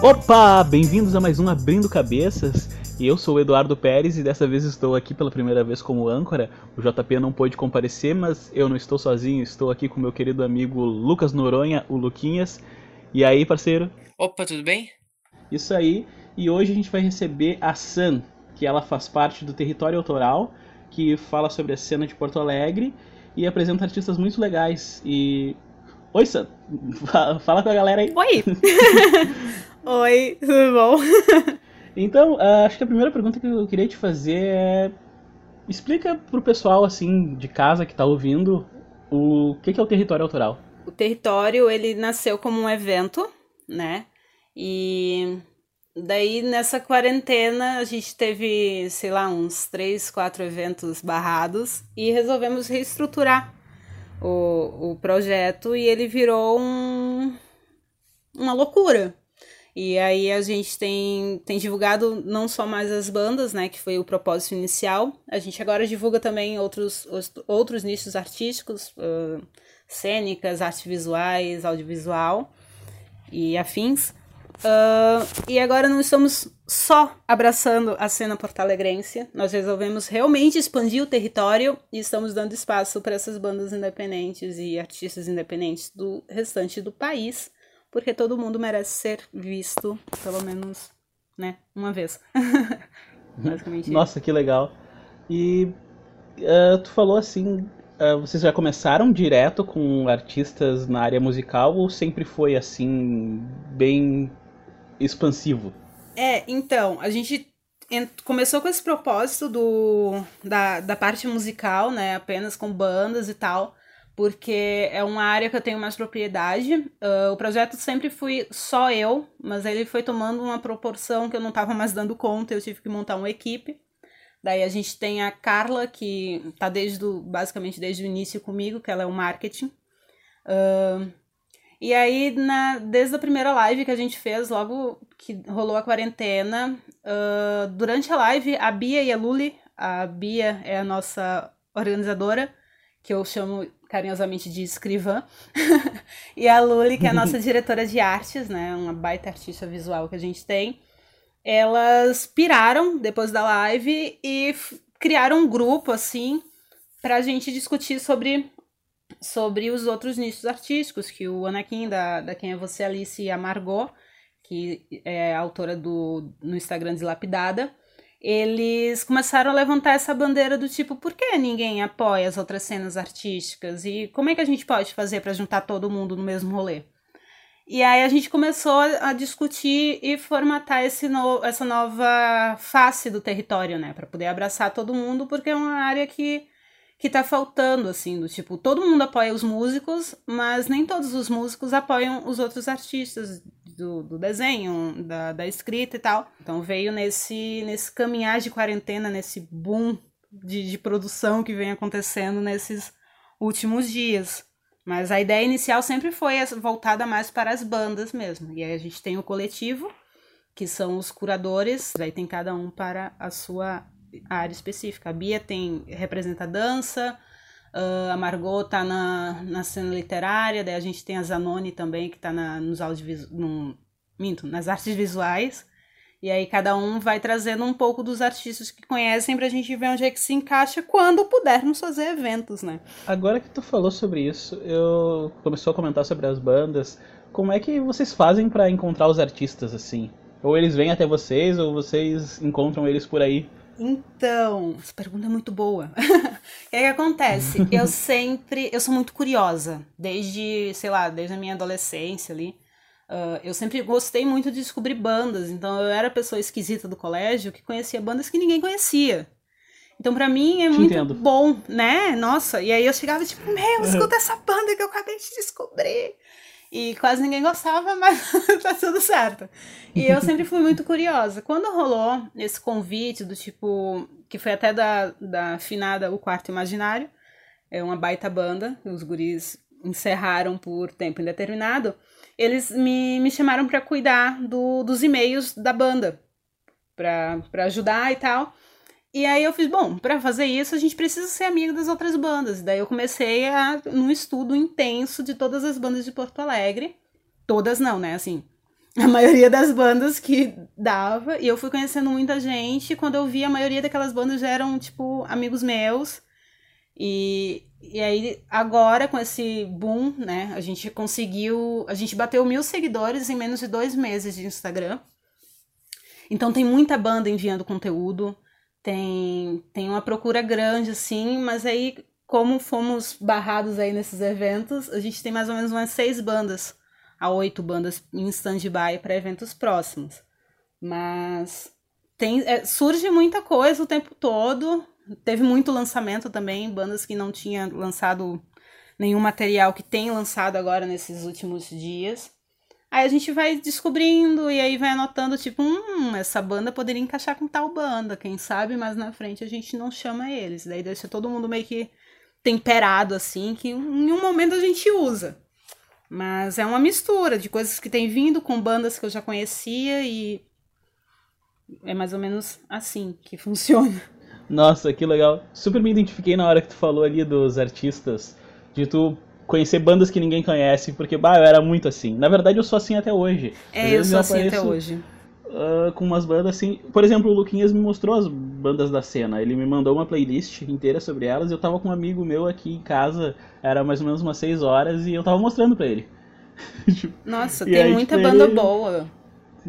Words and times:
Opa! 0.00 0.62
Bem-vindos 0.62 1.16
a 1.16 1.20
mais 1.20 1.40
um 1.40 1.48
Abrindo 1.48 1.88
Cabeças. 1.88 2.68
E 3.00 3.06
eu 3.06 3.16
sou 3.16 3.36
o 3.36 3.40
Eduardo 3.40 3.76
Pérez 3.76 4.16
e 4.16 4.22
dessa 4.22 4.46
vez 4.46 4.64
estou 4.64 4.94
aqui 4.94 5.12
pela 5.12 5.30
primeira 5.30 5.62
vez 5.62 5.82
como 5.82 6.08
âncora. 6.08 6.50
O 6.76 6.80
JP 6.80 7.20
não 7.20 7.32
pôde 7.32 7.56
comparecer, 7.56 8.14
mas 8.14 8.50
eu 8.54 8.68
não 8.68 8.76
estou 8.76 8.98
sozinho, 8.98 9.42
estou 9.42 9.70
aqui 9.70 9.88
com 9.88 10.00
meu 10.00 10.12
querido 10.12 10.42
amigo 10.42 10.80
Lucas 10.84 11.32
Noronha, 11.32 11.84
o 11.88 11.96
Luquinhas. 11.96 12.60
E 13.12 13.24
aí, 13.24 13.44
parceiro? 13.44 13.90
Opa, 14.16 14.46
tudo 14.46 14.62
bem? 14.62 14.90
Isso 15.50 15.74
aí. 15.74 16.06
E 16.36 16.48
hoje 16.48 16.72
a 16.72 16.74
gente 16.74 16.90
vai 16.90 17.00
receber 17.00 17.58
a 17.60 17.74
San, 17.74 18.22
que 18.54 18.66
ela 18.66 18.82
faz 18.82 19.08
parte 19.08 19.44
do 19.44 19.52
Território 19.52 19.98
Autoral, 19.98 20.54
que 20.90 21.16
fala 21.16 21.50
sobre 21.50 21.72
a 21.72 21.76
cena 21.76 22.06
de 22.06 22.14
Porto 22.14 22.38
Alegre 22.38 22.94
e 23.36 23.46
apresenta 23.46 23.84
artistas 23.84 24.18
muito 24.18 24.40
legais. 24.40 25.02
E 25.04 25.56
Oi, 26.12 26.24
Sam. 26.24 26.48
Fala 27.40 27.62
com 27.62 27.68
a 27.68 27.74
galera 27.74 28.02
aí. 28.02 28.12
Oi. 28.14 28.44
Oi, 29.84 30.38
tudo 30.40 30.72
bom? 30.72 30.96
então, 31.96 32.34
uh, 32.34 32.66
acho 32.66 32.78
que 32.78 32.84
a 32.84 32.86
primeira 32.86 33.10
pergunta 33.10 33.38
que 33.38 33.46
eu 33.46 33.66
queria 33.66 33.86
te 33.86 33.96
fazer 33.96 34.44
é 34.46 34.90
explica 35.68 36.14
pro 36.14 36.40
pessoal 36.40 36.82
assim 36.82 37.34
de 37.34 37.46
casa 37.46 37.84
que 37.84 37.94
tá 37.94 38.04
ouvindo 38.04 38.66
o 39.10 39.56
que, 39.62 39.72
que 39.72 39.78
é 39.78 39.82
o 39.82 39.86
território 39.86 40.22
autoral. 40.22 40.58
O 40.86 40.90
território 40.90 41.70
ele 41.70 41.94
nasceu 41.94 42.38
como 42.38 42.58
um 42.58 42.68
evento, 42.68 43.28
né? 43.68 44.06
E 44.56 45.38
daí 46.04 46.42
nessa 46.42 46.80
quarentena 46.80 47.78
a 47.78 47.84
gente 47.84 48.14
teve, 48.14 48.88
sei 48.90 49.10
lá, 49.10 49.28
uns 49.28 49.66
três, 49.66 50.10
quatro 50.10 50.42
eventos 50.42 51.00
barrados 51.00 51.82
e 51.96 52.10
resolvemos 52.10 52.68
reestruturar 52.68 53.54
o, 54.20 54.92
o 54.92 54.96
projeto 54.96 55.74
e 55.76 55.82
ele 55.82 56.06
virou 56.06 56.58
um, 56.60 57.36
uma 58.36 58.52
loucura. 58.52 59.14
E 59.74 59.96
aí 59.96 60.32
a 60.32 60.42
gente 60.42 60.76
tem, 60.76 61.40
tem 61.46 61.56
divulgado 61.56 62.20
não 62.24 62.48
só 62.48 62.66
mais 62.66 62.90
as 62.90 63.08
bandas, 63.08 63.52
né, 63.52 63.68
que 63.68 63.78
foi 63.78 63.96
o 63.96 64.04
propósito 64.04 64.56
inicial, 64.56 65.12
a 65.30 65.38
gente 65.38 65.62
agora 65.62 65.86
divulga 65.86 66.18
também 66.18 66.58
outros, 66.58 67.06
outros 67.46 67.84
nichos 67.84 68.16
artísticos, 68.16 68.88
uh, 68.96 69.40
cênicas, 69.86 70.60
artes 70.60 70.82
visuais, 70.82 71.64
audiovisual 71.64 72.52
e 73.30 73.56
afins. 73.56 74.12
Uh, 74.58 75.24
e 75.48 75.58
agora 75.58 75.88
não 75.88 76.00
estamos 76.00 76.52
só 76.66 77.16
abraçando 77.28 77.96
a 77.98 78.08
cena 78.08 78.36
porto-alegrense, 78.36 79.28
nós 79.32 79.52
resolvemos 79.52 80.08
realmente 80.08 80.58
expandir 80.58 81.02
o 81.02 81.06
território 81.06 81.78
e 81.92 81.98
estamos 81.98 82.34
dando 82.34 82.52
espaço 82.52 83.00
para 83.00 83.14
essas 83.14 83.38
bandas 83.38 83.72
independentes 83.72 84.58
e 84.58 84.78
artistas 84.78 85.28
independentes 85.28 85.92
do 85.94 86.24
restante 86.28 86.82
do 86.82 86.90
país, 86.90 87.52
porque 87.90 88.12
todo 88.12 88.36
mundo 88.36 88.58
merece 88.58 88.90
ser 88.90 89.20
visto, 89.32 89.96
pelo 90.24 90.42
menos, 90.42 90.90
né, 91.36 91.56
uma 91.74 91.92
vez. 91.92 92.18
Basicamente. 93.38 93.90
Nossa, 93.90 94.20
que 94.20 94.32
legal. 94.32 94.72
E 95.30 95.72
uh, 96.38 96.78
tu 96.82 96.90
falou 96.90 97.16
assim, 97.16 97.60
uh, 98.00 98.20
vocês 98.20 98.42
já 98.42 98.52
começaram 98.52 99.12
direto 99.12 99.64
com 99.64 100.08
artistas 100.08 100.88
na 100.88 101.00
área 101.00 101.20
musical 101.20 101.76
ou 101.76 101.88
sempre 101.88 102.24
foi 102.24 102.56
assim, 102.56 103.40
bem 103.70 104.30
expansivo. 105.00 105.72
É, 106.16 106.44
então, 106.48 107.00
a 107.00 107.10
gente 107.10 107.46
começou 108.24 108.60
com 108.60 108.68
esse 108.68 108.82
propósito 108.82 109.48
do, 109.48 110.22
da, 110.44 110.80
da 110.80 110.96
parte 110.96 111.26
musical, 111.26 111.90
né? 111.90 112.16
Apenas 112.16 112.56
com 112.56 112.72
bandas 112.72 113.28
e 113.28 113.34
tal, 113.34 113.74
porque 114.14 114.88
é 114.92 115.02
uma 115.02 115.22
área 115.22 115.48
que 115.48 115.56
eu 115.56 115.60
tenho 115.60 115.78
mais 115.78 115.96
propriedade. 115.96 116.74
Uh, 116.74 117.32
o 117.32 117.36
projeto 117.36 117.76
sempre 117.76 118.10
fui 118.10 118.46
só 118.50 118.90
eu, 118.92 119.28
mas 119.42 119.64
ele 119.64 119.86
foi 119.86 120.02
tomando 120.02 120.42
uma 120.42 120.58
proporção 120.58 121.30
que 121.30 121.36
eu 121.36 121.40
não 121.40 121.50
estava 121.50 121.72
mais 121.72 121.92
dando 121.92 122.14
conta, 122.14 122.52
eu 122.52 122.60
tive 122.60 122.82
que 122.82 122.88
montar 122.88 123.16
uma 123.16 123.30
equipe. 123.30 123.80
Daí 124.42 124.62
a 124.62 124.68
gente 124.68 124.98
tem 124.98 125.22
a 125.22 125.32
Carla, 125.32 125.86
que 125.86 126.54
tá 126.58 126.68
desde 126.68 126.98
do, 126.98 127.20
basicamente 127.22 127.80
desde 127.80 128.02
o 128.02 128.06
início 128.06 128.40
comigo, 128.40 128.80
que 128.80 128.90
ela 128.90 129.02
é 129.02 129.06
o 129.06 129.12
marketing. 129.12 129.72
Uh, 130.46 131.10
e 131.80 131.94
aí, 131.94 132.32
na, 132.32 132.78
desde 132.78 133.14
a 133.14 133.18
primeira 133.18 133.52
live 133.52 133.84
que 133.84 133.90
a 133.90 133.96
gente 133.96 134.18
fez, 134.18 134.48
logo 134.48 135.00
que 135.16 135.40
rolou 135.48 135.76
a 135.76 135.82
quarentena, 135.82 136.76
uh, 137.04 137.68
durante 137.68 138.12
a 138.12 138.16
live, 138.16 138.56
a 138.56 138.70
Bia 138.72 139.02
e 139.02 139.12
a 139.12 139.16
Luli, 139.16 139.54
a 139.76 140.04
Bia 140.06 140.60
é 140.64 140.78
a 140.78 140.84
nossa 140.84 141.52
organizadora, 141.72 142.52
que 143.00 143.14
eu 143.14 143.24
chamo 143.24 143.64
carinhosamente 143.88 144.50
de 144.50 144.62
escrivã, 144.62 145.22
e 146.36 146.48
a 146.48 146.60
Luli, 146.60 146.98
que 146.98 147.06
é 147.06 147.10
a 147.10 147.14
nossa 147.14 147.38
diretora 147.40 147.86
de 147.86 148.00
artes, 148.00 148.48
né, 148.48 148.74
uma 148.74 148.92
baita 148.92 149.28
artista 149.28 149.64
visual 149.64 150.08
que 150.08 150.16
a 150.16 150.20
gente 150.20 150.44
tem, 150.44 150.80
elas 151.44 152.26
piraram 152.26 152.98
depois 152.98 153.30
da 153.30 153.42
live 153.44 154.18
e 154.22 154.54
criaram 154.98 155.44
um 155.44 155.48
grupo, 155.48 155.92
assim, 155.92 156.42
pra 157.00 157.20
gente 157.20 157.52
discutir 157.52 158.00
sobre 158.00 158.50
sobre 159.20 159.70
os 159.70 159.86
outros 159.86 160.16
nichos 160.16 160.44
artísticos, 160.44 161.10
que 161.10 161.28
o 161.28 161.46
Anakin, 161.46 161.88
da, 161.88 162.20
da 162.20 162.34
Quem 162.34 162.52
é 162.52 162.56
Você, 162.56 162.84
Alice 162.84 163.22
e 163.22 163.30
a 163.30 163.38
Margot, 163.38 163.90
que 164.42 164.86
é 165.04 165.34
autora 165.34 165.76
do 165.76 166.32
no 166.42 166.56
Instagram 166.56 166.94
Dilapidada, 166.94 167.74
eles 168.20 169.04
começaram 169.04 169.50
a 169.50 169.54
levantar 169.54 169.92
essa 169.92 170.14
bandeira 170.14 170.58
do 170.58 170.68
tipo, 170.68 170.96
por 170.96 171.12
que 171.12 171.36
ninguém 171.38 171.82
apoia 171.82 172.28
as 172.28 172.36
outras 172.36 172.62
cenas 172.62 172.96
artísticas? 172.96 173.84
E 173.84 174.08
como 174.08 174.30
é 174.30 174.34
que 174.34 174.40
a 174.40 174.44
gente 174.44 174.66
pode 174.66 174.94
fazer 174.94 175.20
para 175.20 175.32
juntar 175.32 175.60
todo 175.62 175.90
mundo 175.90 176.16
no 176.16 176.22
mesmo 176.22 176.54
rolê? 176.54 176.82
E 177.66 177.82
aí 177.82 178.02
a 178.02 178.08
gente 178.08 178.30
começou 178.30 178.80
a, 178.80 179.12
discutir 179.12 180.00
e 180.02 180.16
formatar 180.16 180.84
esse 180.84 181.06
no, 181.06 181.44
essa 181.44 181.66
nova 181.66 182.56
face 182.58 183.10
do 183.10 183.20
território, 183.20 183.78
né? 183.78 183.92
Para 183.92 184.06
poder 184.06 184.26
abraçar 184.26 184.72
todo 184.72 184.94
mundo, 184.94 185.26
porque 185.26 185.50
é 185.50 185.54
uma 185.54 185.74
área 185.74 186.06
que 186.06 186.48
que 186.98 187.08
tá 187.08 187.22
faltando, 187.22 187.88
assim, 187.88 188.18
do 188.18 188.28
tipo, 188.28 188.58
todo 188.58 188.80
mundo 188.84 189.02
apoia 189.02 189.32
os 189.32 189.42
músicos, 189.44 190.16
mas 190.26 190.66
nem 190.66 190.84
todos 190.84 191.14
os 191.14 191.28
músicos 191.28 191.72
apoiam 191.72 192.26
os 192.26 192.40
outros 192.40 192.66
artistas 192.66 193.40
do, 193.64 194.02
do 194.02 194.18
desenho, 194.18 195.04
da, 195.04 195.32
da 195.32 195.46
escrita 195.46 195.94
e 195.96 196.00
tal. 196.00 196.28
Então 196.40 196.60
veio 196.60 196.90
nesse, 196.90 197.62
nesse 197.64 197.92
caminhar 197.92 198.40
de 198.40 198.50
quarentena, 198.50 199.08
nesse 199.08 199.48
boom 199.52 199.96
de, 200.32 200.68
de 200.68 200.76
produção 200.76 201.44
que 201.44 201.54
vem 201.54 201.70
acontecendo 201.70 202.40
nesses 202.40 202.92
últimos 203.40 203.88
dias. 203.88 204.44
Mas 204.84 205.12
a 205.12 205.20
ideia 205.20 205.44
inicial 205.44 205.82
sempre 205.82 206.10
foi 206.10 206.44
voltada 206.60 207.06
mais 207.06 207.30
para 207.30 207.52
as 207.52 207.62
bandas 207.62 208.12
mesmo. 208.12 208.52
E 208.54 208.64
aí 208.64 208.72
a 208.72 208.78
gente 208.78 209.00
tem 209.00 209.16
o 209.16 209.22
coletivo, 209.22 209.92
que 210.52 210.66
são 210.66 210.98
os 210.98 211.12
curadores, 211.12 211.94
aí 212.00 212.10
tem 212.10 212.26
cada 212.26 212.52
um 212.54 212.70
para 212.70 213.14
a 213.20 213.30
sua 213.30 213.86
área 214.28 214.52
específica. 214.52 215.10
A 215.10 215.12
Bia 215.12 215.40
tem 215.40 215.84
representa 215.86 216.46
dança, 216.46 217.18
uh, 217.74 218.12
a 218.12 218.16
Margot 218.16 218.64
tá 218.64 218.84
na, 218.84 219.42
na 219.42 219.62
cena 219.62 219.94
literária, 219.94 220.64
daí 220.64 220.74
a 220.74 220.80
gente 220.80 221.04
tem 221.04 221.16
a 221.16 221.22
Zanoni 221.22 221.72
também, 221.72 222.08
que 222.08 222.18
tá 222.18 222.32
na, 222.32 222.60
nos 222.60 222.80
no, 223.30 223.76
minto, 224.18 224.46
nas 224.46 224.68
artes 224.68 224.94
visuais. 224.94 225.66
E 226.20 226.32
aí 226.32 226.46
cada 226.46 226.76
um 226.76 226.98
vai 226.98 227.20
trazendo 227.20 227.64
um 227.64 227.72
pouco 227.72 228.02
dos 228.02 228.20
artistas 228.20 228.72
que 228.72 228.84
conhecem 228.84 229.36
pra 229.36 229.48
gente 229.48 229.74
ver 229.76 229.88
onde 229.88 230.02
é 230.02 230.10
que 230.10 230.18
se 230.18 230.32
encaixa 230.32 230.82
quando 230.82 231.24
pudermos 231.26 231.78
fazer 231.78 232.06
eventos, 232.06 232.60
né? 232.60 232.80
Agora 233.06 233.38
que 233.38 233.48
tu 233.48 233.62
falou 233.62 233.90
sobre 233.90 234.22
isso, 234.22 234.56
eu 234.56 235.30
começou 235.44 235.70
a 235.70 235.74
comentar 235.74 236.04
sobre 236.04 236.26
as 236.26 236.40
bandas. 236.40 236.98
Como 237.32 237.52
é 237.52 237.60
que 237.60 237.78
vocês 237.78 238.12
fazem 238.12 238.48
para 238.48 238.68
encontrar 238.68 239.06
os 239.06 239.20
artistas 239.20 239.72
assim? 239.72 240.10
Ou 240.42 240.58
eles 240.58 240.74
vêm 240.74 240.90
até 240.90 241.06
vocês, 241.06 241.56
ou 241.56 241.72
vocês 241.72 242.42
encontram 242.42 242.88
eles 242.88 243.06
por 243.06 243.22
aí? 243.22 243.48
Então, 243.78 244.76
essa 244.82 244.92
pergunta 244.92 245.26
é 245.26 245.28
muito 245.28 245.52
boa. 245.52 245.92
o 245.96 246.70
que, 246.70 246.76
é 246.76 246.80
que 246.80 246.86
acontece? 246.86 247.66
Eu 247.70 247.86
sempre, 247.86 248.70
eu 248.72 248.80
sou 248.80 248.92
muito 248.92 249.12
curiosa, 249.12 249.86
desde, 249.98 250.72
sei 250.74 250.90
lá, 250.90 251.08
desde 251.08 251.34
a 251.34 251.38
minha 251.38 251.54
adolescência 251.54 252.34
ali. 252.34 252.58
Uh, 253.08 253.40
eu 253.42 253.54
sempre 253.54 253.80
gostei 253.80 254.26
muito 254.26 254.50
de 254.50 254.60
descobrir 254.60 254.94
bandas, 254.94 255.48
então 255.48 255.80
eu 255.80 255.88
era 255.88 256.08
a 256.08 256.10
pessoa 256.10 256.38
esquisita 256.38 256.86
do 256.86 256.94
colégio 256.94 257.50
que 257.50 257.62
conhecia 257.62 258.02
bandas 258.02 258.28
que 258.28 258.36
ninguém 258.36 258.60
conhecia. 258.60 259.26
Então, 259.98 260.14
para 260.14 260.28
mim, 260.28 260.62
é 260.62 260.68
muito 260.68 260.92
Entendo. 260.92 261.14
bom, 261.14 261.56
né? 261.68 262.14
Nossa, 262.14 262.62
e 262.62 262.70
aí 262.70 262.86
eu 262.86 262.92
chegava 262.92 263.24
tipo, 263.24 263.44
meu, 263.50 263.82
escuta 263.82 264.14
essa 264.14 264.36
banda 264.36 264.76
que 264.76 264.82
eu 264.82 264.86
acabei 264.86 265.16
de 265.16 265.30
descobrir. 265.36 266.14
E 266.70 266.94
quase 266.96 267.22
ninguém 267.22 267.42
gostava, 267.42 267.94
mas 267.96 268.30
tá 268.62 268.74
tudo 268.74 269.00
certo. 269.00 269.48
E 269.94 270.06
eu 270.06 270.20
sempre 270.20 270.44
fui 270.44 270.60
muito 270.60 270.84
curiosa. 270.84 271.40
Quando 271.40 271.74
rolou 271.74 272.28
esse 272.36 272.60
convite 272.60 273.24
do 273.24 273.34
tipo, 273.34 274.08
que 274.28 274.38
foi 274.38 274.52
até 274.52 274.72
da, 274.72 275.14
da 275.20 275.58
finada 275.58 276.12
O 276.12 276.18
Quarto 276.18 276.50
Imaginário, 276.50 277.10
é 277.70 277.82
uma 277.82 277.96
baita 277.96 278.28
banda, 278.28 278.78
os 278.84 279.02
guris 279.02 279.58
encerraram 279.84 280.58
por 280.58 280.92
tempo 280.92 281.22
indeterminado, 281.22 281.94
eles 282.36 282.70
me, 282.70 283.20
me 283.20 283.30
chamaram 283.30 283.66
para 283.66 283.80
cuidar 283.80 284.40
do, 284.42 284.82
dos 284.82 285.02
e-mails 285.02 285.54
da 285.54 285.72
banda, 285.72 286.20
para 286.96 287.64
ajudar 287.64 288.12
e 288.12 288.16
tal. 288.16 288.54
E 289.18 289.26
aí 289.26 289.42
eu 289.42 289.52
fiz, 289.52 289.66
bom, 289.66 289.98
para 289.98 290.20
fazer 290.20 290.44
isso 290.44 290.76
a 290.76 290.78
gente 290.78 290.94
precisa 290.94 291.26
ser 291.26 291.42
amigo 291.42 291.72
das 291.72 291.88
outras 291.88 292.14
bandas. 292.14 292.62
Daí 292.62 292.78
eu 292.78 292.86
comecei 292.86 293.48
a 293.48 293.82
num 293.86 294.12
estudo 294.12 294.54
intenso 294.54 295.24
de 295.24 295.34
todas 295.34 295.64
as 295.64 295.76
bandas 295.76 296.04
de 296.04 296.12
Porto 296.12 296.38
Alegre. 296.38 296.94
Todas 297.44 297.80
não, 297.80 297.98
né? 297.98 298.14
Assim, 298.14 298.44
a 298.96 299.08
maioria 299.10 299.50
das 299.50 299.72
bandas 299.72 300.20
que 300.20 300.54
dava. 300.76 301.36
E 301.38 301.48
eu 301.48 301.56
fui 301.56 301.68
conhecendo 301.68 302.08
muita 302.10 302.38
gente. 302.38 302.94
Quando 302.94 303.16
eu 303.16 303.26
vi, 303.26 303.42
a 303.42 303.50
maioria 303.50 303.82
daquelas 303.82 304.12
bandas 304.12 304.40
já 304.40 304.50
eram, 304.50 304.78
tipo, 304.78 305.24
amigos 305.28 305.64
meus. 305.64 306.22
E, 306.96 307.64
e 307.82 308.00
aí, 308.00 308.40
agora, 308.48 309.08
com 309.08 309.18
esse 309.18 309.64
boom, 309.64 310.14
né? 310.16 310.52
A 310.54 310.60
gente 310.60 310.90
conseguiu. 310.90 311.84
A 311.88 311.94
gente 311.94 312.14
bateu 312.14 312.44
mil 312.44 312.62
seguidores 312.62 313.28
em 313.28 313.34
menos 313.34 313.58
de 313.58 313.66
dois 313.66 313.96
meses 313.96 314.36
de 314.36 314.46
Instagram. 314.46 315.00
Então 316.30 316.52
tem 316.52 316.64
muita 316.64 316.96
banda 316.96 317.28
enviando 317.28 317.64
conteúdo 317.64 318.36
tem, 318.88 319.62
tem 319.70 319.86
uma 319.90 320.00
procura 320.00 320.40
grande, 320.40 320.92
assim, 320.92 321.36
mas 321.36 321.66
aí, 321.66 321.94
como 322.26 322.58
fomos 322.58 323.14
barrados 323.20 323.78
aí 323.78 323.92
nesses 323.92 324.22
eventos, 324.22 324.88
a 324.88 324.98
gente 324.98 325.22
tem 325.22 325.30
mais 325.30 325.50
ou 325.50 325.54
menos 325.54 325.70
umas 325.70 325.90
seis 325.90 326.22
bandas, 326.22 326.74
a 327.20 327.28
oito 327.28 327.62
bandas 327.62 328.02
em 328.14 328.26
stand-by 328.28 328.98
para 329.02 329.14
eventos 329.14 329.52
próximos. 329.52 330.22
Mas 330.80 331.70
tem, 332.16 332.40
é, 332.48 332.64
surge 332.64 333.10
muita 333.10 333.42
coisa 333.42 333.82
o 333.82 333.86
tempo 333.86 334.14
todo. 334.14 334.82
Teve 335.22 335.42
muito 335.42 335.70
lançamento 335.70 336.30
também, 336.30 336.70
bandas 336.70 337.04
que 337.04 337.14
não 337.14 337.30
tinham 337.30 337.68
lançado 337.68 338.42
nenhum 338.98 339.20
material 339.20 339.74
que 339.74 339.82
tem 339.82 340.10
lançado 340.10 340.56
agora 340.56 340.86
nesses 340.86 341.24
últimos 341.24 341.68
dias. 341.68 342.30
Aí 342.90 343.04
a 343.04 343.08
gente 343.08 343.30
vai 343.32 343.60
descobrindo 343.60 344.50
e 344.50 344.58
aí 344.58 344.78
vai 344.78 344.90
anotando, 344.90 345.36
tipo, 345.36 345.62
hum, 345.62 346.16
essa 346.16 346.40
banda 346.40 346.72
poderia 346.72 347.02
encaixar 347.02 347.36
com 347.36 347.46
tal 347.46 347.72
banda, 347.72 348.16
quem 348.16 348.38
sabe, 348.38 348.76
mas 348.76 348.96
na 348.96 349.12
frente 349.12 349.44
a 349.44 349.46
gente 349.46 349.76
não 349.76 349.90
chama 349.90 350.30
eles. 350.30 350.66
Daí 350.66 350.82
deixa 350.82 351.06
todo 351.06 351.28
mundo 351.28 351.48
meio 351.48 351.64
que 351.64 351.90
temperado, 352.42 353.14
assim, 353.14 353.54
que 353.54 353.68
em 353.68 353.76
um 354.12 354.22
momento 354.22 354.54
a 354.54 354.60
gente 354.60 354.90
usa. 354.90 355.38
Mas 356.08 356.58
é 356.58 356.64
uma 356.64 356.78
mistura 356.78 357.38
de 357.38 357.50
coisas 357.50 357.78
que 357.78 357.90
tem 357.90 358.08
vindo 358.08 358.40
com 358.40 358.60
bandas 358.60 358.98
que 358.98 359.04
eu 359.04 359.10
já 359.10 359.20
conhecia 359.20 360.02
e 360.06 360.40
é 361.84 361.92
mais 361.92 362.14
ou 362.14 362.18
menos 362.18 362.58
assim 362.68 363.16
que 363.22 363.36
funciona. 363.38 364.00
Nossa, 364.48 364.92
que 364.94 365.04
legal. 365.04 365.44
Super 365.52 365.82
me 365.82 365.90
identifiquei 365.90 366.36
na 366.36 366.48
hora 366.48 366.62
que 366.62 366.68
tu 366.68 366.74
falou 366.74 367.04
ali 367.04 367.22
dos 367.22 367.58
artistas, 367.58 368.34
de 368.72 368.86
tu 368.86 369.18
conhecer 369.48 369.78
bandas 369.78 370.10
que 370.10 370.20
ninguém 370.20 370.42
conhece, 370.42 370.92
porque, 370.92 371.16
bah, 371.16 371.38
eu 371.38 371.44
era 371.44 371.60
muito 371.60 371.88
assim. 371.88 372.14
Na 372.14 372.28
verdade, 372.28 372.58
eu 372.58 372.62
sou 372.62 372.76
assim 372.76 372.94
até 372.94 373.12
hoje. 373.12 373.54
É, 373.72 373.96
eu 373.96 374.04
sou 374.04 374.20
assim 374.20 374.46
até 374.46 374.60
hoje. 374.60 375.00
Uh, 375.46 375.90
com 375.92 376.04
umas 376.04 376.26
bandas 376.26 376.54
assim. 376.54 376.78
Por 376.92 377.02
exemplo, 377.02 377.30
o 377.30 377.34
Luquinhas 377.34 377.72
me 377.72 377.80
mostrou 377.80 378.14
as 378.14 378.28
bandas 378.28 378.90
da 378.90 379.00
cena. 379.00 379.40
Ele 379.40 379.56
me 379.56 379.64
mandou 379.64 379.94
uma 379.94 380.04
playlist 380.04 380.60
inteira 380.62 381.00
sobre 381.00 381.24
elas. 381.24 381.50
Eu 381.50 381.56
tava 381.56 381.80
com 381.80 381.88
um 381.88 381.92
amigo 381.92 382.22
meu 382.22 382.46
aqui 382.46 382.74
em 382.74 382.80
casa, 382.80 383.34
era 383.62 383.82
mais 383.82 384.00
ou 384.00 384.06
menos 384.06 384.20
umas 384.20 384.36
6 384.36 384.62
horas, 384.62 385.06
e 385.06 385.14
eu 385.14 385.24
tava 385.24 385.38
mostrando 385.38 385.74
pra 385.74 385.86
ele. 385.86 386.06
Nossa, 387.24 387.64
tem 387.64 387.82
aí, 387.82 387.92
muita 387.92 388.18
tipo, 388.18 388.28
banda 388.28 388.44
ele... 388.44 388.54
boa. 388.54 389.06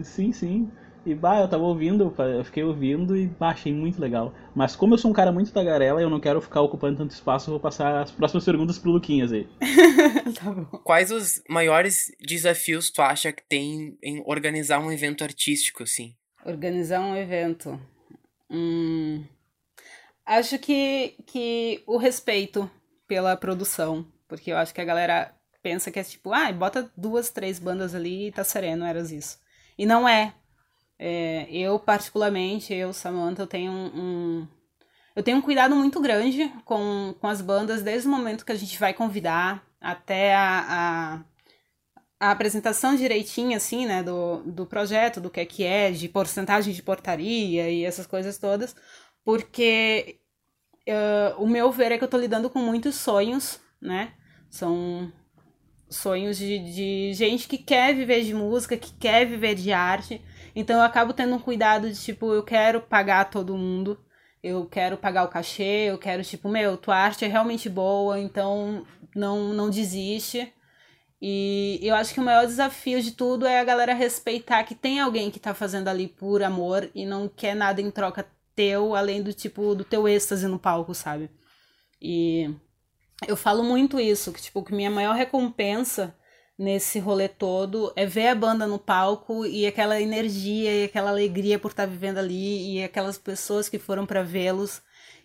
Sim, 0.04 0.34
sim. 0.34 0.70
E 1.10 1.16
bah, 1.16 1.40
eu 1.40 1.48
tava 1.48 1.64
ouvindo, 1.64 2.14
eu 2.20 2.46
fiquei 2.46 2.64
ouvindo 2.64 3.18
e 3.18 3.26
bah, 3.26 3.50
achei 3.50 3.74
muito 3.74 4.00
legal. 4.00 4.32
Mas 4.54 4.76
como 4.76 4.94
eu 4.94 4.98
sou 5.00 5.10
um 5.10 5.14
cara 5.14 5.32
muito 5.32 5.52
tagarela, 5.52 6.00
eu 6.00 6.10
não 6.10 6.20
quero 6.20 6.40
ficar 6.40 6.62
ocupando 6.62 6.98
tanto 6.98 7.12
espaço, 7.12 7.50
eu 7.50 7.54
vou 7.54 7.60
passar 7.60 8.04
as 8.04 8.12
próximas 8.12 8.46
perguntas 8.46 8.78
pro 8.78 8.92
Luquinhas 8.92 9.32
aí. 9.32 9.48
tá 10.40 10.52
bom. 10.52 10.66
Quais 10.84 11.12
os 11.12 11.42
maiores 11.50 12.12
desafios 12.20 12.92
tu 12.92 13.02
acha 13.02 13.32
que 13.32 13.42
tem 13.42 13.98
em 14.04 14.22
organizar 14.24 14.78
um 14.80 14.92
evento 14.92 15.24
artístico, 15.24 15.82
assim? 15.82 16.16
Organizar 16.46 17.02
um 17.02 17.16
evento. 17.16 17.80
Hum... 18.52 19.24
Acho 20.24 20.60
que, 20.60 21.16
que 21.26 21.82
o 21.88 21.98
respeito 21.98 22.70
pela 23.08 23.36
produção. 23.36 24.06
Porque 24.28 24.52
eu 24.52 24.58
acho 24.58 24.76
que 24.76 24.80
a 24.80 24.86
galera 24.86 25.34
pensa 25.64 25.90
que 25.90 25.98
é 25.98 26.04
tipo, 26.04 26.32
ah, 26.32 26.52
bota 26.52 26.92
duas, 26.96 27.32
três 27.32 27.58
bandas 27.58 27.96
ali 27.96 28.28
e 28.28 28.32
tá 28.32 28.44
sereno, 28.44 28.86
eras 28.86 29.12
isso. 29.12 29.40
E 29.76 29.88
não 29.88 30.08
é. 30.08 30.36
É, 31.00 31.48
eu, 31.52 31.80
particularmente, 31.80 32.74
eu, 32.74 32.92
Samantha, 32.94 33.44
eu 33.44 33.48
tenho 33.48 33.72
um, 33.72 33.86
um, 34.42 34.48
Eu 35.16 35.24
tenho 35.24 35.38
um 35.38 35.42
cuidado 35.42 35.76
muito 35.76 36.02
grande 36.02 36.52
com, 36.66 37.16
com 37.20 37.28
as 37.28 37.42
bandas, 37.42 37.82
desde 37.82 38.08
o 38.08 38.12
momento 38.12 38.46
que 38.46 38.52
a 38.52 38.56
gente 38.56 38.78
vai 38.80 38.94
convidar 38.94 39.66
até 39.82 40.36
a, 40.36 41.24
a, 42.20 42.28
a 42.28 42.32
apresentação 42.32 42.96
direitinha, 42.96 43.58
assim, 43.58 43.86
né, 43.86 44.04
do, 44.04 44.44
do 44.44 44.66
projeto, 44.66 45.22
do 45.22 45.30
que 45.30 45.40
é 45.40 45.46
que 45.46 45.64
é, 45.64 45.92
de 45.92 46.10
porcentagem 46.10 46.74
de 46.74 46.84
portaria 46.84 47.70
e 47.70 47.86
essas 47.86 48.06
coisas 48.08 48.38
todas, 48.38 48.76
porque 49.24 50.20
uh, 50.88 51.42
o 51.42 51.48
meu 51.48 51.72
ver 51.72 51.92
é 51.94 51.98
que 51.98 52.04
eu 52.04 52.10
tô 52.10 52.18
lidando 52.18 52.50
com 52.50 52.60
muitos 52.60 52.96
sonhos, 52.96 53.60
né, 53.82 54.14
são 54.50 55.12
sonhos 55.90 56.38
de, 56.38 56.60
de 56.60 57.14
gente 57.14 57.48
que 57.48 57.58
quer 57.58 57.96
viver 57.96 58.24
de 58.24 58.34
música, 58.34 58.78
que 58.78 58.94
quer 58.94 59.26
viver 59.26 59.56
de 59.56 59.72
arte, 59.72 60.22
então 60.56 60.78
eu 60.78 60.84
acabo 60.84 61.14
tendo 61.14 61.36
um 61.36 61.40
cuidado 61.40 61.90
de 61.90 62.00
tipo, 62.00 62.34
eu 62.34 62.44
quero 62.44 62.82
pagar 62.82 63.30
todo 63.30 63.58
mundo, 63.58 64.00
eu 64.44 64.66
quero 64.66 64.98
pagar 64.98 65.24
o 65.26 65.30
cachê, 65.30 65.90
eu 65.90 65.98
quero 65.98 66.24
tipo, 66.24 66.50
meu, 66.50 66.78
tua 66.78 66.96
arte 66.96 67.26
é 67.26 67.28
realmente 67.28 67.70
boa, 67.70 68.20
então 68.20 68.86
não 69.16 69.54
não 69.54 69.70
desiste. 69.70 70.54
E 71.22 71.80
eu 71.82 71.96
acho 71.96 72.14
que 72.14 72.20
o 72.20 72.24
maior 72.24 72.46
desafio 72.46 73.02
de 73.02 73.12
tudo 73.12 73.46
é 73.46 73.60
a 73.60 73.64
galera 73.64 73.94
respeitar 73.94 74.64
que 74.64 74.74
tem 74.74 75.00
alguém 75.02 75.30
que 75.30 75.40
tá 75.40 75.54
fazendo 75.54 75.90
ali 75.90 76.08
por 76.08 76.42
amor 76.42 76.90
e 76.96 77.06
não 77.06 77.28
quer 77.28 77.56
nada 77.56 77.82
em 77.82 77.92
troca 77.92 78.26
teu, 78.56 78.96
além 78.96 79.22
do 79.22 79.34
tipo 79.34 79.76
do 79.76 79.84
teu 79.84 80.08
êxtase 80.08 80.48
no 80.48 80.60
palco, 80.60 80.94
sabe? 80.96 81.30
E 82.02 82.54
eu 83.28 83.36
falo 83.36 83.64
muito 83.64 84.00
isso, 84.00 84.32
que 84.32 84.42
tipo, 84.42 84.64
que 84.64 84.74
minha 84.74 84.90
maior 84.90 85.16
recompensa 85.16 86.16
nesse 86.60 87.00
rolê 87.00 87.30
todo 87.30 87.94
é 87.96 88.06
ver 88.06 88.28
a 88.28 88.36
banda 88.36 88.68
no 88.68 88.78
palco 88.78 89.46
e 89.46 89.66
aquela 89.66 90.02
energia 90.02 90.82
e 90.82 90.84
aquela 90.84 91.10
alegria 91.10 91.58
por 91.58 91.72
estar 91.72 91.88
vivendo 91.88 92.18
ali 92.18 92.76
e 92.76 92.84
aquelas 92.84 93.18
pessoas 93.18 93.70
que 93.70 93.80
foram 93.80 94.06
para 94.06 94.24
vê-los 94.24 94.82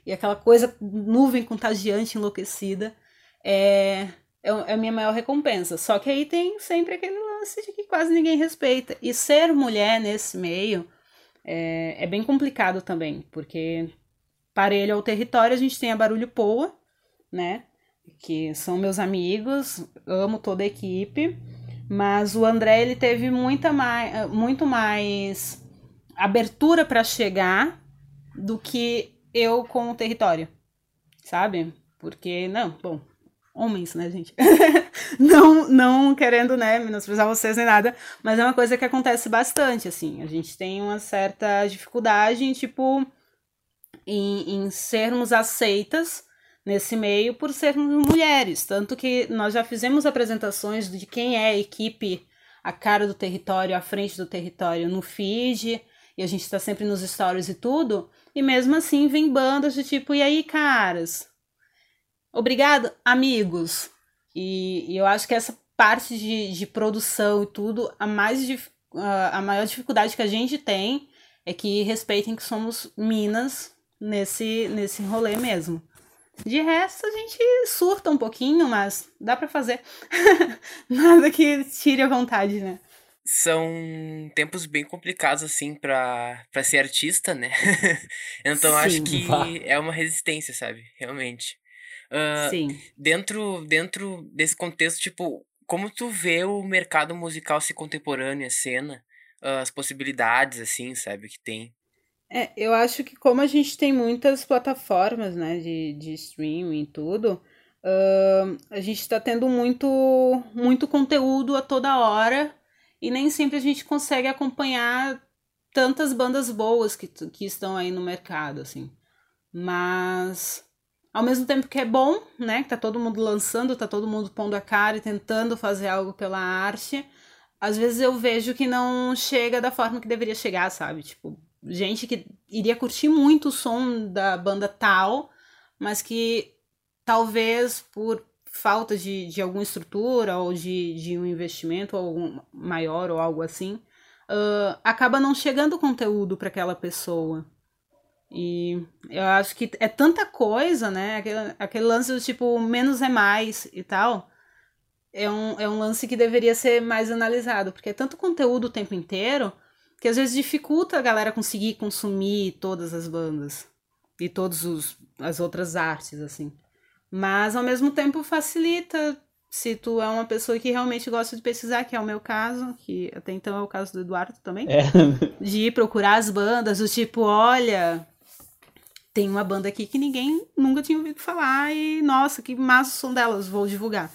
e 0.07 0.13
aquela 0.13 0.37
coisa 0.37 0.77
nuvem 0.81 1.43
contagiante 1.43 2.17
enlouquecida 2.17 2.95
é, 3.43 4.09
é, 4.43 4.51
é 4.51 4.73
a 4.75 4.77
minha 4.77 4.93
maior 4.93 5.13
recompensa. 5.13 5.77
Só 5.77 5.99
que 5.99 6.09
aí 6.09 6.25
tem 6.25 6.59
sempre 6.61 6.95
aquele 6.95 7.19
lance 7.19 7.61
de 7.67 7.73
que 7.73 7.85
quase 7.85 8.13
ninguém 8.13 8.39
respeita. 8.39 8.97
E 9.03 9.13
ser 9.13 9.53
mulher 9.53 10.01
nesse 10.01 10.37
meio 10.37 10.89
é, 11.45 12.05
é 12.05 12.07
bem 12.07 12.23
complicado 12.23 12.81
também, 12.81 13.23
porque 13.33 13.91
parelho 14.55 14.95
ao 14.95 15.03
território 15.03 15.55
a 15.55 15.59
gente 15.59 15.81
tem 15.81 15.91
a 15.91 15.97
Barulho 15.97 16.29
Poa, 16.29 16.77
né? 17.33 17.65
Que 18.19 18.55
são 18.55 18.79
meus 18.79 18.99
amigos, 18.99 19.87
amo 20.07 20.39
toda 20.39 20.63
a 20.63 20.67
equipe, 20.67 21.37
mas 21.89 22.35
o 22.35 22.45
André 22.45 22.83
ele 22.83 22.97
teve 22.97 23.31
muita 23.31 23.73
mais, 23.73 24.29
muito 24.31 24.65
mais 24.65 25.63
abertura 26.17 26.85
para 26.85 27.05
chegar 27.05 27.81
do 28.35 28.59
que 28.59 29.15
eu 29.33 29.65
com 29.65 29.91
o 29.91 29.95
território, 29.95 30.49
sabe? 31.25 31.73
Porque, 31.99 32.49
não, 32.49 32.71
bom, 32.83 33.01
homens, 33.55 33.95
né, 33.95 34.11
gente? 34.11 34.35
não, 35.19 35.69
não 35.69 36.15
querendo, 36.15 36.57
né, 36.57 36.79
menosprezar 36.79 37.27
vocês 37.27 37.57
nem 37.57 37.67
nada, 37.67 37.95
mas 38.23 38.39
é 38.39 38.45
uma 38.45 38.55
coisa 38.55 38.77
que 38.77 38.85
acontece 38.85 39.29
bastante, 39.29 39.87
assim. 39.87 40.23
A 40.23 40.27
gente 40.27 40.57
tem 40.57 40.81
uma 40.81 40.99
certa 40.99 41.67
dificuldade 41.67 42.53
tipo, 42.55 43.07
em, 44.07 44.57
em 44.57 44.71
sermos 44.71 45.33
aceitas 45.33 46.25
nesse 46.65 46.97
meio 46.97 47.35
por 47.35 47.53
sermos 47.53 48.07
mulheres. 48.07 48.65
Tanto 48.65 48.97
que 48.97 49.27
nós 49.31 49.55
já 49.55 49.63
fizemos 49.63 50.07
apresentações 50.07 50.91
de 50.91 51.07
quem 51.07 51.37
é 51.37 51.47
a 51.47 51.59
equipe, 51.59 52.27
a 52.63 52.73
cara 52.73 53.07
do 53.07 53.15
território, 53.15 53.77
à 53.77 53.81
frente 53.81 54.17
do 54.17 54.27
território 54.27 54.89
no 54.89 55.03
feed, 55.03 55.83
e 56.17 56.23
a 56.23 56.27
gente 56.27 56.43
está 56.43 56.59
sempre 56.59 56.85
nos 56.85 57.01
stories 57.01 57.49
e 57.49 57.55
tudo. 57.55 58.11
E 58.35 58.43
mesmo 58.43 58.75
assim 58.77 59.09
vem 59.09 59.33
bandas 59.33 59.75
de 59.75 59.85
tipo, 59.85 60.15
e 60.15 60.23
aí, 60.23 60.43
caras? 60.43 61.29
Obrigado, 62.33 62.91
amigos. 63.05 63.91
E, 64.35 64.93
e 64.93 64.97
eu 64.97 65.07
acho 65.07 65.29
que 65.29 65.35
essa 65.35 65.57
parte 65.77 66.19
de, 66.19 66.53
de 66.53 66.67
produção 66.67 67.43
e 67.43 67.47
tudo, 67.47 67.93
a, 67.99 68.07
mais, 68.07 68.41
a 68.95 69.43
maior 69.43 69.67
dificuldade 69.67 70.17
que 70.17 70.23
a 70.23 70.27
gente 70.27 70.57
tem 70.57 71.09
é 71.45 71.53
que 71.53 71.83
respeitem 71.83 72.35
que 72.35 72.43
somos 72.43 72.93
minas 72.97 73.75
nesse, 74.01 74.69
nesse 74.69 75.03
rolê 75.03 75.37
mesmo. 75.37 75.83
De 76.45 76.61
resto, 76.61 77.07
a 77.07 77.11
gente 77.11 77.39
surta 77.67 78.11
um 78.11 78.19
pouquinho, 78.19 78.69
mas 78.69 79.11
dá 79.21 79.37
para 79.37 79.49
fazer. 79.49 79.81
Nada 80.89 81.31
que 81.31 81.65
tire 81.65 82.03
a 82.03 82.09
vontade, 82.09 82.61
né? 82.61 82.79
São 83.27 84.31
tempos 84.35 84.67
bem 84.67 84.85
complicados, 84.85 85.43
assim, 85.43 85.75
pra, 85.75 86.45
pra 86.53 86.63
ser 86.63 86.79
artista, 86.79 87.35
né? 87.35 87.51
então 88.45 88.71
Sim, 88.73 88.79
acho 88.79 89.03
que 89.03 89.27
vá. 89.27 89.47
é 89.65 89.79
uma 89.79 89.93
resistência, 89.93 90.53
sabe? 90.53 90.85
Realmente. 90.99 91.59
Uh, 92.11 92.51
Sim. 92.51 92.81
Dentro, 92.97 93.65
dentro 93.67 94.29
desse 94.33 94.55
contexto, 94.55 95.01
tipo, 95.01 95.47
como 95.67 95.91
tu 95.91 96.11
vê 96.11 96.45
o 96.45 96.63
mercado 96.63 97.15
musical 97.15 97.61
se 97.61 97.73
contemporâneo, 97.73 98.47
a 98.47 98.51
cena, 98.51 99.03
uh, 99.43 99.61
as 99.61 99.71
possibilidades, 99.71 100.61
assim, 100.61 100.95
sabe, 100.95 101.29
que 101.29 101.41
tem? 101.41 101.75
É, 102.37 102.53
eu 102.57 102.75
acho 102.75 103.05
que 103.05 103.15
como 103.15 103.41
a 103.41 103.47
gente 103.47 103.79
tem 103.79 103.93
muitas 103.93 104.45
plataformas, 104.45 105.37
né, 105.37 105.61
de, 105.61 105.93
de 105.93 106.15
streaming 106.15 106.83
e 106.83 106.87
tudo, 106.87 107.41
uh, 107.85 108.59
a 108.71 108.81
gente 108.81 109.01
está 109.01 109.21
tendo 109.21 109.49
muito, 109.49 109.87
muito 110.53 110.89
conteúdo 110.89 111.55
a 111.55 111.63
toda 111.63 111.97
hora 111.97 112.53
e 113.01 113.09
nem 113.09 113.31
sempre 113.31 113.57
a 113.57 113.61
gente 113.61 113.85
consegue 113.85 114.27
acompanhar 114.27 115.23
tantas 115.73 116.13
bandas 116.13 116.51
boas 116.51 116.97
que, 116.97 117.07
que 117.07 117.45
estão 117.47 117.77
aí 117.77 117.93
no 117.93 118.01
mercado, 118.01 118.61
assim. 118.63 118.91
Mas 119.53 120.65
ao 121.13 121.23
mesmo 121.23 121.47
tempo 121.47 121.69
que 121.69 121.79
é 121.79 121.85
bom, 121.85 122.21
né, 122.37 122.65
que 122.65 122.71
tá 122.71 122.77
todo 122.77 122.99
mundo 122.99 123.21
lançando, 123.21 123.77
tá 123.77 123.87
todo 123.87 124.09
mundo 124.09 124.31
pondo 124.31 124.55
a 124.57 124.61
cara 124.61 124.97
e 124.97 125.01
tentando 125.01 125.57
fazer 125.57 125.87
algo 125.87 126.13
pela 126.13 126.39
arte, 126.39 127.07
às 127.61 127.77
vezes 127.77 128.01
eu 128.01 128.15
vejo 128.19 128.55
que 128.55 128.67
não 128.67 129.15
chega 129.15 129.61
da 129.61 129.71
forma 129.71 130.01
que 130.01 130.09
deveria 130.09 130.35
chegar, 130.35 130.69
sabe? 130.71 131.03
Tipo, 131.05 131.39
gente 131.67 132.07
que 132.07 132.27
iria 132.49 132.77
curtir 132.77 133.09
muito 133.09 133.49
o 133.49 133.53
som 133.53 134.07
da 134.09 134.37
banda 134.37 134.69
tal, 134.69 135.31
mas 135.79 136.03
que 136.03 136.55
talvez 137.05 137.85
por 137.93 138.25
falta 138.51 138.97
de, 138.97 139.27
de 139.27 139.43
alguma 139.43 139.63
estrutura 139.63 140.39
ou 140.39 140.55
de, 140.55 140.95
de 140.95 141.19
um 141.19 141.27
investimento 141.27 141.97
algum 141.97 142.39
maior 142.53 143.11
ou 143.11 143.19
algo 143.19 143.43
assim, 143.43 143.75
uh, 144.31 144.79
acaba 144.85 145.19
não 145.19 145.35
chegando 145.35 145.79
conteúdo 145.79 146.37
para 146.37 146.49
aquela 146.49 146.75
pessoa. 146.75 147.45
E 148.31 148.85
eu 149.11 149.23
acho 149.23 149.55
que 149.55 149.71
é 149.79 149.89
tanta 149.89 150.27
coisa, 150.27 150.91
né? 150.91 151.17
Aquele, 151.19 151.55
aquele 151.59 151.85
lance 151.85 152.13
do 152.13 152.21
tipo, 152.21 152.59
menos 152.59 153.03
é 153.03 153.09
mais 153.09 153.69
e 153.73 153.83
tal. 153.83 154.31
É 155.13 155.31
um, 155.31 155.61
é 155.61 155.69
um 155.69 155.79
lance 155.79 156.09
que 156.09 156.17
deveria 156.17 156.55
ser 156.55 156.81
mais 156.81 157.11
analisado, 157.11 157.73
porque 157.73 157.91
é 157.91 157.93
tanto 157.93 158.17
conteúdo 158.17 158.65
o 158.67 158.71
tempo 158.71 158.95
inteiro 158.95 159.53
que 160.05 160.09
às 160.09 160.17
vezes 160.17 160.35
dificulta 160.35 160.99
a 160.99 161.01
galera 161.01 161.33
conseguir 161.33 161.77
consumir 161.77 162.59
todas 162.61 162.93
as 162.93 163.09
bandas 163.09 163.67
e 164.21 164.29
todas 164.29 164.99
as 165.19 165.41
outras 165.41 165.77
artes, 165.77 166.21
assim. 166.21 166.53
Mas 167.11 167.57
ao 167.57 167.63
mesmo 167.63 167.91
tempo 167.91 168.23
facilita 168.23 169.17
se 169.49 169.75
tu 169.75 170.03
é 170.03 170.09
uma 170.11 170.27
pessoa 170.27 170.59
que 170.59 170.71
realmente 170.71 171.09
gosta 171.09 171.35
de 171.35 171.41
pesquisar, 171.41 171.85
que 171.85 171.97
é 171.97 172.01
o 172.01 172.05
meu 172.05 172.21
caso, 172.21 172.75
que 172.81 173.11
até 173.17 173.33
então 173.33 173.57
é 173.57 173.63
o 173.63 173.67
caso 173.67 173.95
do 173.95 174.01
Eduardo 174.01 174.35
também, 174.43 174.67
é. 174.69 174.83
de 175.41 175.69
ir 175.69 175.73
procurar 175.73 176.17
as 176.17 176.29
bandas, 176.29 176.81
do 176.81 176.87
tipo, 176.87 177.23
olha, 177.23 178.07
tem 179.15 179.27
uma 179.27 179.43
banda 179.43 179.71
aqui 179.71 179.87
que 179.87 179.97
ninguém 179.97 180.47
nunca 180.55 180.83
tinha 180.83 180.99
ouvido 180.99 181.19
falar 181.19 181.75
e, 181.75 182.03
nossa, 182.03 182.43
que 182.43 182.55
massa 182.55 182.91
o 182.91 183.01
som 183.01 183.15
delas, 183.15 183.49
vou 183.49 183.67
divulgar. 183.67 184.13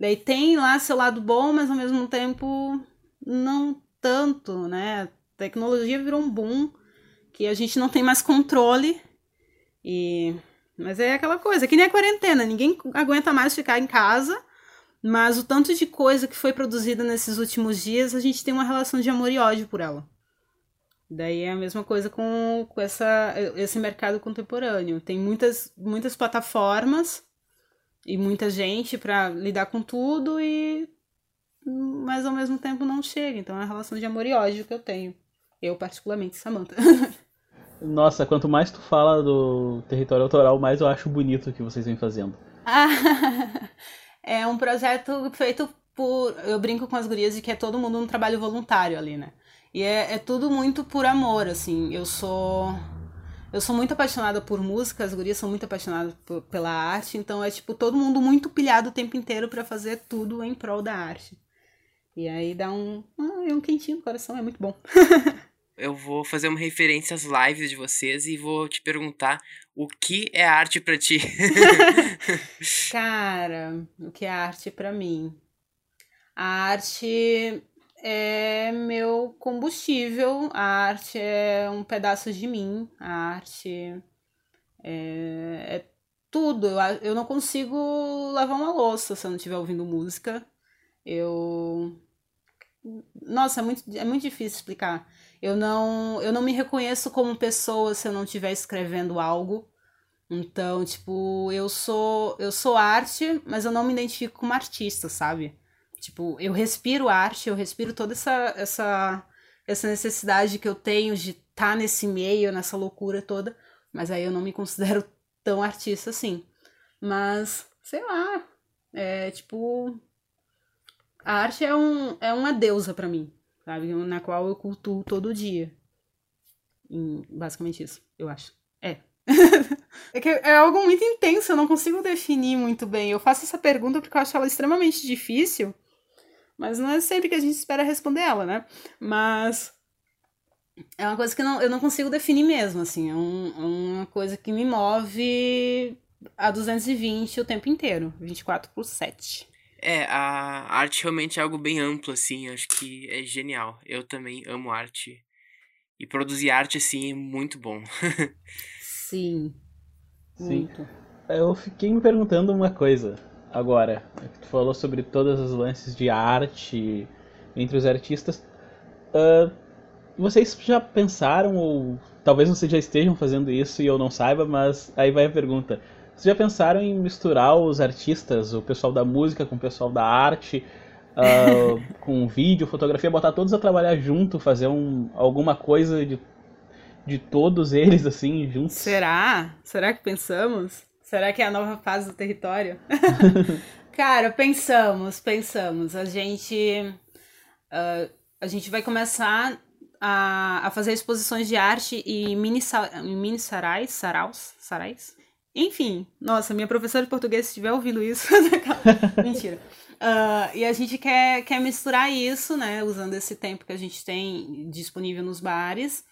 Daí 0.00 0.16
tem 0.16 0.56
lá 0.56 0.76
seu 0.80 0.96
lado 0.96 1.20
bom, 1.20 1.52
mas 1.52 1.70
ao 1.70 1.76
mesmo 1.76 2.08
tempo 2.08 2.84
não 3.24 3.80
tanto, 4.00 4.66
né? 4.66 5.08
Tecnologia 5.40 6.02
virou 6.02 6.20
um 6.20 6.30
boom 6.30 6.70
que 7.32 7.46
a 7.46 7.54
gente 7.54 7.78
não 7.78 7.88
tem 7.88 8.02
mais 8.02 8.22
controle. 8.22 9.00
E 9.84 10.34
mas 10.76 10.98
é 10.98 11.12
aquela 11.12 11.38
coisa, 11.38 11.66
que 11.66 11.76
nem 11.76 11.86
a 11.86 11.90
quarentena, 11.90 12.44
ninguém 12.44 12.78
aguenta 12.94 13.34
mais 13.34 13.54
ficar 13.54 13.78
em 13.78 13.86
casa, 13.86 14.42
mas 15.02 15.36
o 15.36 15.44
tanto 15.44 15.74
de 15.74 15.86
coisa 15.86 16.26
que 16.26 16.34
foi 16.34 16.54
produzida 16.54 17.04
nesses 17.04 17.36
últimos 17.36 17.82
dias, 17.82 18.14
a 18.14 18.20
gente 18.20 18.42
tem 18.42 18.54
uma 18.54 18.64
relação 18.64 18.98
de 18.98 19.10
amor 19.10 19.30
e 19.30 19.38
ódio 19.38 19.68
por 19.68 19.80
ela. 19.80 20.08
Daí 21.10 21.40
é 21.40 21.50
a 21.50 21.56
mesma 21.56 21.84
coisa 21.84 22.08
com, 22.08 22.66
com 22.68 22.80
essa, 22.80 23.34
esse 23.56 23.78
mercado 23.78 24.20
contemporâneo. 24.20 25.00
Tem 25.00 25.18
muitas, 25.18 25.70
muitas 25.76 26.16
plataformas 26.16 27.22
e 28.06 28.16
muita 28.16 28.48
gente 28.48 28.96
para 28.96 29.28
lidar 29.28 29.66
com 29.66 29.82
tudo 29.82 30.40
e 30.40 30.88
mas 31.62 32.24
ao 32.24 32.32
mesmo 32.32 32.58
tempo 32.58 32.84
não 32.84 33.02
chega. 33.02 33.38
Então 33.38 33.58
é 33.58 33.62
a 33.62 33.66
relação 33.66 33.98
de 33.98 34.06
amor 34.06 34.24
e 34.24 34.32
ódio 34.32 34.64
que 34.64 34.72
eu 34.72 34.78
tenho. 34.78 35.14
Eu, 35.60 35.76
particularmente, 35.76 36.36
Samantha. 36.36 36.76
Nossa, 37.80 38.26
quanto 38.26 38.48
mais 38.48 38.70
tu 38.70 38.78
fala 38.80 39.22
do 39.22 39.82
território 39.88 40.22
autoral, 40.22 40.58
mais 40.58 40.80
eu 40.80 40.86
acho 40.86 41.08
bonito 41.08 41.50
o 41.50 41.52
que 41.52 41.62
vocês 41.62 41.86
vêm 41.86 41.96
fazendo. 41.96 42.36
é 44.22 44.46
um 44.46 44.58
projeto 44.58 45.30
feito 45.32 45.68
por. 45.94 46.34
Eu 46.44 46.58
brinco 46.58 46.86
com 46.86 46.96
as 46.96 47.06
gurias 47.06 47.34
de 47.34 47.40
que 47.40 47.50
é 47.50 47.56
todo 47.56 47.78
mundo 47.78 47.98
um 47.98 48.06
trabalho 48.06 48.38
voluntário 48.38 48.98
ali, 48.98 49.16
né? 49.16 49.32
E 49.72 49.82
é, 49.82 50.14
é 50.14 50.18
tudo 50.18 50.50
muito 50.50 50.84
por 50.84 51.06
amor, 51.06 51.46
assim. 51.46 51.94
Eu 51.94 52.04
sou. 52.04 52.74
Eu 53.52 53.60
sou 53.60 53.74
muito 53.74 53.92
apaixonada 53.92 54.40
por 54.40 54.62
música, 54.62 55.02
as 55.02 55.12
gurias 55.12 55.36
são 55.36 55.48
muito 55.48 55.64
apaixonadas 55.64 56.14
por, 56.24 56.42
pela 56.42 56.70
arte, 56.70 57.18
então 57.18 57.42
é 57.42 57.50
tipo 57.50 57.74
todo 57.74 57.96
mundo 57.96 58.20
muito 58.20 58.48
pilhado 58.48 58.90
o 58.90 58.92
tempo 58.92 59.16
inteiro 59.16 59.48
para 59.48 59.64
fazer 59.64 60.04
tudo 60.08 60.44
em 60.44 60.54
prol 60.54 60.80
da 60.80 60.94
arte. 60.94 61.36
E 62.16 62.28
aí 62.28 62.54
dá 62.54 62.70
um, 62.70 63.02
ah, 63.18 63.44
é 63.48 63.52
um 63.52 63.60
quentinho 63.60 63.96
no 63.96 64.02
coração, 64.04 64.36
é 64.36 64.42
muito 64.42 64.58
bom. 64.60 64.76
eu 65.80 65.94
vou 65.94 66.24
fazer 66.24 66.48
uma 66.48 66.58
referência 66.58 67.14
às 67.14 67.24
lives 67.24 67.70
de 67.70 67.76
vocês 67.76 68.26
e 68.26 68.36
vou 68.36 68.68
te 68.68 68.82
perguntar 68.82 69.40
o 69.74 69.88
que 69.88 70.30
é 70.32 70.44
arte 70.44 70.80
para 70.80 70.98
ti. 70.98 71.18
Cara, 72.92 73.86
o 73.98 74.10
que 74.10 74.24
é 74.24 74.30
arte 74.30 74.70
para 74.70 74.92
mim? 74.92 75.34
A 76.36 76.44
arte 76.44 77.62
é 78.02 78.72
meu 78.72 79.34
combustível, 79.38 80.50
a 80.52 80.62
arte 80.62 81.18
é 81.18 81.68
um 81.70 81.82
pedaço 81.82 82.32
de 82.32 82.46
mim, 82.46 82.88
a 82.98 83.34
arte 83.34 84.02
é, 84.82 85.76
é 85.76 85.84
tudo. 86.30 86.66
Eu, 86.66 86.78
eu 87.02 87.14
não 87.14 87.24
consigo 87.24 88.30
lavar 88.32 88.56
uma 88.56 88.72
louça 88.72 89.16
se 89.16 89.26
eu 89.26 89.30
não 89.30 89.36
estiver 89.36 89.56
ouvindo 89.56 89.84
música. 89.84 90.44
Eu. 91.04 92.00
Nossa, 93.22 93.60
é 93.60 93.62
muito, 93.62 93.84
é 93.96 94.04
muito 94.04 94.22
difícil 94.22 94.58
explicar. 94.58 95.06
Eu 95.42 95.56
não, 95.56 96.20
eu 96.22 96.32
não 96.32 96.42
me 96.42 96.52
reconheço 96.52 97.10
como 97.10 97.36
pessoa 97.36 97.94
se 97.94 98.06
eu 98.06 98.12
não 98.12 98.24
estiver 98.24 98.52
escrevendo 98.52 99.18
algo. 99.18 99.68
Então, 100.28 100.84
tipo, 100.84 101.50
eu 101.52 101.68
sou 101.68 102.36
eu 102.38 102.52
sou 102.52 102.76
arte, 102.76 103.42
mas 103.46 103.64
eu 103.64 103.72
não 103.72 103.82
me 103.84 103.92
identifico 103.92 104.40
como 104.40 104.52
artista, 104.52 105.08
sabe? 105.08 105.58
Tipo, 106.00 106.36
eu 106.40 106.52
respiro 106.52 107.08
arte, 107.08 107.48
eu 107.48 107.54
respiro 107.54 107.92
toda 107.94 108.12
essa 108.12 108.54
essa 108.56 109.26
essa 109.66 109.88
necessidade 109.88 110.58
que 110.58 110.68
eu 110.68 110.74
tenho 110.74 111.16
de 111.16 111.30
estar 111.30 111.72
tá 111.72 111.76
nesse 111.76 112.06
meio, 112.06 112.52
nessa 112.52 112.76
loucura 112.76 113.22
toda, 113.22 113.56
mas 113.92 114.10
aí 114.10 114.22
eu 114.24 114.30
não 114.30 114.40
me 114.40 114.52
considero 114.52 115.04
tão 115.44 115.62
artista 115.62 116.10
assim. 116.10 116.46
Mas, 117.00 117.66
sei 117.82 118.04
lá, 118.04 118.44
é 118.92 119.30
tipo 119.30 119.98
a 121.24 121.34
arte 121.34 121.64
é 121.64 121.74
um 121.74 122.16
é 122.20 122.32
uma 122.32 122.52
deusa 122.52 122.94
para 122.94 123.08
mim 123.08 123.32
sabe? 123.64 123.92
Na 123.94 124.20
qual 124.20 124.48
eu 124.48 124.56
cultuo 124.56 125.04
todo 125.04 125.34
dia. 125.34 125.72
Basicamente 127.28 127.82
isso, 127.82 128.02
eu 128.18 128.28
acho. 128.28 128.52
É. 128.82 128.98
é 130.12 130.20
que 130.20 130.28
é 130.28 130.56
algo 130.56 130.82
muito 130.84 131.04
intenso, 131.04 131.52
eu 131.52 131.56
não 131.56 131.68
consigo 131.68 132.02
definir 132.02 132.56
muito 132.56 132.86
bem. 132.86 133.10
Eu 133.10 133.20
faço 133.20 133.44
essa 133.44 133.58
pergunta 133.58 134.00
porque 134.00 134.16
eu 134.16 134.20
acho 134.20 134.36
ela 134.36 134.46
extremamente 134.46 135.06
difícil, 135.06 135.74
mas 136.58 136.78
não 136.78 136.90
é 136.90 137.00
sempre 137.00 137.28
que 137.28 137.34
a 137.34 137.40
gente 137.40 137.54
espera 137.54 137.82
responder 137.82 138.20
ela, 138.20 138.44
né? 138.44 138.64
Mas 138.98 139.72
é 140.96 141.06
uma 141.06 141.16
coisa 141.16 141.34
que 141.34 141.42
não, 141.42 141.60
eu 141.62 141.70
não 141.70 141.80
consigo 141.80 142.10
definir 142.10 142.44
mesmo, 142.44 142.82
assim. 142.82 143.10
É 143.10 143.14
um, 143.14 143.96
uma 143.96 144.06
coisa 144.06 144.36
que 144.36 144.52
me 144.52 144.64
move 144.64 145.96
a 146.36 146.50
220 146.50 147.40
o 147.40 147.44
tempo 147.44 147.68
inteiro, 147.68 148.12
24 148.20 148.70
por 148.72 148.84
7. 148.84 149.48
É, 149.82 150.04
a 150.04 150.74
arte 150.74 151.02
realmente 151.02 151.38
é 151.38 151.42
algo 151.42 151.56
bem 151.56 151.80
amplo, 151.80 152.12
assim, 152.12 152.48
acho 152.48 152.68
que 152.68 153.08
é 153.10 153.22
genial. 153.22 153.78
Eu 153.86 154.02
também 154.02 154.42
amo 154.46 154.70
arte. 154.70 155.24
E 155.98 156.06
produzir 156.06 156.50
arte, 156.50 156.78
assim, 156.78 157.10
é 157.10 157.14
muito 157.14 157.58
bom. 157.58 157.82
Sim. 158.80 159.54
Muito. 160.38 160.82
Sim. 160.82 160.88
Eu 161.28 161.54
fiquei 161.54 161.92
me 161.92 162.00
perguntando 162.00 162.52
uma 162.52 162.70
coisa 162.70 163.16
agora. 163.52 164.02
Tu 164.40 164.46
falou 164.48 164.74
sobre 164.74 165.02
todos 165.02 165.38
os 165.38 165.52
lances 165.52 165.94
de 165.94 166.08
arte 166.10 167.06
entre 167.54 167.76
os 167.76 167.86
artistas. 167.86 168.44
Uh, 169.14 169.50
vocês 170.18 170.56
já 170.60 170.80
pensaram, 170.80 171.56
ou 171.56 171.98
talvez 172.24 172.48
vocês 172.48 172.70
já 172.70 172.78
estejam 172.78 173.14
fazendo 173.16 173.50
isso 173.50 173.82
e 173.82 173.86
eu 173.86 173.96
não 173.96 174.10
saiba, 174.10 174.44
mas 174.44 174.92
aí 174.96 175.10
vai 175.10 175.26
a 175.26 175.30
pergunta 175.30 175.80
vocês 176.20 176.24
já 176.26 176.34
pensaram 176.34 176.82
em 176.82 176.94
misturar 176.94 177.56
os 177.56 177.80
artistas, 177.80 178.52
o 178.52 178.60
pessoal 178.60 178.92
da 178.92 179.02
música 179.02 179.46
com 179.46 179.56
o 179.56 179.58
pessoal 179.58 179.90
da 179.90 180.04
arte, 180.04 180.62
uh, 181.16 181.82
com 181.98 182.28
vídeo, 182.28 182.66
fotografia, 182.66 183.10
botar 183.10 183.32
todos 183.32 183.54
a 183.54 183.58
trabalhar 183.58 183.96
junto, 183.96 184.38
fazer 184.38 184.66
um, 184.66 185.08
alguma 185.14 185.56
coisa 185.56 186.04
de, 186.04 186.20
de 187.06 187.18
todos 187.18 187.72
eles, 187.72 188.04
assim, 188.04 188.50
juntos? 188.52 188.74
Será? 188.74 189.54
Será 189.64 189.94
que 189.94 190.04
pensamos? 190.04 190.82
Será 191.02 191.32
que 191.32 191.40
é 191.40 191.46
a 191.46 191.50
nova 191.50 191.78
fase 191.78 192.10
do 192.10 192.14
território? 192.14 192.78
Cara, 193.96 194.30
pensamos, 194.30 195.20
pensamos. 195.20 195.96
A 195.96 196.04
gente. 196.04 196.94
Uh, 197.72 198.10
a 198.38 198.46
gente 198.46 198.70
vai 198.70 198.82
começar 198.82 199.58
a, 199.98 200.66
a 200.66 200.70
fazer 200.70 200.92
exposições 200.92 201.48
de 201.48 201.56
arte 201.56 202.02
e 202.04 202.36
mini, 202.36 202.60
mini 203.02 203.38
sarais, 203.38 203.90
saraus, 203.90 204.54
sarais, 204.58 205.14
enfim, 205.54 206.06
nossa, 206.20 206.54
minha 206.54 206.66
professora 206.66 207.04
de 207.04 207.10
português, 207.10 207.46
se 207.46 207.50
estiver 207.50 207.72
ouvindo 207.72 208.02
isso. 208.02 208.28
Mentira. 209.22 209.58
Uh, 210.00 210.56
e 210.56 210.64
a 210.64 210.72
gente 210.72 210.96
quer, 210.96 211.42
quer 211.42 211.60
misturar 211.60 212.10
isso, 212.10 212.56
né? 212.56 212.82
Usando 212.82 213.14
esse 213.14 213.36
tempo 213.36 213.66
que 213.66 213.72
a 213.72 213.76
gente 213.76 214.04
tem 214.04 214.70
disponível 214.70 215.22
nos 215.22 215.40
bares. 215.40 216.04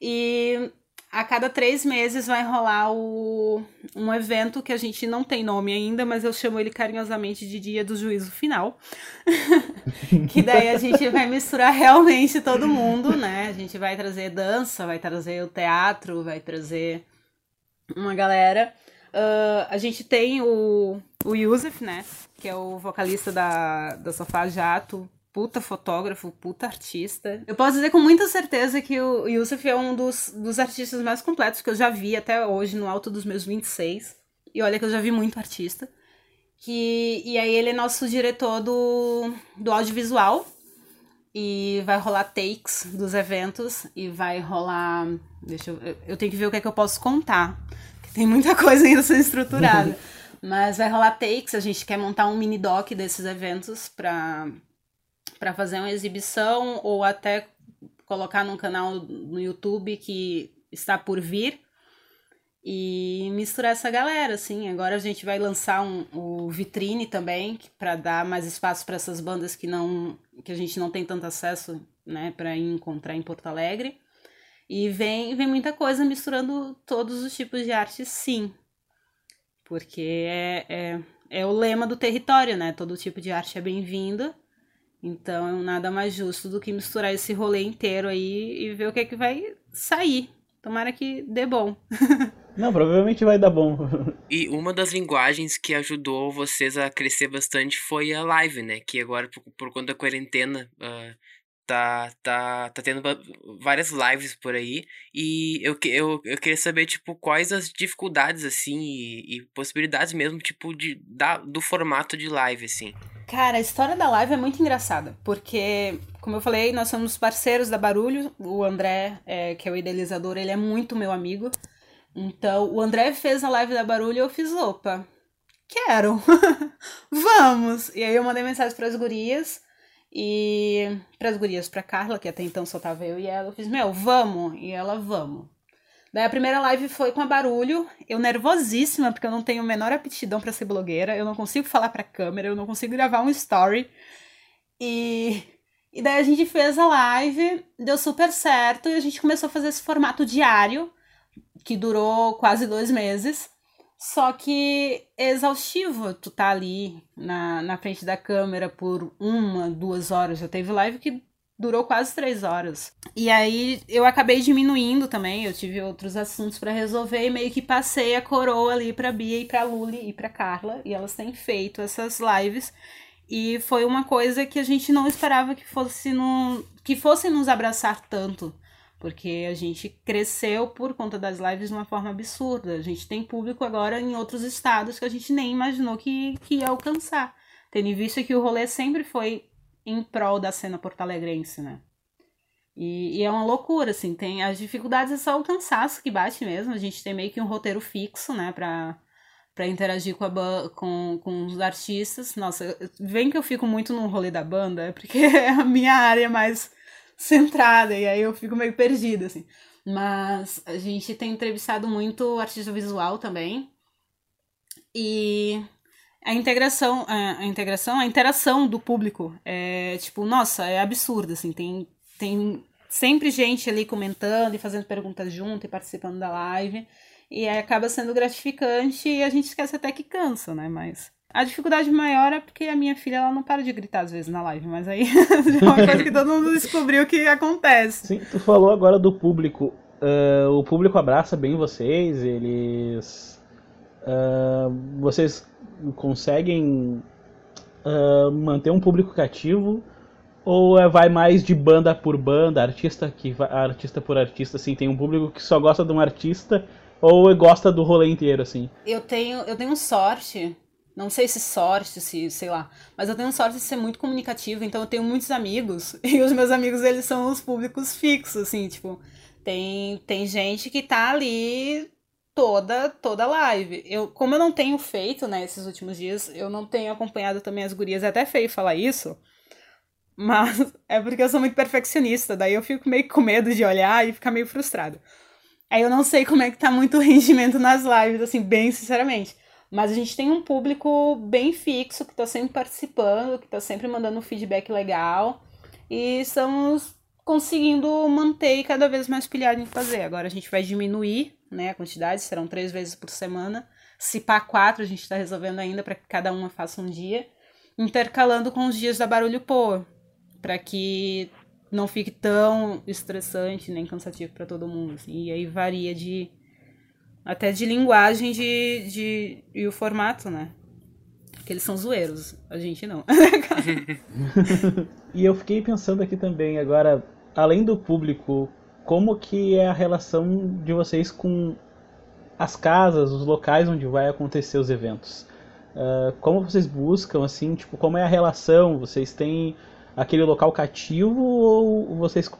E 0.00 0.70
a 1.12 1.24
cada 1.24 1.48
três 1.48 1.84
meses 1.84 2.26
vai 2.26 2.42
rolar 2.42 2.92
o, 2.92 3.62
um 3.94 4.12
evento 4.12 4.62
que 4.62 4.72
a 4.72 4.76
gente 4.76 5.06
não 5.06 5.22
tem 5.22 5.44
nome 5.44 5.72
ainda, 5.72 6.04
mas 6.04 6.24
eu 6.24 6.32
chamo 6.32 6.58
ele 6.58 6.70
carinhosamente 6.70 7.46
de 7.46 7.60
Dia 7.60 7.84
do 7.84 7.96
Juízo 7.96 8.30
Final. 8.30 8.78
que 10.30 10.42
daí 10.42 10.70
a 10.70 10.78
gente 10.78 11.08
vai 11.08 11.26
misturar 11.26 11.72
realmente 11.72 12.40
todo 12.40 12.66
mundo, 12.66 13.16
né? 13.16 13.48
A 13.48 13.52
gente 13.52 13.78
vai 13.78 13.96
trazer 13.96 14.30
dança, 14.30 14.86
vai 14.86 14.98
trazer 14.98 15.44
o 15.44 15.48
teatro, 15.48 16.22
vai 16.22 16.40
trazer 16.40 17.04
uma 17.94 18.14
galera. 18.14 18.74
Uh, 19.08 19.66
a 19.68 19.78
gente 19.78 20.04
tem 20.04 20.42
o, 20.42 21.00
o 21.24 21.34
Yusuf, 21.34 21.82
né? 21.82 22.04
Que 22.38 22.48
é 22.48 22.54
o 22.54 22.78
vocalista 22.78 23.32
da, 23.32 23.96
da 23.96 24.12
Sofá 24.12 24.48
Jato, 24.48 25.08
puta 25.32 25.60
fotógrafo, 25.60 26.30
puta 26.30 26.66
artista. 26.66 27.42
Eu 27.46 27.54
posso 27.54 27.72
dizer 27.72 27.90
com 27.90 28.00
muita 28.00 28.26
certeza 28.26 28.80
que 28.80 28.98
o 29.00 29.28
Yusuf 29.28 29.68
é 29.68 29.76
um 29.76 29.94
dos, 29.94 30.32
dos 30.34 30.58
artistas 30.58 31.02
mais 31.02 31.20
completos 31.20 31.60
que 31.60 31.68
eu 31.68 31.74
já 31.74 31.90
vi 31.90 32.16
até 32.16 32.46
hoje, 32.46 32.76
no 32.76 32.88
alto 32.88 33.10
dos 33.10 33.24
meus 33.24 33.44
26. 33.44 34.16
E 34.54 34.62
olha 34.62 34.78
que 34.78 34.86
eu 34.86 34.90
já 34.90 34.98
vi 34.98 35.10
muito 35.10 35.38
artista. 35.38 35.86
Que, 36.58 37.22
e 37.24 37.36
aí 37.36 37.54
ele 37.54 37.68
é 37.68 37.72
nosso 37.74 38.08
diretor 38.08 38.62
do, 38.62 39.30
do 39.56 39.70
audiovisual. 39.70 40.46
E 41.34 41.82
vai 41.84 41.98
rolar 41.98 42.24
takes 42.24 42.86
dos 42.94 43.12
eventos. 43.12 43.86
E 43.94 44.08
vai 44.08 44.40
rolar. 44.40 45.06
Deixa 45.42 45.70
eu. 45.70 45.96
Eu 46.08 46.16
tenho 46.16 46.30
que 46.30 46.38
ver 46.38 46.46
o 46.46 46.50
que 46.50 46.56
é 46.56 46.60
que 46.62 46.66
eu 46.66 46.72
posso 46.72 46.98
contar. 46.98 47.60
Tem 48.16 48.26
muita 48.26 48.56
coisa 48.56 48.86
ainda 48.86 49.02
sendo 49.02 49.20
estruturada. 49.20 49.94
Mas 50.40 50.78
vai 50.78 50.88
rolar 50.88 51.10
takes. 51.10 51.54
A 51.54 51.60
gente 51.60 51.84
quer 51.84 51.98
montar 51.98 52.26
um 52.28 52.36
mini 52.36 52.56
doc 52.56 52.92
desses 52.92 53.26
eventos 53.26 53.90
pra, 53.90 54.50
para 55.38 55.52
fazer 55.52 55.80
uma 55.80 55.90
exibição 55.90 56.80
ou 56.82 57.04
até 57.04 57.46
colocar 58.06 58.42
num 58.42 58.56
canal 58.56 58.94
no 58.94 59.38
YouTube 59.38 59.98
que 59.98 60.50
está 60.72 60.96
por 60.96 61.20
vir 61.20 61.60
e 62.64 63.28
misturar 63.34 63.72
essa 63.72 63.90
galera, 63.90 64.32
assim. 64.32 64.70
Agora 64.70 64.96
a 64.96 64.98
gente 64.98 65.26
vai 65.26 65.38
lançar 65.38 65.82
um, 65.82 66.06
o 66.14 66.50
vitrine 66.50 67.06
também 67.06 67.58
para 67.78 67.96
dar 67.96 68.24
mais 68.24 68.46
espaço 68.46 68.86
para 68.86 68.96
essas 68.96 69.20
bandas 69.20 69.54
que 69.54 69.66
não 69.66 70.18
que 70.42 70.52
a 70.52 70.56
gente 70.56 70.80
não 70.80 70.90
tem 70.90 71.04
tanto 71.04 71.26
acesso, 71.26 71.86
né, 72.06 72.32
para 72.34 72.56
encontrar 72.56 73.14
em 73.14 73.20
Porto 73.20 73.46
Alegre. 73.46 73.98
E 74.68 74.88
vem 74.88 75.34
vem 75.34 75.46
muita 75.46 75.72
coisa 75.72 76.04
misturando 76.04 76.74
todos 76.84 77.22
os 77.22 77.36
tipos 77.36 77.62
de 77.64 77.72
arte, 77.72 78.04
sim. 78.04 78.52
Porque 79.64 80.26
é, 80.28 80.66
é, 80.68 81.00
é 81.30 81.46
o 81.46 81.52
lema 81.52 81.86
do 81.86 81.96
território, 81.96 82.56
né? 82.56 82.72
Todo 82.72 82.96
tipo 82.96 83.20
de 83.20 83.30
arte 83.30 83.58
é 83.58 83.60
bem-vindo. 83.60 84.34
Então, 85.02 85.62
nada 85.62 85.90
mais 85.90 86.14
justo 86.14 86.48
do 86.48 86.60
que 86.60 86.72
misturar 86.72 87.14
esse 87.14 87.32
rolê 87.32 87.62
inteiro 87.62 88.08
aí 88.08 88.64
e 88.64 88.74
ver 88.74 88.88
o 88.88 88.92
que 88.92 89.00
é 89.00 89.04
que 89.04 89.16
vai 89.16 89.54
sair. 89.70 90.30
Tomara 90.60 90.90
que 90.92 91.22
dê 91.22 91.46
bom. 91.46 91.76
Não, 92.56 92.72
provavelmente 92.72 93.24
vai 93.24 93.38
dar 93.38 93.50
bom. 93.50 93.78
e 94.30 94.48
uma 94.48 94.72
das 94.72 94.92
linguagens 94.92 95.58
que 95.58 95.74
ajudou 95.74 96.32
vocês 96.32 96.78
a 96.78 96.88
crescer 96.88 97.28
bastante 97.28 97.78
foi 97.78 98.12
a 98.14 98.24
live, 98.24 98.62
né? 98.62 98.80
Que 98.80 99.00
agora, 99.00 99.28
por, 99.28 99.42
por 99.56 99.72
conta 99.72 99.92
da 99.92 99.94
quarentena, 99.94 100.68
uh, 100.80 101.14
tá, 101.66 102.12
tá, 102.22 102.70
tá 102.70 102.82
tendo 102.82 103.02
várias 103.60 103.90
lives 103.90 104.34
por 104.34 104.54
aí. 104.54 104.84
E 105.12 105.60
eu, 105.62 105.76
eu, 105.84 106.20
eu 106.24 106.38
queria 106.38 106.56
saber, 106.56 106.86
tipo, 106.86 107.14
quais 107.16 107.52
as 107.52 107.68
dificuldades, 107.68 108.44
assim, 108.44 108.78
e, 108.78 109.36
e 109.36 109.42
possibilidades 109.54 110.12
mesmo, 110.12 110.38
tipo, 110.38 110.74
de, 110.74 111.00
da, 111.04 111.38
do 111.38 111.60
formato 111.60 112.16
de 112.16 112.28
live, 112.28 112.64
assim. 112.64 112.94
Cara, 113.26 113.56
a 113.56 113.60
história 113.60 113.96
da 113.96 114.08
live 114.08 114.34
é 114.34 114.36
muito 114.36 114.60
engraçada, 114.60 115.18
porque, 115.24 115.98
como 116.20 116.36
eu 116.36 116.40
falei, 116.40 116.72
nós 116.72 116.88
somos 116.88 117.18
parceiros 117.18 117.68
da 117.68 117.76
Barulho. 117.76 118.32
O 118.38 118.62
André, 118.62 119.18
é, 119.26 119.56
que 119.56 119.68
é 119.68 119.72
o 119.72 119.76
idealizador, 119.76 120.36
ele 120.36 120.52
é 120.52 120.56
muito 120.56 120.94
meu 120.94 121.10
amigo. 121.10 121.50
Então, 122.14 122.72
o 122.72 122.80
André 122.80 123.12
fez 123.12 123.42
a 123.42 123.48
live 123.48 123.74
da 123.74 123.84
Barulho 123.84 124.16
e 124.16 124.18
eu 124.18 124.30
fiz, 124.30 124.52
opa, 124.52 125.06
quero, 125.68 126.22
vamos! 127.10 127.94
E 127.94 128.04
aí 128.04 128.14
eu 128.14 128.22
mandei 128.22 128.42
mensagem 128.42 128.74
para 128.76 128.86
as 128.86 128.96
gurias 128.96 129.65
e 130.18 130.98
para 131.18 131.28
as 131.28 131.36
gurias, 131.36 131.68
para 131.68 131.82
Carla, 131.82 132.18
que 132.18 132.26
até 132.26 132.42
então 132.42 132.64
só 132.64 132.78
tava 132.78 133.04
eu 133.04 133.18
e 133.18 133.26
ela, 133.26 133.48
eu 133.48 133.52
fiz, 133.52 133.68
meu, 133.68 133.92
vamos! 133.92 134.58
E 134.58 134.70
ela, 134.70 134.98
vamos. 134.98 135.46
Daí 136.10 136.24
a 136.24 136.30
primeira 136.30 136.58
live 136.58 136.88
foi 136.88 137.12
com 137.12 137.20
a 137.20 137.26
barulho, 137.26 137.86
eu 138.08 138.18
nervosíssima, 138.18 139.12
porque 139.12 139.26
eu 139.26 139.30
não 139.30 139.42
tenho 139.42 139.62
a 139.62 139.66
menor 139.66 139.92
aptidão 139.92 140.40
para 140.40 140.52
ser 140.52 140.64
blogueira, 140.64 141.14
eu 141.14 141.26
não 141.26 141.34
consigo 141.34 141.68
falar 141.68 141.90
pra 141.90 142.02
câmera, 142.02 142.48
eu 142.48 142.56
não 142.56 142.64
consigo 142.64 142.94
gravar 142.94 143.20
um 143.20 143.28
story. 143.28 143.90
E, 144.80 145.42
e 145.92 146.00
daí 146.00 146.18
a 146.18 146.22
gente 146.22 146.46
fez 146.46 146.78
a 146.78 146.86
live, 146.86 147.66
deu 147.78 147.98
super 147.98 148.32
certo, 148.32 148.88
e 148.88 148.94
a 148.94 149.00
gente 149.00 149.20
começou 149.20 149.48
a 149.48 149.50
fazer 149.50 149.68
esse 149.68 149.82
formato 149.82 150.24
diário, 150.24 150.90
que 151.62 151.76
durou 151.76 152.36
quase 152.38 152.66
dois 152.66 152.90
meses. 152.90 153.50
Só 153.98 154.32
que 154.32 155.08
é 155.16 155.30
exaustivo 155.30 156.12
tu 156.12 156.30
tá 156.30 156.50
ali 156.50 157.02
na, 157.16 157.62
na 157.62 157.78
frente 157.78 158.04
da 158.04 158.16
câmera 158.16 158.68
por 158.68 159.14
uma, 159.18 159.70
duas 159.70 160.10
horas. 160.10 160.38
Já 160.38 160.48
teve 160.48 160.70
live 160.70 160.98
que 160.98 161.22
durou 161.58 161.84
quase 161.84 162.14
três 162.14 162.42
horas. 162.42 162.92
E 163.14 163.30
aí 163.30 163.80
eu 163.88 164.04
acabei 164.04 164.40
diminuindo 164.40 165.08
também, 165.08 165.44
eu 165.44 165.52
tive 165.52 165.80
outros 165.80 166.16
assuntos 166.16 166.58
para 166.58 166.70
resolver 166.70 167.24
e 167.24 167.30
meio 167.30 167.50
que 167.50 167.62
passei 167.62 168.14
a 168.14 168.22
coroa 168.22 168.74
ali 168.74 168.92
pra 168.92 169.12
Bia 169.12 169.40
e 169.40 169.46
pra 169.46 169.62
Luli 169.62 170.08
e 170.08 170.12
pra 170.12 170.28
Carla, 170.28 170.82
e 170.84 170.92
elas 170.92 171.14
têm 171.14 171.32
feito 171.32 171.80
essas 171.80 172.20
lives. 172.20 172.72
E 173.28 173.58
foi 173.60 173.84
uma 173.84 174.04
coisa 174.04 174.46
que 174.46 174.58
a 174.58 174.62
gente 174.62 174.92
não 174.92 175.08
esperava 175.08 175.54
que 175.54 175.66
fosse, 175.66 176.12
no, 176.12 176.64
que 176.84 176.94
fosse 176.94 177.28
nos 177.28 177.48
abraçar 177.48 178.00
tanto. 178.08 178.54
Porque 179.06 179.46
a 179.48 179.54
gente 179.54 179.88
cresceu 180.04 180.66
por 180.66 180.92
conta 180.92 181.16
das 181.16 181.38
lives 181.38 181.68
de 181.68 181.74
uma 181.76 181.84
forma 181.84 182.10
absurda. 182.10 182.74
A 182.74 182.82
gente 182.82 183.06
tem 183.06 183.22
público 183.22 183.64
agora 183.64 184.00
em 184.00 184.16
outros 184.16 184.42
estados 184.42 184.98
que 184.98 185.04
a 185.04 185.08
gente 185.08 185.32
nem 185.32 185.52
imaginou 185.52 185.96
que, 185.96 186.36
que 186.40 186.56
ia 186.56 186.70
alcançar. 186.70 187.32
Tendo 187.70 187.94
visto 187.94 188.24
que 188.24 188.34
o 188.34 188.42
rolê 188.42 188.66
sempre 188.66 189.04
foi 189.04 189.48
em 189.86 190.02
prol 190.02 190.40
da 190.40 190.50
cena 190.50 190.76
porto-alegrense, 190.76 191.62
né? 191.62 191.78
E, 192.76 193.20
e, 193.20 193.22
é 193.22 193.30
uma 193.30 193.44
loucura, 193.44 193.92
assim, 193.92 194.12
tem 194.12 194.42
as 194.42 194.58
dificuldades 194.58 195.12
é 195.12 195.16
só 195.16 195.38
o 195.38 195.44
cansaço 195.44 196.02
que 196.02 196.10
bate 196.10 196.44
mesmo, 196.44 196.74
a 196.74 196.76
gente 196.76 197.04
tem 197.04 197.14
meio 197.14 197.30
que 197.30 197.40
um 197.40 197.46
roteiro 197.46 197.80
fixo, 197.80 198.34
né, 198.34 198.50
pra, 198.50 198.98
pra 199.54 199.68
interagir 199.68 200.16
com, 200.16 200.24
a 200.24 200.68
com, 200.70 201.20
com 201.22 201.46
os 201.46 201.60
artistas. 201.60 202.34
Nossa, 202.34 202.76
vem 202.98 203.30
que 203.30 203.38
eu 203.38 203.42
fico 203.42 203.68
muito 203.68 203.92
no 203.92 204.08
rolê 204.08 204.32
da 204.32 204.42
banda, 204.42 204.82
é 204.88 204.92
porque 204.92 205.18
é 205.22 205.50
a 205.50 205.64
minha 205.64 205.94
área 205.94 206.28
mais 206.28 206.74
centrada, 207.18 207.98
e 207.98 208.06
aí 208.06 208.20
eu 208.20 208.34
fico 208.34 208.56
meio 208.56 208.74
perdida, 208.74 209.26
assim. 209.26 209.46
Mas 209.84 210.62
a 210.66 210.76
gente 210.78 211.14
tem 211.14 211.32
entrevistado 211.32 211.88
muito 211.88 212.38
artista 212.38 212.72
visual 212.72 213.18
também, 213.18 213.70
e 214.94 215.62
a 216.24 216.32
integração, 216.32 217.04
a, 217.06 217.44
integração, 217.44 218.00
a 218.00 218.06
interação 218.06 218.66
do 218.66 218.80
público 218.80 219.38
é 219.44 219.96
tipo, 219.98 220.24
nossa, 220.24 220.64
é 220.64 220.80
absurda, 220.80 221.34
assim, 221.34 221.52
tem, 221.52 221.86
tem 222.18 222.64
sempre 222.88 223.30
gente 223.30 223.68
ali 223.68 223.84
comentando 223.84 224.54
e 224.54 224.58
fazendo 224.58 224.86
perguntas 224.86 225.32
junto 225.32 225.66
e 225.66 225.68
participando 225.68 226.18
da 226.18 226.30
live, 226.30 226.88
e 227.30 227.48
acaba 227.48 227.88
sendo 227.88 228.14
gratificante 228.14 229.08
e 229.08 229.22
a 229.22 229.28
gente 229.28 229.44
esquece 229.46 229.76
até 229.76 229.92
que 229.92 230.02
cansa, 230.02 230.54
né, 230.54 230.68
mas... 230.68 231.14
A 231.32 231.44
dificuldade 231.44 231.90
maior 231.90 232.32
é 232.32 232.40
porque 232.40 232.64
a 232.64 232.76
minha 232.76 232.96
filha 232.96 233.16
ela 233.16 233.32
não 233.32 233.42
para 233.42 233.62
de 233.62 233.72
gritar 233.72 234.00
às 234.00 234.12
vezes 234.12 234.28
na 234.30 234.42
live, 234.42 234.66
mas 234.66 234.88
aí 234.88 235.02
é 235.60 235.64
uma 235.64 235.74
coisa 235.74 236.02
que 236.02 236.10
todo 236.10 236.28
mundo 236.28 236.52
descobriu 236.52 237.06
que 237.06 237.26
acontece. 237.26 238.06
Sim, 238.06 238.20
tu 238.30 238.40
falou 238.40 238.70
agora 238.70 238.98
do 238.98 239.12
público. 239.12 239.74
Uh, 240.00 240.50
o 240.50 240.64
público 240.64 240.98
abraça 240.98 241.36
bem 241.36 241.56
vocês, 241.56 242.22
eles. 242.22 243.42
Uh, 244.02 245.00
vocês 245.00 245.46
conseguem 245.96 247.02
uh, 247.84 248.30
manter 248.30 248.70
um 248.70 248.80
público 248.80 249.12
cativo 249.12 249.82
ou 250.46 250.78
é, 250.78 250.88
vai 250.88 251.08
mais 251.08 251.42
de 251.42 251.52
banda 251.54 251.92
por 251.92 252.16
banda, 252.16 252.62
artista 252.62 253.12
que 253.14 253.34
artista 253.50 254.00
por 254.00 254.16
artista, 254.16 254.56
assim, 254.56 254.76
tem 254.76 254.86
um 254.86 254.96
público 254.96 255.28
que 255.32 255.42
só 255.42 255.58
gosta 255.58 255.84
de 255.84 255.92
um 255.92 255.98
artista 255.98 256.64
ou 257.00 257.34
gosta 257.34 257.72
do 257.72 257.82
rolê 257.82 258.06
inteiro, 258.06 258.42
assim? 258.42 258.70
Eu 258.86 259.00
tenho, 259.00 259.40
eu 259.40 259.56
tenho 259.56 259.74
sorte, 259.74 260.56
não 260.96 261.10
sei 261.10 261.28
se 261.28 261.38
sorte, 261.38 262.00
se 262.00 262.30
sei 262.30 262.48
lá, 262.50 262.70
mas 262.96 263.08
eu 263.08 263.14
tenho 263.14 263.30
sorte 263.32 263.56
de 263.56 263.60
ser 263.60 263.76
muito 263.76 263.98
comunicativo, 263.98 264.64
então 264.64 264.80
eu 264.80 264.86
tenho 264.86 265.04
muitos 265.04 265.30
amigos 265.30 265.94
e 266.02 266.22
os 266.22 266.32
meus 266.32 266.50
amigos 266.50 266.82
eles 266.82 267.04
são 267.04 267.30
os 267.30 267.40
públicos 267.40 267.94
fixos, 267.94 268.42
assim, 268.42 268.66
tipo, 268.68 269.00
tem 269.44 269.98
tem 270.06 270.26
gente 270.26 270.70
que 270.70 270.82
tá 270.82 271.10
ali 271.10 271.90
toda 272.34 272.88
toda 272.90 273.26
live. 273.26 273.82
Eu, 273.86 274.08
como 274.08 274.34
eu 274.34 274.38
não 274.38 274.52
tenho 274.52 274.78
feito, 274.78 275.28
né, 275.28 275.44
esses 275.44 275.66
últimos 275.66 275.98
dias, 275.98 276.30
eu 276.34 276.48
não 276.50 276.66
tenho 276.66 276.92
acompanhado 276.92 277.40
também 277.42 277.64
as 277.64 277.72
gurias, 277.74 278.02
é 278.02 278.08
até 278.08 278.24
feio 278.26 278.48
falar 278.48 278.74
isso, 278.74 279.18
mas 280.16 280.72
é 280.88 281.00
porque 281.00 281.22
eu 281.22 281.28
sou 281.28 281.40
muito 281.40 281.54
perfeccionista, 281.54 282.36
daí 282.36 282.54
eu 282.54 282.62
fico 282.62 282.88
meio 282.88 283.06
com 283.08 283.20
medo 283.20 283.54
de 283.54 283.64
olhar 283.64 284.08
e 284.08 284.12
ficar 284.14 284.30
meio 284.30 284.46
frustrada. 284.46 285.00
Aí 285.70 285.82
eu 285.82 285.90
não 285.90 286.04
sei 286.04 286.24
como 286.24 286.42
é 286.42 286.50
que 286.50 286.58
tá 286.58 286.70
muito 286.70 286.98
o 286.98 287.00
rendimento 287.02 287.58
nas 287.58 287.82
lives, 287.82 288.22
assim, 288.22 288.40
bem 288.42 288.72
sinceramente. 288.72 289.36
Mas 289.70 289.90
a 289.90 289.94
gente 289.94 290.16
tem 290.16 290.30
um 290.30 290.42
público 290.42 291.16
bem 291.16 291.52
fixo 291.52 292.04
que 292.04 292.14
tá 292.14 292.26
sempre 292.26 292.52
participando, 292.52 293.38
que 293.38 293.48
tá 293.48 293.60
sempre 293.60 293.88
mandando 293.88 294.18
um 294.18 294.22
feedback 294.22 294.70
legal. 294.70 295.42
E 295.90 296.20
estamos 296.20 296.94
conseguindo 297.24 298.08
manter 298.08 298.62
cada 298.64 298.88
vez 298.88 299.08
mais 299.08 299.26
pilhado 299.26 299.60
em 299.60 299.66
fazer. 299.66 300.02
Agora 300.02 300.28
a 300.28 300.30
gente 300.30 300.50
vai 300.50 300.62
diminuir 300.62 301.36
né, 301.50 301.70
a 301.70 301.74
quantidade, 301.74 302.22
serão 302.22 302.46
três 302.46 302.70
vezes 302.70 302.94
por 302.94 303.10
semana. 303.10 303.68
Se 303.98 304.20
pá 304.20 304.40
quatro, 304.40 304.82
a 304.82 304.86
gente 304.86 305.02
está 305.02 305.16
resolvendo 305.16 305.58
ainda 305.58 305.82
para 305.82 305.94
que 305.94 306.06
cada 306.08 306.32
uma 306.32 306.48
faça 306.48 306.80
um 306.80 306.86
dia, 306.86 307.26
intercalando 307.76 308.52
com 308.52 308.66
os 308.66 308.76
dias 308.76 308.98
da 308.98 309.06
Barulho 309.06 309.40
Poa, 309.40 309.86
para 310.40 310.58
que 310.58 311.30
não 311.70 311.88
fique 311.88 312.10
tão 312.10 312.82
estressante 312.86 313.70
nem 313.70 313.86
cansativo 313.86 314.32
para 314.32 314.46
todo 314.46 314.68
mundo. 314.68 314.94
Assim. 314.94 315.24
E 315.24 315.32
aí 315.32 315.46
varia 315.46 315.94
de 315.94 316.30
até 317.26 317.50
de 317.50 317.66
linguagem 317.66 318.30
de, 318.30 318.88
de, 318.88 319.44
e 319.52 319.66
o 319.66 319.72
formato, 319.72 320.30
né? 320.30 320.50
Porque 321.32 321.52
eles 321.52 321.64
são 321.64 321.76
zoeiros, 321.76 322.36
a 322.48 322.56
gente 322.56 322.86
não. 322.86 323.02
e 325.12 325.24
eu 325.24 325.34
fiquei 325.34 325.60
pensando 325.60 326.02
aqui 326.02 326.16
também, 326.16 326.58
agora, 326.58 327.04
além 327.34 327.64
do 327.64 327.76
público, 327.76 328.48
como 328.84 329.16
que 329.16 329.56
é 329.56 329.66
a 329.66 329.72
relação 329.72 330.56
de 330.64 330.72
vocês 330.72 331.10
com 331.10 331.56
as 332.38 332.54
casas, 332.54 333.10
os 333.10 333.26
locais 333.26 333.68
onde 333.68 333.86
vai 333.86 334.08
acontecer 334.08 334.58
os 334.58 334.70
eventos? 334.70 335.26
Uh, 335.74 336.12
como 336.20 336.42
vocês 336.42 336.66
buscam, 336.66 337.24
assim, 337.24 337.56
tipo, 337.56 337.76
como 337.76 337.98
é 337.98 338.04
a 338.04 338.08
relação? 338.08 338.78
Vocês 338.78 339.12
têm 339.12 339.56
aquele 339.96 340.22
local 340.22 340.52
cativo 340.52 341.20
ou 341.20 341.96
vocês 341.96 342.30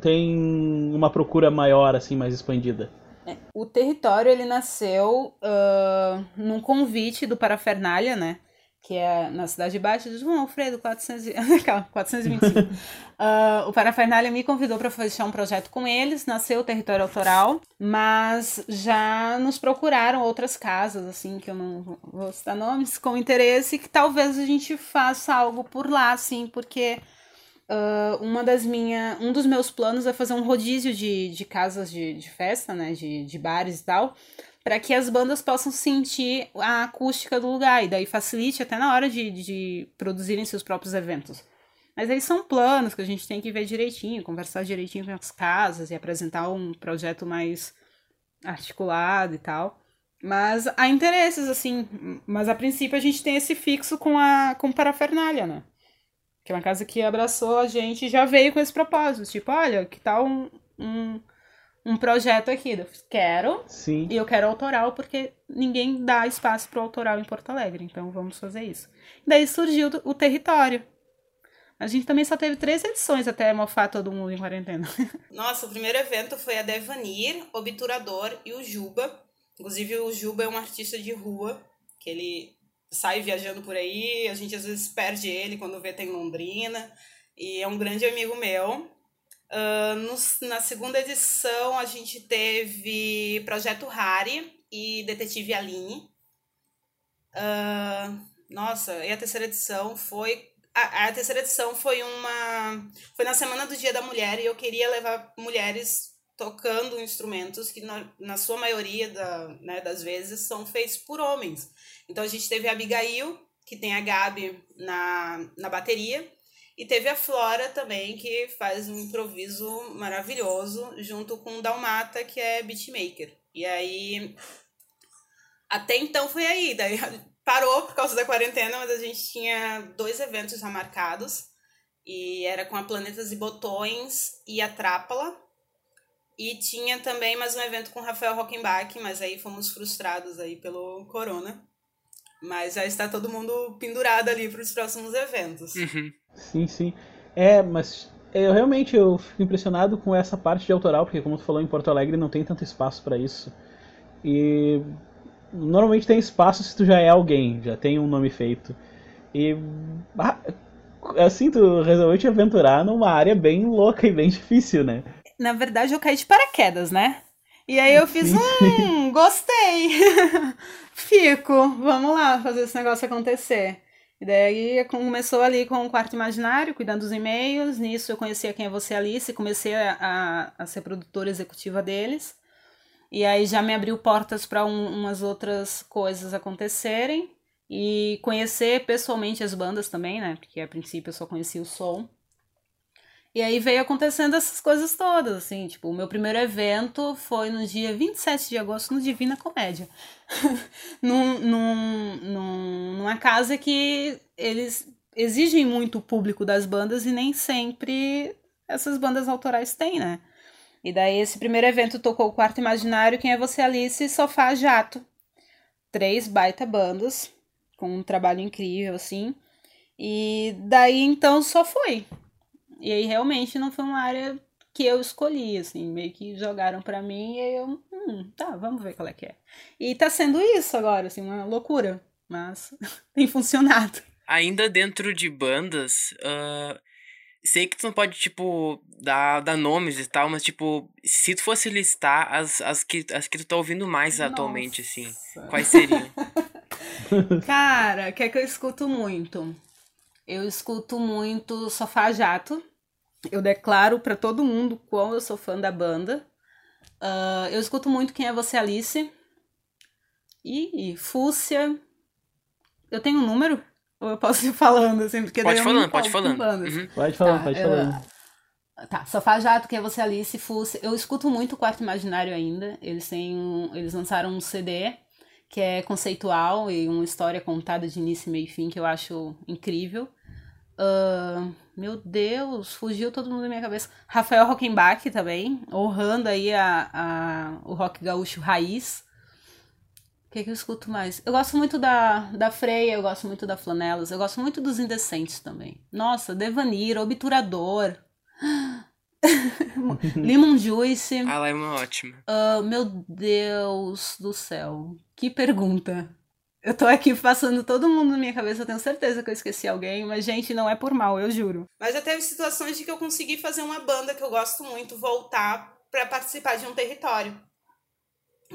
têm 0.00 0.92
uma 0.94 1.08
procura 1.08 1.50
maior, 1.50 1.96
assim, 1.96 2.14
mais 2.14 2.34
expandida? 2.34 2.90
É, 3.30 3.36
o 3.54 3.66
território 3.66 4.30
ele 4.30 4.44
nasceu 4.44 5.34
uh, 5.42 6.24
num 6.36 6.60
convite 6.60 7.26
do 7.26 7.36
Parafernália, 7.36 8.16
né? 8.16 8.38
Que 8.82 8.96
é 8.96 9.28
na 9.28 9.46
Cidade 9.46 9.78
Baixa 9.78 10.08
de 10.08 10.16
João 10.16 10.40
Alfredo, 10.40 10.78
400, 10.78 11.26
425. 11.92 12.46
uh, 12.46 13.68
o 13.68 13.72
Parafernália 13.72 14.30
me 14.30 14.42
convidou 14.42 14.78
para 14.78 14.90
fechar 14.90 15.26
um 15.26 15.30
projeto 15.30 15.68
com 15.68 15.86
eles, 15.86 16.24
nasceu 16.24 16.60
o 16.60 16.64
território 16.64 17.02
autoral, 17.02 17.60
mas 17.78 18.64
já 18.68 19.38
nos 19.38 19.58
procuraram 19.58 20.22
outras 20.22 20.56
casas, 20.56 21.06
assim, 21.06 21.38
que 21.38 21.50
eu 21.50 21.54
não 21.54 21.98
vou 22.02 22.32
citar 22.32 22.56
nomes, 22.56 22.96
com 22.96 23.18
interesse, 23.18 23.78
que 23.78 23.88
talvez 23.88 24.38
a 24.38 24.46
gente 24.46 24.76
faça 24.78 25.34
algo 25.34 25.62
por 25.62 25.88
lá, 25.88 26.12
assim, 26.12 26.46
porque 26.46 27.00
Uh, 27.70 28.20
uma 28.20 28.42
das 28.42 28.66
minha, 28.66 29.16
um 29.20 29.32
dos 29.32 29.46
meus 29.46 29.70
planos 29.70 30.04
é 30.04 30.12
fazer 30.12 30.32
um 30.32 30.42
rodízio 30.42 30.92
de, 30.92 31.28
de 31.28 31.44
casas 31.44 31.88
de, 31.88 32.14
de 32.14 32.28
festa, 32.28 32.74
né? 32.74 32.94
De, 32.94 33.24
de 33.24 33.38
bares 33.38 33.80
e 33.80 33.84
tal, 33.84 34.16
para 34.64 34.80
que 34.80 34.92
as 34.92 35.08
bandas 35.08 35.40
possam 35.40 35.70
sentir 35.70 36.48
a 36.56 36.82
acústica 36.82 37.38
do 37.38 37.48
lugar 37.48 37.84
e 37.84 37.88
daí 37.88 38.06
facilite 38.06 38.60
até 38.60 38.76
na 38.76 38.92
hora 38.92 39.08
de, 39.08 39.30
de 39.30 39.88
produzirem 39.96 40.44
seus 40.44 40.64
próprios 40.64 40.94
eventos. 40.94 41.44
Mas 41.96 42.10
aí 42.10 42.20
são 42.20 42.42
planos 42.42 42.94
que 42.94 43.02
a 43.02 43.04
gente 43.04 43.28
tem 43.28 43.40
que 43.40 43.52
ver 43.52 43.64
direitinho, 43.64 44.22
conversar 44.24 44.64
direitinho 44.64 45.04
com 45.04 45.12
as 45.12 45.30
casas 45.30 45.90
e 45.90 45.94
apresentar 45.94 46.48
um 46.50 46.72
projeto 46.74 47.24
mais 47.24 47.72
articulado 48.44 49.34
e 49.34 49.38
tal. 49.38 49.80
Mas 50.22 50.66
há 50.76 50.88
interesses, 50.88 51.48
assim. 51.48 51.86
Mas 52.26 52.48
a 52.48 52.54
princípio 52.54 52.96
a 52.96 53.00
gente 53.00 53.22
tem 53.22 53.36
esse 53.36 53.54
fixo 53.54 53.96
com 53.96 54.18
a 54.18 54.54
com 54.56 54.72
parafernália, 54.72 55.46
né? 55.46 55.62
Que 56.44 56.52
é 56.52 56.54
uma 56.54 56.62
casa 56.62 56.84
que 56.84 57.02
abraçou 57.02 57.58
a 57.58 57.66
gente 57.66 58.06
e 58.06 58.08
já 58.08 58.24
veio 58.24 58.52
com 58.52 58.60
esse 58.60 58.72
propósito. 58.72 59.30
Tipo, 59.30 59.52
olha, 59.52 59.84
que 59.84 60.00
tal 60.00 60.26
um, 60.26 60.50
um, 60.78 61.20
um 61.84 61.96
projeto 61.96 62.50
aqui? 62.50 62.72
Eu 62.72 62.86
quero. 63.10 63.62
Sim. 63.66 64.08
E 64.10 64.16
eu 64.16 64.24
quero 64.24 64.46
autoral, 64.46 64.92
porque 64.92 65.32
ninguém 65.48 66.04
dá 66.04 66.26
espaço 66.26 66.68
para 66.68 66.80
autoral 66.80 67.18
em 67.18 67.24
Porto 67.24 67.50
Alegre. 67.50 67.84
Então 67.84 68.10
vamos 68.10 68.38
fazer 68.38 68.62
isso. 68.62 68.88
daí 69.26 69.46
surgiu 69.46 69.90
o 70.04 70.14
território. 70.14 70.82
A 71.80 71.86
gente 71.86 72.04
também 72.04 72.26
só 72.26 72.36
teve 72.36 72.56
três 72.56 72.84
edições 72.84 73.26
até 73.26 73.54
mofar 73.54 73.88
todo 73.88 74.12
mundo 74.12 74.30
em 74.30 74.36
quarentena. 74.36 74.86
Nossa, 75.32 75.64
o 75.64 75.70
primeiro 75.70 75.96
evento 75.96 76.36
foi 76.36 76.58
a 76.58 76.62
Devanir, 76.62 77.42
Obturador 77.54 78.38
e 78.44 78.52
o 78.52 78.62
Juba. 78.62 79.18
Inclusive, 79.58 79.98
o 79.98 80.12
Juba 80.12 80.44
é 80.44 80.48
um 80.48 80.58
artista 80.58 80.98
de 80.98 81.12
rua, 81.14 81.58
que 81.98 82.10
ele 82.10 82.59
sai 82.90 83.22
viajando 83.22 83.62
por 83.62 83.76
aí, 83.76 84.28
a 84.28 84.34
gente 84.34 84.54
às 84.54 84.64
vezes 84.64 84.88
perde 84.88 85.28
ele 85.28 85.56
quando 85.56 85.80
vê 85.80 85.92
tem 85.92 86.10
Londrina, 86.10 86.92
e 87.36 87.62
é 87.62 87.68
um 87.68 87.78
grande 87.78 88.04
amigo 88.04 88.36
meu. 88.36 88.90
Uh, 89.52 89.94
no, 89.96 90.48
na 90.48 90.60
segunda 90.60 91.00
edição 91.00 91.76
a 91.76 91.84
gente 91.84 92.20
teve 92.20 93.42
Projeto 93.44 93.86
Harry 93.86 94.64
e 94.70 95.02
Detetive 95.04 95.54
Aline. 95.54 96.08
Uh, 97.34 98.30
nossa, 98.48 99.04
e 99.04 99.12
a 99.12 99.16
terceira 99.16 99.46
edição 99.46 99.96
foi. 99.96 100.50
A, 100.74 101.06
a 101.06 101.12
terceira 101.12 101.40
edição 101.40 101.74
foi 101.74 102.02
uma. 102.02 102.90
Foi 103.14 103.24
na 103.24 103.34
Semana 103.34 103.66
do 103.66 103.76
Dia 103.76 103.92
da 103.92 104.02
Mulher 104.02 104.38
e 104.40 104.46
eu 104.46 104.54
queria 104.54 104.90
levar 104.90 105.32
mulheres 105.36 106.09
tocando 106.40 106.98
instrumentos 106.98 107.70
que, 107.70 107.82
na, 107.82 108.10
na 108.18 108.38
sua 108.38 108.56
maioria 108.56 109.10
da, 109.10 109.48
né, 109.60 109.82
das 109.82 110.02
vezes, 110.02 110.40
são 110.40 110.64
feitos 110.64 110.96
por 110.96 111.20
homens. 111.20 111.70
Então 112.08 112.24
a 112.24 112.26
gente 112.26 112.48
teve 112.48 112.66
a 112.66 112.72
Abigail, 112.72 113.38
que 113.66 113.76
tem 113.76 113.94
a 113.94 114.00
Gabi 114.00 114.58
na, 114.74 115.50
na 115.58 115.68
bateria, 115.68 116.26
e 116.78 116.86
teve 116.86 117.10
a 117.10 117.14
Flora 117.14 117.68
também, 117.68 118.16
que 118.16 118.48
faz 118.58 118.88
um 118.88 118.98
improviso 118.98 119.68
maravilhoso, 119.96 120.94
junto 120.96 121.36
com 121.36 121.58
o 121.58 121.62
Dalmata, 121.62 122.24
que 122.24 122.40
é 122.40 122.62
beatmaker. 122.62 123.38
E 123.54 123.66
aí. 123.66 124.34
Até 125.68 125.98
então 125.98 126.26
foi 126.26 126.46
aí. 126.46 126.74
Daí 126.74 126.98
parou 127.44 127.82
por 127.82 127.94
causa 127.94 128.16
da 128.16 128.24
quarentena, 128.24 128.78
mas 128.78 128.90
a 128.92 128.96
gente 128.96 129.30
tinha 129.30 129.92
dois 129.94 130.18
eventos 130.20 130.58
já 130.58 130.70
marcados. 130.70 131.50
E 132.06 132.46
era 132.46 132.64
com 132.64 132.76
a 132.76 132.82
Planetas 132.82 133.30
e 133.30 133.36
Botões 133.36 134.40
e 134.48 134.62
a 134.62 134.68
Trápala. 134.70 135.49
E 136.40 136.54
tinha 136.54 136.98
também 136.98 137.36
mais 137.36 137.54
um 137.54 137.60
evento 137.60 137.90
com 137.90 138.00
o 138.00 138.02
Rafael 138.02 138.34
Rockenbach, 138.34 138.98
mas 139.02 139.20
aí 139.20 139.38
fomos 139.38 139.68
frustrados 139.74 140.40
aí 140.40 140.56
pelo 140.56 141.04
corona. 141.04 141.60
Mas 142.42 142.72
já 142.72 142.86
está 142.86 143.06
todo 143.06 143.28
mundo 143.28 143.76
pendurado 143.78 144.30
ali 144.30 144.48
para 144.48 144.62
os 144.62 144.72
próximos 144.72 145.12
eventos. 145.12 145.74
Uhum. 145.74 146.10
Sim, 146.32 146.66
sim. 146.66 146.94
É, 147.36 147.62
mas 147.62 148.10
eu 148.32 148.54
realmente 148.54 148.96
eu 148.96 149.18
fico 149.18 149.42
impressionado 149.42 149.98
com 149.98 150.14
essa 150.14 150.34
parte 150.34 150.64
de 150.64 150.72
autoral, 150.72 151.04
porque 151.04 151.20
como 151.20 151.36
tu 151.36 151.44
falou, 151.44 151.60
em 151.60 151.66
Porto 151.66 151.90
Alegre 151.90 152.16
não 152.16 152.30
tem 152.30 152.42
tanto 152.42 152.64
espaço 152.64 153.04
para 153.04 153.18
isso. 153.18 153.52
E 154.24 154.80
normalmente 155.52 156.06
tem 156.06 156.18
espaço 156.18 156.62
se 156.62 156.74
tu 156.74 156.86
já 156.86 157.00
é 157.00 157.10
alguém, 157.10 157.60
já 157.62 157.76
tem 157.76 157.98
um 157.98 158.06
nome 158.06 158.30
feito. 158.30 158.74
E 159.34 159.54
assim, 161.18 161.50
tu 161.50 161.82
resolveu 161.82 162.16
te 162.16 162.26
aventurar 162.26 162.82
numa 162.82 163.10
área 163.10 163.34
bem 163.34 163.66
louca 163.66 164.06
e 164.06 164.12
bem 164.12 164.30
difícil, 164.30 164.82
né? 164.82 165.02
Na 165.40 165.54
verdade, 165.54 165.94
eu 165.94 165.98
caí 165.98 166.16
de 166.16 166.26
paraquedas, 166.26 166.90
né? 166.90 167.22
E 167.66 167.80
aí 167.80 167.94
eu 167.94 168.06
fiz, 168.06 168.30
hum, 168.30 169.10
gostei. 169.10 169.88
Fico, 170.92 171.52
vamos 171.78 172.12
lá 172.12 172.42
fazer 172.42 172.64
esse 172.64 172.76
negócio 172.76 173.06
acontecer. 173.06 173.80
E 174.20 174.26
daí 174.26 174.84
começou 174.84 175.40
ali 175.40 175.64
com 175.64 175.86
o 175.86 175.88
quarto 175.88 176.12
imaginário, 176.12 176.74
cuidando 176.74 177.00
dos 177.00 177.10
e-mails. 177.10 177.78
Nisso 177.78 178.12
eu 178.12 178.18
conhecia 178.18 178.52
quem 178.52 178.66
é 178.66 178.68
você 178.68 178.94
Alice, 178.94 179.32
comecei 179.32 179.74
a, 179.74 180.52
a, 180.58 180.66
ser 180.66 180.82
produtora 180.82 181.30
executiva 181.30 181.82
deles. 181.82 182.36
E 183.10 183.24
aí 183.24 183.46
já 183.46 183.62
me 183.62 183.74
abriu 183.74 183.96
portas 183.96 184.44
para 184.44 184.66
um, 184.66 184.88
umas 184.88 185.22
outras 185.22 185.82
coisas 185.82 186.34
acontecerem. 186.34 187.34
E 187.70 188.20
conhecer 188.20 188.84
pessoalmente 188.84 189.42
as 189.42 189.54
bandas 189.54 189.88
também, 189.88 190.20
né? 190.20 190.36
Porque 190.38 190.60
a 190.60 190.68
princípio 190.68 191.08
eu 191.08 191.14
só 191.14 191.24
conhecia 191.24 191.62
o 191.62 191.64
som. 191.64 192.06
E 193.32 193.42
aí 193.42 193.60
veio 193.60 193.80
acontecendo 193.80 194.34
essas 194.34 194.60
coisas 194.60 194.96
todas, 194.96 195.36
assim, 195.36 195.68
tipo, 195.68 195.88
o 195.88 195.94
meu 195.94 196.08
primeiro 196.08 196.38
evento 196.38 197.14
foi 197.14 197.48
no 197.48 197.64
dia 197.64 197.94
27 197.96 198.48
de 198.48 198.58
agosto 198.58 198.92
no 198.92 199.00
Divina 199.00 199.36
Comédia. 199.36 199.88
num, 201.00 201.38
num, 201.38 202.16
num, 202.16 202.92
numa 202.98 203.16
casa 203.18 203.56
que 203.56 204.20
eles 204.36 204.88
exigem 205.14 205.64
muito 205.64 205.98
o 205.98 206.02
público 206.02 206.44
das 206.44 206.66
bandas 206.66 207.06
e 207.06 207.12
nem 207.12 207.32
sempre 207.32 208.34
essas 208.66 208.98
bandas 208.98 209.28
autorais 209.28 209.74
têm, 209.76 210.00
né? 210.00 210.20
E 210.82 210.92
daí 210.92 211.20
esse 211.20 211.38
primeiro 211.38 211.66
evento 211.66 211.98
tocou 211.98 212.28
o 212.28 212.32
Quarto 212.32 212.58
Imaginário, 212.58 213.18
Quem 213.18 213.32
é 213.32 213.38
Você 213.38 213.60
Alice 213.62 214.02
e 214.02 214.08
Sofá 214.08 214.54
Jato. 214.54 215.04
Três 215.92 216.26
baita 216.26 216.64
bandas, 216.66 217.30
com 217.76 217.98
um 217.98 218.02
trabalho 218.02 218.40
incrível, 218.40 218.94
assim. 218.94 219.34
E 219.98 220.54
daí 220.60 221.00
então 221.02 221.42
só 221.42 221.64
foi. 221.64 222.06
E 222.80 222.92
aí 222.92 223.04
realmente 223.04 223.58
não 223.58 223.70
foi 223.70 223.84
uma 223.84 224.00
área 224.00 224.38
que 224.72 224.84
eu 224.84 225.00
escolhi, 225.00 225.58
assim, 225.58 225.84
meio 225.86 226.12
que 226.12 226.36
jogaram 226.36 226.80
para 226.80 227.02
mim 227.02 227.36
e 227.36 227.56
eu, 227.56 227.82
hum, 227.92 228.30
tá, 228.36 228.56
vamos 228.56 228.82
ver 228.82 228.94
qual 228.94 229.08
é 229.08 229.12
que 229.12 229.26
é. 229.26 229.34
E 229.78 229.94
tá 229.94 230.08
sendo 230.08 230.40
isso 230.40 230.76
agora, 230.76 231.08
assim, 231.08 231.20
uma 231.20 231.44
loucura, 231.44 232.02
mas 232.28 232.72
tem 233.14 233.26
funcionado. 233.26 234.00
Ainda 234.26 234.68
dentro 234.68 235.12
de 235.12 235.28
bandas, 235.28 236.12
uh, 236.22 236.78
sei 237.44 237.66
que 237.66 237.76
tu 237.76 237.86
não 237.86 237.92
pode, 237.92 238.18
tipo, 238.18 238.80
dar, 239.00 239.40
dar 239.40 239.56
nomes 239.56 239.98
e 239.98 240.06
tal, 240.06 240.30
mas, 240.30 240.42
tipo, 240.42 240.88
se 241.04 241.34
tu 241.34 241.42
fosse 241.42 241.68
listar 241.68 242.32
as, 242.32 242.60
as, 242.60 242.84
que, 242.84 243.04
as 243.12 243.26
que 243.26 243.38
tu 243.38 243.44
tá 243.44 243.56
ouvindo 243.56 243.86
mais 243.86 244.18
Nossa. 244.18 244.32
atualmente, 244.32 244.82
assim, 244.82 245.12
quais 245.48 245.66
seriam? 245.66 246.08
Cara, 247.44 248.10
o 248.10 248.12
que 248.12 248.22
é 248.22 248.28
que 248.28 248.38
eu 248.38 248.44
escuto 248.44 248.88
muito? 248.88 249.54
Eu 250.26 250.46
escuto 250.46 251.00
muito 251.00 251.68
Sofá 251.70 252.12
Jato, 252.12 252.62
eu 253.30 253.42
declaro 253.42 254.00
para 254.00 254.16
todo 254.16 254.44
mundo 254.44 254.80
quão 254.88 255.12
eu 255.12 255.20
sou 255.20 255.36
fã 255.36 255.58
da 255.58 255.70
banda. 255.70 256.26
Uh, 257.00 257.48
eu 257.50 257.60
escuto 257.60 257.88
muito 257.88 258.12
Quem 258.12 258.26
é 258.26 258.32
Você 258.32 258.56
Alice. 258.56 259.10
E, 260.44 260.92
e 260.92 260.96
Fúcia. 260.96 261.78
Eu 262.90 263.00
tenho 263.00 263.18
um 263.18 263.26
número? 263.26 263.62
Ou 264.00 264.10
eu 264.10 264.16
posso 264.16 264.46
ir 264.46 264.52
falando 264.52 265.02
assim? 265.02 265.22
Porque 265.22 265.42
pode 265.42 265.62
falando, 265.62 265.90
pode 265.90 266.10
falando. 266.10 266.40
Uhum. 266.40 266.86
Pode 266.94 267.16
falando, 267.16 267.38
tá, 267.38 267.44
pode 267.44 267.60
falando. 267.60 268.04
Tá, 268.88 269.04
Sofá 269.04 269.38
Jato, 269.38 269.68
Quem 269.68 269.78
é 269.78 269.82
Você 269.82 270.00
Alice, 270.00 270.38
Fúcia. 270.38 270.80
Eu 270.82 270.94
escuto 270.94 271.28
muito 271.28 271.52
o 271.52 271.56
Quarto 271.56 271.82
Imaginário 271.82 272.34
ainda. 272.34 272.78
Eles 272.80 273.08
têm 273.08 273.36
um, 273.36 273.70
eles 273.74 273.92
lançaram 273.92 274.30
um 274.30 274.40
CD 274.40 274.96
que 275.50 275.60
é 275.60 275.82
conceitual 275.82 276.70
e 276.70 276.88
uma 276.88 277.02
história 277.02 277.40
contada 277.40 277.86
de 277.88 277.98
início, 277.98 278.30
meio 278.30 278.44
e 278.44 278.48
fim 278.48 278.70
que 278.70 278.78
eu 278.78 278.86
acho 278.86 279.34
incrível. 279.48 280.08
Uh, 280.78 281.52
meu 281.80 281.96
Deus, 281.96 282.74
fugiu 282.74 283.10
todo 283.10 283.30
mundo 283.30 283.40
da 283.40 283.48
minha 283.48 283.62
cabeça. 283.62 283.88
Rafael 284.06 284.46
Rockenbach 284.46 285.10
também, 285.10 285.62
honrando 285.72 286.28
aí 286.28 286.52
a, 286.52 286.90
a, 286.92 287.58
o 287.64 287.72
rock 287.72 288.04
gaúcho 288.04 288.38
raiz. 288.38 289.02
O 290.28 290.30
que, 290.30 290.44
que 290.44 290.50
eu 290.50 290.54
escuto 290.54 290.90
mais? 290.90 291.22
Eu 291.24 291.32
gosto 291.32 291.56
muito 291.56 291.78
da, 291.78 292.30
da 292.32 292.50
Freia, 292.50 292.92
eu 292.92 293.00
gosto 293.00 293.26
muito 293.26 293.46
da 293.46 293.56
Flanelas, 293.56 294.10
eu 294.10 294.18
gosto 294.18 294.42
muito 294.42 294.60
dos 294.60 294.78
Indecentes 294.78 295.40
também. 295.40 295.80
Nossa, 295.90 296.34
Devanir, 296.34 296.98
Obturador. 296.98 297.96
Lemon 300.14 300.58
Juice. 300.58 301.18
Ah, 301.20 301.40
Lemon 301.40 301.78
é 301.78 301.82
ótimo. 301.82 302.14
Uh, 302.28 302.62
meu 302.62 302.84
Deus 303.08 304.16
do 304.20 304.34
céu. 304.34 304.94
Que 305.16 305.30
pergunta. 305.30 306.14
Eu 306.62 306.76
tô 306.76 306.86
aqui 306.86 307.14
passando 307.14 307.64
todo 307.64 307.88
mundo 307.88 308.10
na 308.10 308.18
minha 308.18 308.34
cabeça, 308.34 308.62
eu 308.62 308.66
tenho 308.66 308.78
certeza 308.78 309.22
que 309.22 309.30
eu 309.30 309.34
esqueci 309.34 309.66
alguém, 309.66 310.04
mas, 310.04 310.26
gente, 310.26 310.52
não 310.52 310.68
é 310.68 310.76
por 310.76 310.92
mal, 310.92 311.18
eu 311.18 311.30
juro. 311.30 311.64
Mas 311.78 311.94
já 311.94 312.02
teve 312.02 312.20
situações 312.20 312.76
de 312.76 312.84
que 312.84 312.90
eu 312.90 312.98
consegui 312.98 313.38
fazer 313.38 313.62
uma 313.62 313.80
banda 313.80 314.14
que 314.14 314.22
eu 314.22 314.28
gosto 314.28 314.62
muito 314.64 314.98
voltar 314.98 315.74
para 315.90 316.04
participar 316.04 316.56
de 316.56 316.66
um 316.66 316.74
território. 316.74 317.40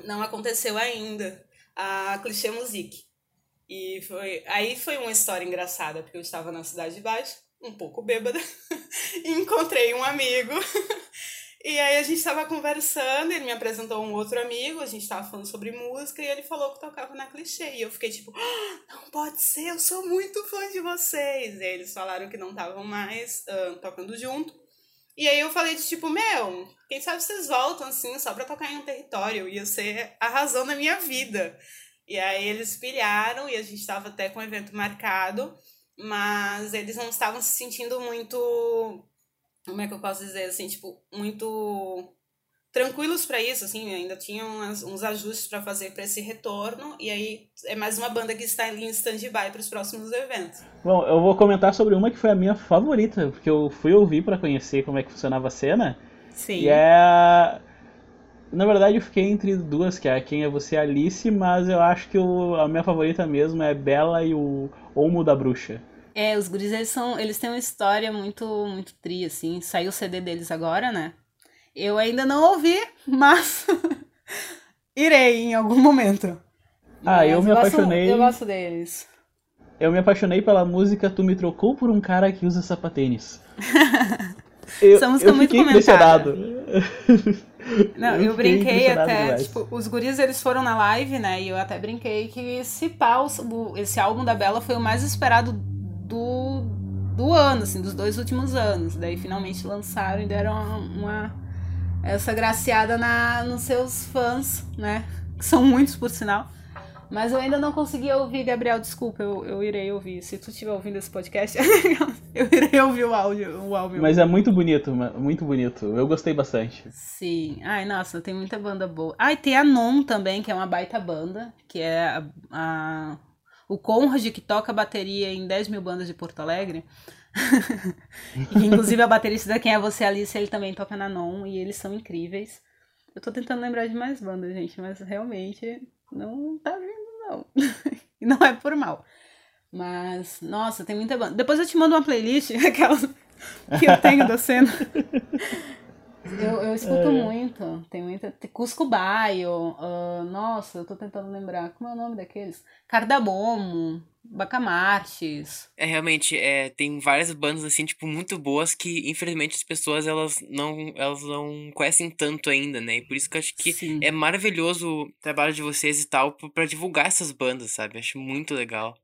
Não 0.04 0.22
aconteceu 0.22 0.78
ainda. 0.78 1.44
A 1.76 2.20
Clichê 2.22 2.52
Music. 2.52 3.04
E 3.68 4.02
foi. 4.08 4.44
Aí 4.48 4.78
foi 4.80 4.98
uma 4.98 5.12
história 5.12 5.44
engraçada, 5.44 6.04
porque 6.04 6.16
eu 6.16 6.22
estava 6.22 6.52
na 6.52 6.64
Cidade 6.64 6.96
de 6.96 7.02
Baixo, 7.02 7.38
um 7.62 7.74
pouco 7.74 8.04
bêbada, 8.04 8.40
e 9.26 9.32
encontrei 9.32 9.94
um 9.96 10.04
amigo 10.04 10.54
E 11.66 11.80
aí 11.80 11.98
a 11.98 12.04
gente 12.04 12.24
tava 12.24 12.46
conversando, 12.46 13.32
ele 13.32 13.46
me 13.46 13.52
apresentou 13.52 14.06
um 14.06 14.14
outro 14.14 14.40
amigo, 14.40 14.82
a 14.82 14.86
gente 14.86 15.08
tava 15.08 15.28
falando 15.28 15.48
sobre 15.48 15.72
música 15.72 16.22
e 16.22 16.28
ele 16.28 16.44
falou 16.44 16.72
que 16.72 16.80
tocava 16.80 17.16
na 17.16 17.26
clichê. 17.26 17.78
E 17.78 17.82
eu 17.82 17.90
fiquei 17.90 18.12
tipo, 18.12 18.32
ah, 18.38 18.94
não 18.94 19.10
pode 19.10 19.42
ser, 19.42 19.70
eu 19.70 19.80
sou 19.80 20.06
muito 20.06 20.44
fã 20.44 20.72
de 20.72 20.80
vocês. 20.80 21.60
E 21.60 21.64
aí 21.64 21.74
eles 21.74 21.92
falaram 21.92 22.30
que 22.30 22.38
não 22.38 22.52
estavam 22.52 22.84
mais 22.84 23.44
uh, 23.50 23.78
tocando 23.78 24.16
junto. 24.16 24.54
E 25.18 25.28
aí 25.28 25.40
eu 25.40 25.50
falei 25.50 25.74
de 25.74 25.88
tipo, 25.88 26.08
meu, 26.08 26.70
quem 26.88 27.02
sabe 27.02 27.24
vocês 27.24 27.48
voltam 27.48 27.88
assim 27.88 28.20
só 28.20 28.32
pra 28.36 28.46
tocar 28.46 28.72
em 28.72 28.78
um 28.78 28.86
território, 28.86 29.50
ia 29.50 29.66
ser 29.66 30.16
a 30.20 30.28
razão 30.28 30.68
da 30.68 30.76
minha 30.76 31.00
vida. 31.00 31.60
E 32.08 32.20
aí 32.20 32.48
eles 32.48 32.78
pilharam 32.78 33.50
e 33.50 33.56
a 33.56 33.64
gente 33.64 33.88
tava 33.88 34.10
até 34.10 34.30
com 34.30 34.38
o 34.38 34.44
evento 34.44 34.76
marcado, 34.76 35.58
mas 35.98 36.76
eles 36.76 36.96
não 36.96 37.10
estavam 37.10 37.42
se 37.42 37.56
sentindo 37.56 38.00
muito 38.00 39.04
como 39.66 39.82
é 39.82 39.88
que 39.88 39.94
eu 39.94 40.00
posso 40.00 40.24
dizer 40.24 40.44
assim, 40.44 40.68
tipo, 40.68 41.02
muito 41.14 42.14
tranquilos 42.72 43.26
para 43.26 43.42
isso, 43.42 43.64
assim, 43.64 43.94
ainda 43.94 44.18
tinham 44.18 44.60
uns, 44.60 44.84
uns 44.84 45.02
ajustes 45.02 45.48
para 45.48 45.62
fazer 45.62 45.92
para 45.92 46.04
esse 46.04 46.20
retorno, 46.20 46.94
e 47.00 47.10
aí 47.10 47.48
é 47.68 47.76
mais 47.76 47.98
uma 47.98 48.10
banda 48.10 48.36
que 48.36 48.44
está 48.44 48.66
ali 48.66 48.84
em 48.84 48.90
stand-by 48.90 49.50
para 49.50 49.62
os 49.62 49.70
próximos 49.70 50.12
eventos. 50.12 50.62
Bom, 50.84 51.06
eu 51.08 51.22
vou 51.22 51.36
comentar 51.36 51.74
sobre 51.74 51.96
uma 51.96 52.12
que 52.12 52.18
foi 52.18 52.32
a 52.32 52.36
minha 52.36 52.54
favorita, 52.54 53.30
porque 53.32 53.50
eu 53.50 53.70
fui 53.70 53.94
ouvir 53.94 54.24
para 54.24 54.38
conhecer 54.38 54.84
como 54.84 55.00
é 55.00 55.04
que 55.04 55.12
funcionava 55.12 55.48
a 55.48 55.52
cena. 55.52 55.98
Sim. 56.32 56.60
E 56.60 56.68
é. 56.68 57.60
Na 58.52 58.66
verdade, 58.66 58.98
eu 58.98 59.02
fiquei 59.02 59.24
entre 59.24 59.56
duas, 59.56 59.98
que 59.98 60.08
é 60.08 60.20
Quem 60.20 60.44
é 60.44 60.50
Você 60.50 60.78
Alice, 60.78 61.32
mas 61.32 61.68
eu 61.68 61.82
acho 61.82 62.10
que 62.10 62.18
o, 62.18 62.56
a 62.56 62.68
minha 62.68 62.84
favorita 62.84 63.26
mesmo 63.26 63.64
é 63.64 63.74
Bela 63.74 64.24
e 64.24 64.34
o 64.34 64.70
Olmo 64.94 65.24
da 65.24 65.36
Bruxa. 65.36 65.82
É, 66.16 66.38
os 66.38 66.48
guris, 66.48 66.72
eles 66.72 66.88
são. 66.88 67.20
Eles 67.20 67.38
têm 67.38 67.50
uma 67.50 67.60
história 67.60 68.10
muito, 68.10 68.46
muito 68.68 68.94
tri, 69.02 69.26
assim. 69.26 69.60
Saiu 69.60 69.90
o 69.90 69.92
CD 69.92 70.22
deles 70.22 70.50
agora, 70.50 70.90
né? 70.90 71.12
Eu 71.76 71.98
ainda 71.98 72.26
não 72.26 72.54
ouvi, 72.54 72.80
mas 73.06 73.68
irei 74.96 75.42
em 75.42 75.54
algum 75.54 75.78
momento. 75.78 76.42
Ah, 77.06 77.18
mas 77.18 77.32
eu 77.32 77.44
me 77.44 77.50
eu 77.50 77.58
apaixonei. 77.58 78.08
Gosto, 78.08 78.14
eu 78.14 78.26
gosto 78.26 78.46
deles. 78.46 79.08
Eu 79.78 79.92
me 79.92 80.00
apaixonei 80.00 80.42
pela 80.42 80.64
música 80.64 81.10
Tu 81.10 81.22
Me 81.22 81.36
Trocou 81.36 81.76
por 81.76 81.90
um 81.90 82.00
Cara 82.00 82.32
que 82.32 82.46
Usa 82.46 82.62
Sapatênis. 82.62 83.42
eu, 84.82 84.96
Essa 84.96 85.10
música 85.10 85.32
eu 85.32 85.36
muito 85.36 85.54
comentada. 85.54 86.34
Não, 87.98 88.16
eu, 88.16 88.28
eu 88.28 88.36
brinquei 88.36 88.90
até, 88.90 89.36
tipo, 89.36 89.68
os 89.70 89.86
guris 89.88 90.18
eles 90.18 90.42
foram 90.42 90.64
na 90.64 90.78
live, 90.78 91.20
né? 91.20 91.42
E 91.42 91.50
eu 91.50 91.58
até 91.58 91.78
brinquei 91.78 92.30
que 92.30 92.40
esse 92.40 92.88
pau, 92.88 93.28
esse 93.76 94.00
álbum 94.00 94.24
da 94.24 94.34
Bela 94.34 94.62
foi 94.62 94.76
o 94.76 94.80
mais 94.80 95.04
esperado 95.04 95.75
do, 96.08 96.62
do 97.16 97.34
ano, 97.34 97.64
assim, 97.64 97.82
dos 97.82 97.94
dois 97.94 98.18
últimos 98.18 98.56
anos. 98.56 98.96
Daí 98.96 99.18
finalmente 99.18 99.66
lançaram 99.66 100.22
e 100.22 100.28
deram 100.28 100.54
uma, 100.54 100.78
uma 100.78 101.36
essa 102.04 102.34
graciada 102.34 102.98
na, 102.98 103.44
nos 103.44 103.62
seus 103.62 104.06
fãs, 104.06 104.66
né? 104.78 105.06
Que 105.38 105.46
são 105.46 105.64
muitos, 105.66 105.96
por 105.96 106.10
sinal. 106.10 106.48
Mas 107.10 107.32
eu 107.32 107.40
ainda 107.40 107.58
não 107.58 107.72
consegui 107.72 108.12
ouvir, 108.12 108.44
Gabriel, 108.44 108.80
desculpa, 108.80 109.22
eu, 109.22 109.46
eu 109.46 109.64
irei 109.64 109.92
ouvir. 109.92 110.22
Se 110.22 110.38
tu 110.38 110.50
estiver 110.50 110.72
ouvindo 110.72 110.98
esse 110.98 111.10
podcast, 111.10 111.58
eu 112.34 112.48
irei 112.52 112.80
ouvir 112.80 113.06
o 113.06 113.14
áudio, 113.14 113.62
o 113.62 113.76
áudio. 113.76 114.02
Mas 114.02 114.18
é 114.18 114.26
muito 114.26 114.52
bonito, 114.52 114.92
muito 115.18 115.46
bonito. 115.46 115.86
Eu 115.86 116.08
gostei 116.08 116.34
bastante. 116.34 116.84
Sim. 116.92 117.60
Ai, 117.64 117.86
nossa, 117.86 118.22
tem 118.22 118.34
muita 118.34 118.58
banda 118.58 118.88
boa. 118.88 119.16
E 119.20 119.36
tem 119.36 119.56
a 119.56 119.64
Non 119.64 120.04
também, 120.04 120.42
que 120.42 120.52
é 120.52 120.56
uma 120.56 120.68
baita 120.68 121.00
banda, 121.00 121.54
que 121.68 121.80
é 121.80 122.08
a, 122.08 122.24
a 122.52 123.18
o 123.68 123.78
Conrad, 123.78 124.26
que 124.32 124.42
toca 124.42 124.74
bateria 124.74 125.34
em 125.34 125.48
10 125.48 125.68
mil 125.68 125.82
bandas 125.82 126.08
de 126.08 126.14
Porto 126.14 126.40
Alegre. 126.40 126.84
e, 128.56 128.66
inclusive 128.66 129.02
a 129.02 129.08
baterista 129.08 129.50
da 129.50 129.60
Quem 129.60 129.74
é 129.74 129.80
Você 129.80 130.04
Alice, 130.04 130.38
ele 130.38 130.48
também 130.48 130.74
toca 130.74 130.96
na 130.96 131.10
Non 131.10 131.46
e 131.46 131.58
eles 131.58 131.76
são 131.76 131.94
incríveis. 131.94 132.62
Eu 133.16 133.22
tô 133.22 133.32
tentando 133.32 133.62
lembrar 133.62 133.88
de 133.88 133.96
mais 133.96 134.22
bandas, 134.22 134.54
gente, 134.54 134.80
mas 134.80 135.00
realmente 135.00 135.82
não 136.12 136.58
tá 136.60 136.78
vindo, 136.78 137.30
não. 137.30 137.46
e 138.22 138.26
não 138.26 138.38
é 138.46 138.54
por 138.54 138.76
mal. 138.76 139.06
Mas, 139.72 140.40
nossa, 140.42 140.86
tem 140.86 140.96
muita 140.96 141.18
banda. 141.18 141.36
Depois 141.36 141.60
eu 141.60 141.66
te 141.66 141.78
mando 141.78 141.96
uma 141.96 142.04
playlist, 142.04 142.52
aquela 142.66 142.98
que 143.78 143.86
eu 143.86 143.98
tenho 144.02 144.28
da 144.28 144.38
cena. 144.38 144.72
Eu, 146.40 146.62
eu 146.62 146.76
escuto 146.76 147.08
é. 147.08 147.12
muito. 147.12 147.86
Tem 147.90 148.02
muita. 148.02 148.34
Cusco 148.52 148.86
Baio. 148.86 149.76
Uh, 149.80 150.24
nossa, 150.24 150.80
eu 150.80 150.86
tô 150.86 150.96
tentando 150.96 151.32
lembrar. 151.32 151.70
Como 151.72 151.90
é 151.90 151.94
o 151.94 151.96
nome 151.96 152.16
daqueles? 152.16 152.64
Cardamomo. 152.88 154.02
Bacamartes. 154.28 155.70
É, 155.78 155.86
realmente, 155.86 156.36
é, 156.36 156.70
tem 156.70 157.00
várias 157.00 157.32
bandas, 157.32 157.64
assim, 157.64 157.86
tipo, 157.86 158.08
muito 158.08 158.40
boas 158.40 158.74
que, 158.74 159.08
infelizmente, 159.10 159.56
as 159.56 159.64
pessoas, 159.64 160.08
elas 160.08 160.44
não, 160.50 160.92
elas 160.96 161.22
não 161.22 161.72
conhecem 161.76 162.10
tanto 162.10 162.50
ainda, 162.50 162.82
né? 162.82 162.98
E 162.98 163.02
por 163.06 163.16
isso 163.16 163.30
que 163.30 163.38
eu 163.38 163.40
acho 163.40 163.56
que 163.56 163.72
Sim. 163.72 164.00
é 164.02 164.10
maravilhoso 164.10 164.90
o 164.90 165.12
trabalho 165.22 165.54
de 165.54 165.62
vocês 165.62 166.02
e 166.02 166.10
tal, 166.10 166.34
para 166.34 166.66
divulgar 166.66 167.06
essas 167.06 167.32
bandas, 167.32 167.72
sabe? 167.72 168.00
Acho 168.00 168.18
muito 168.18 168.56
legal. 168.56 168.98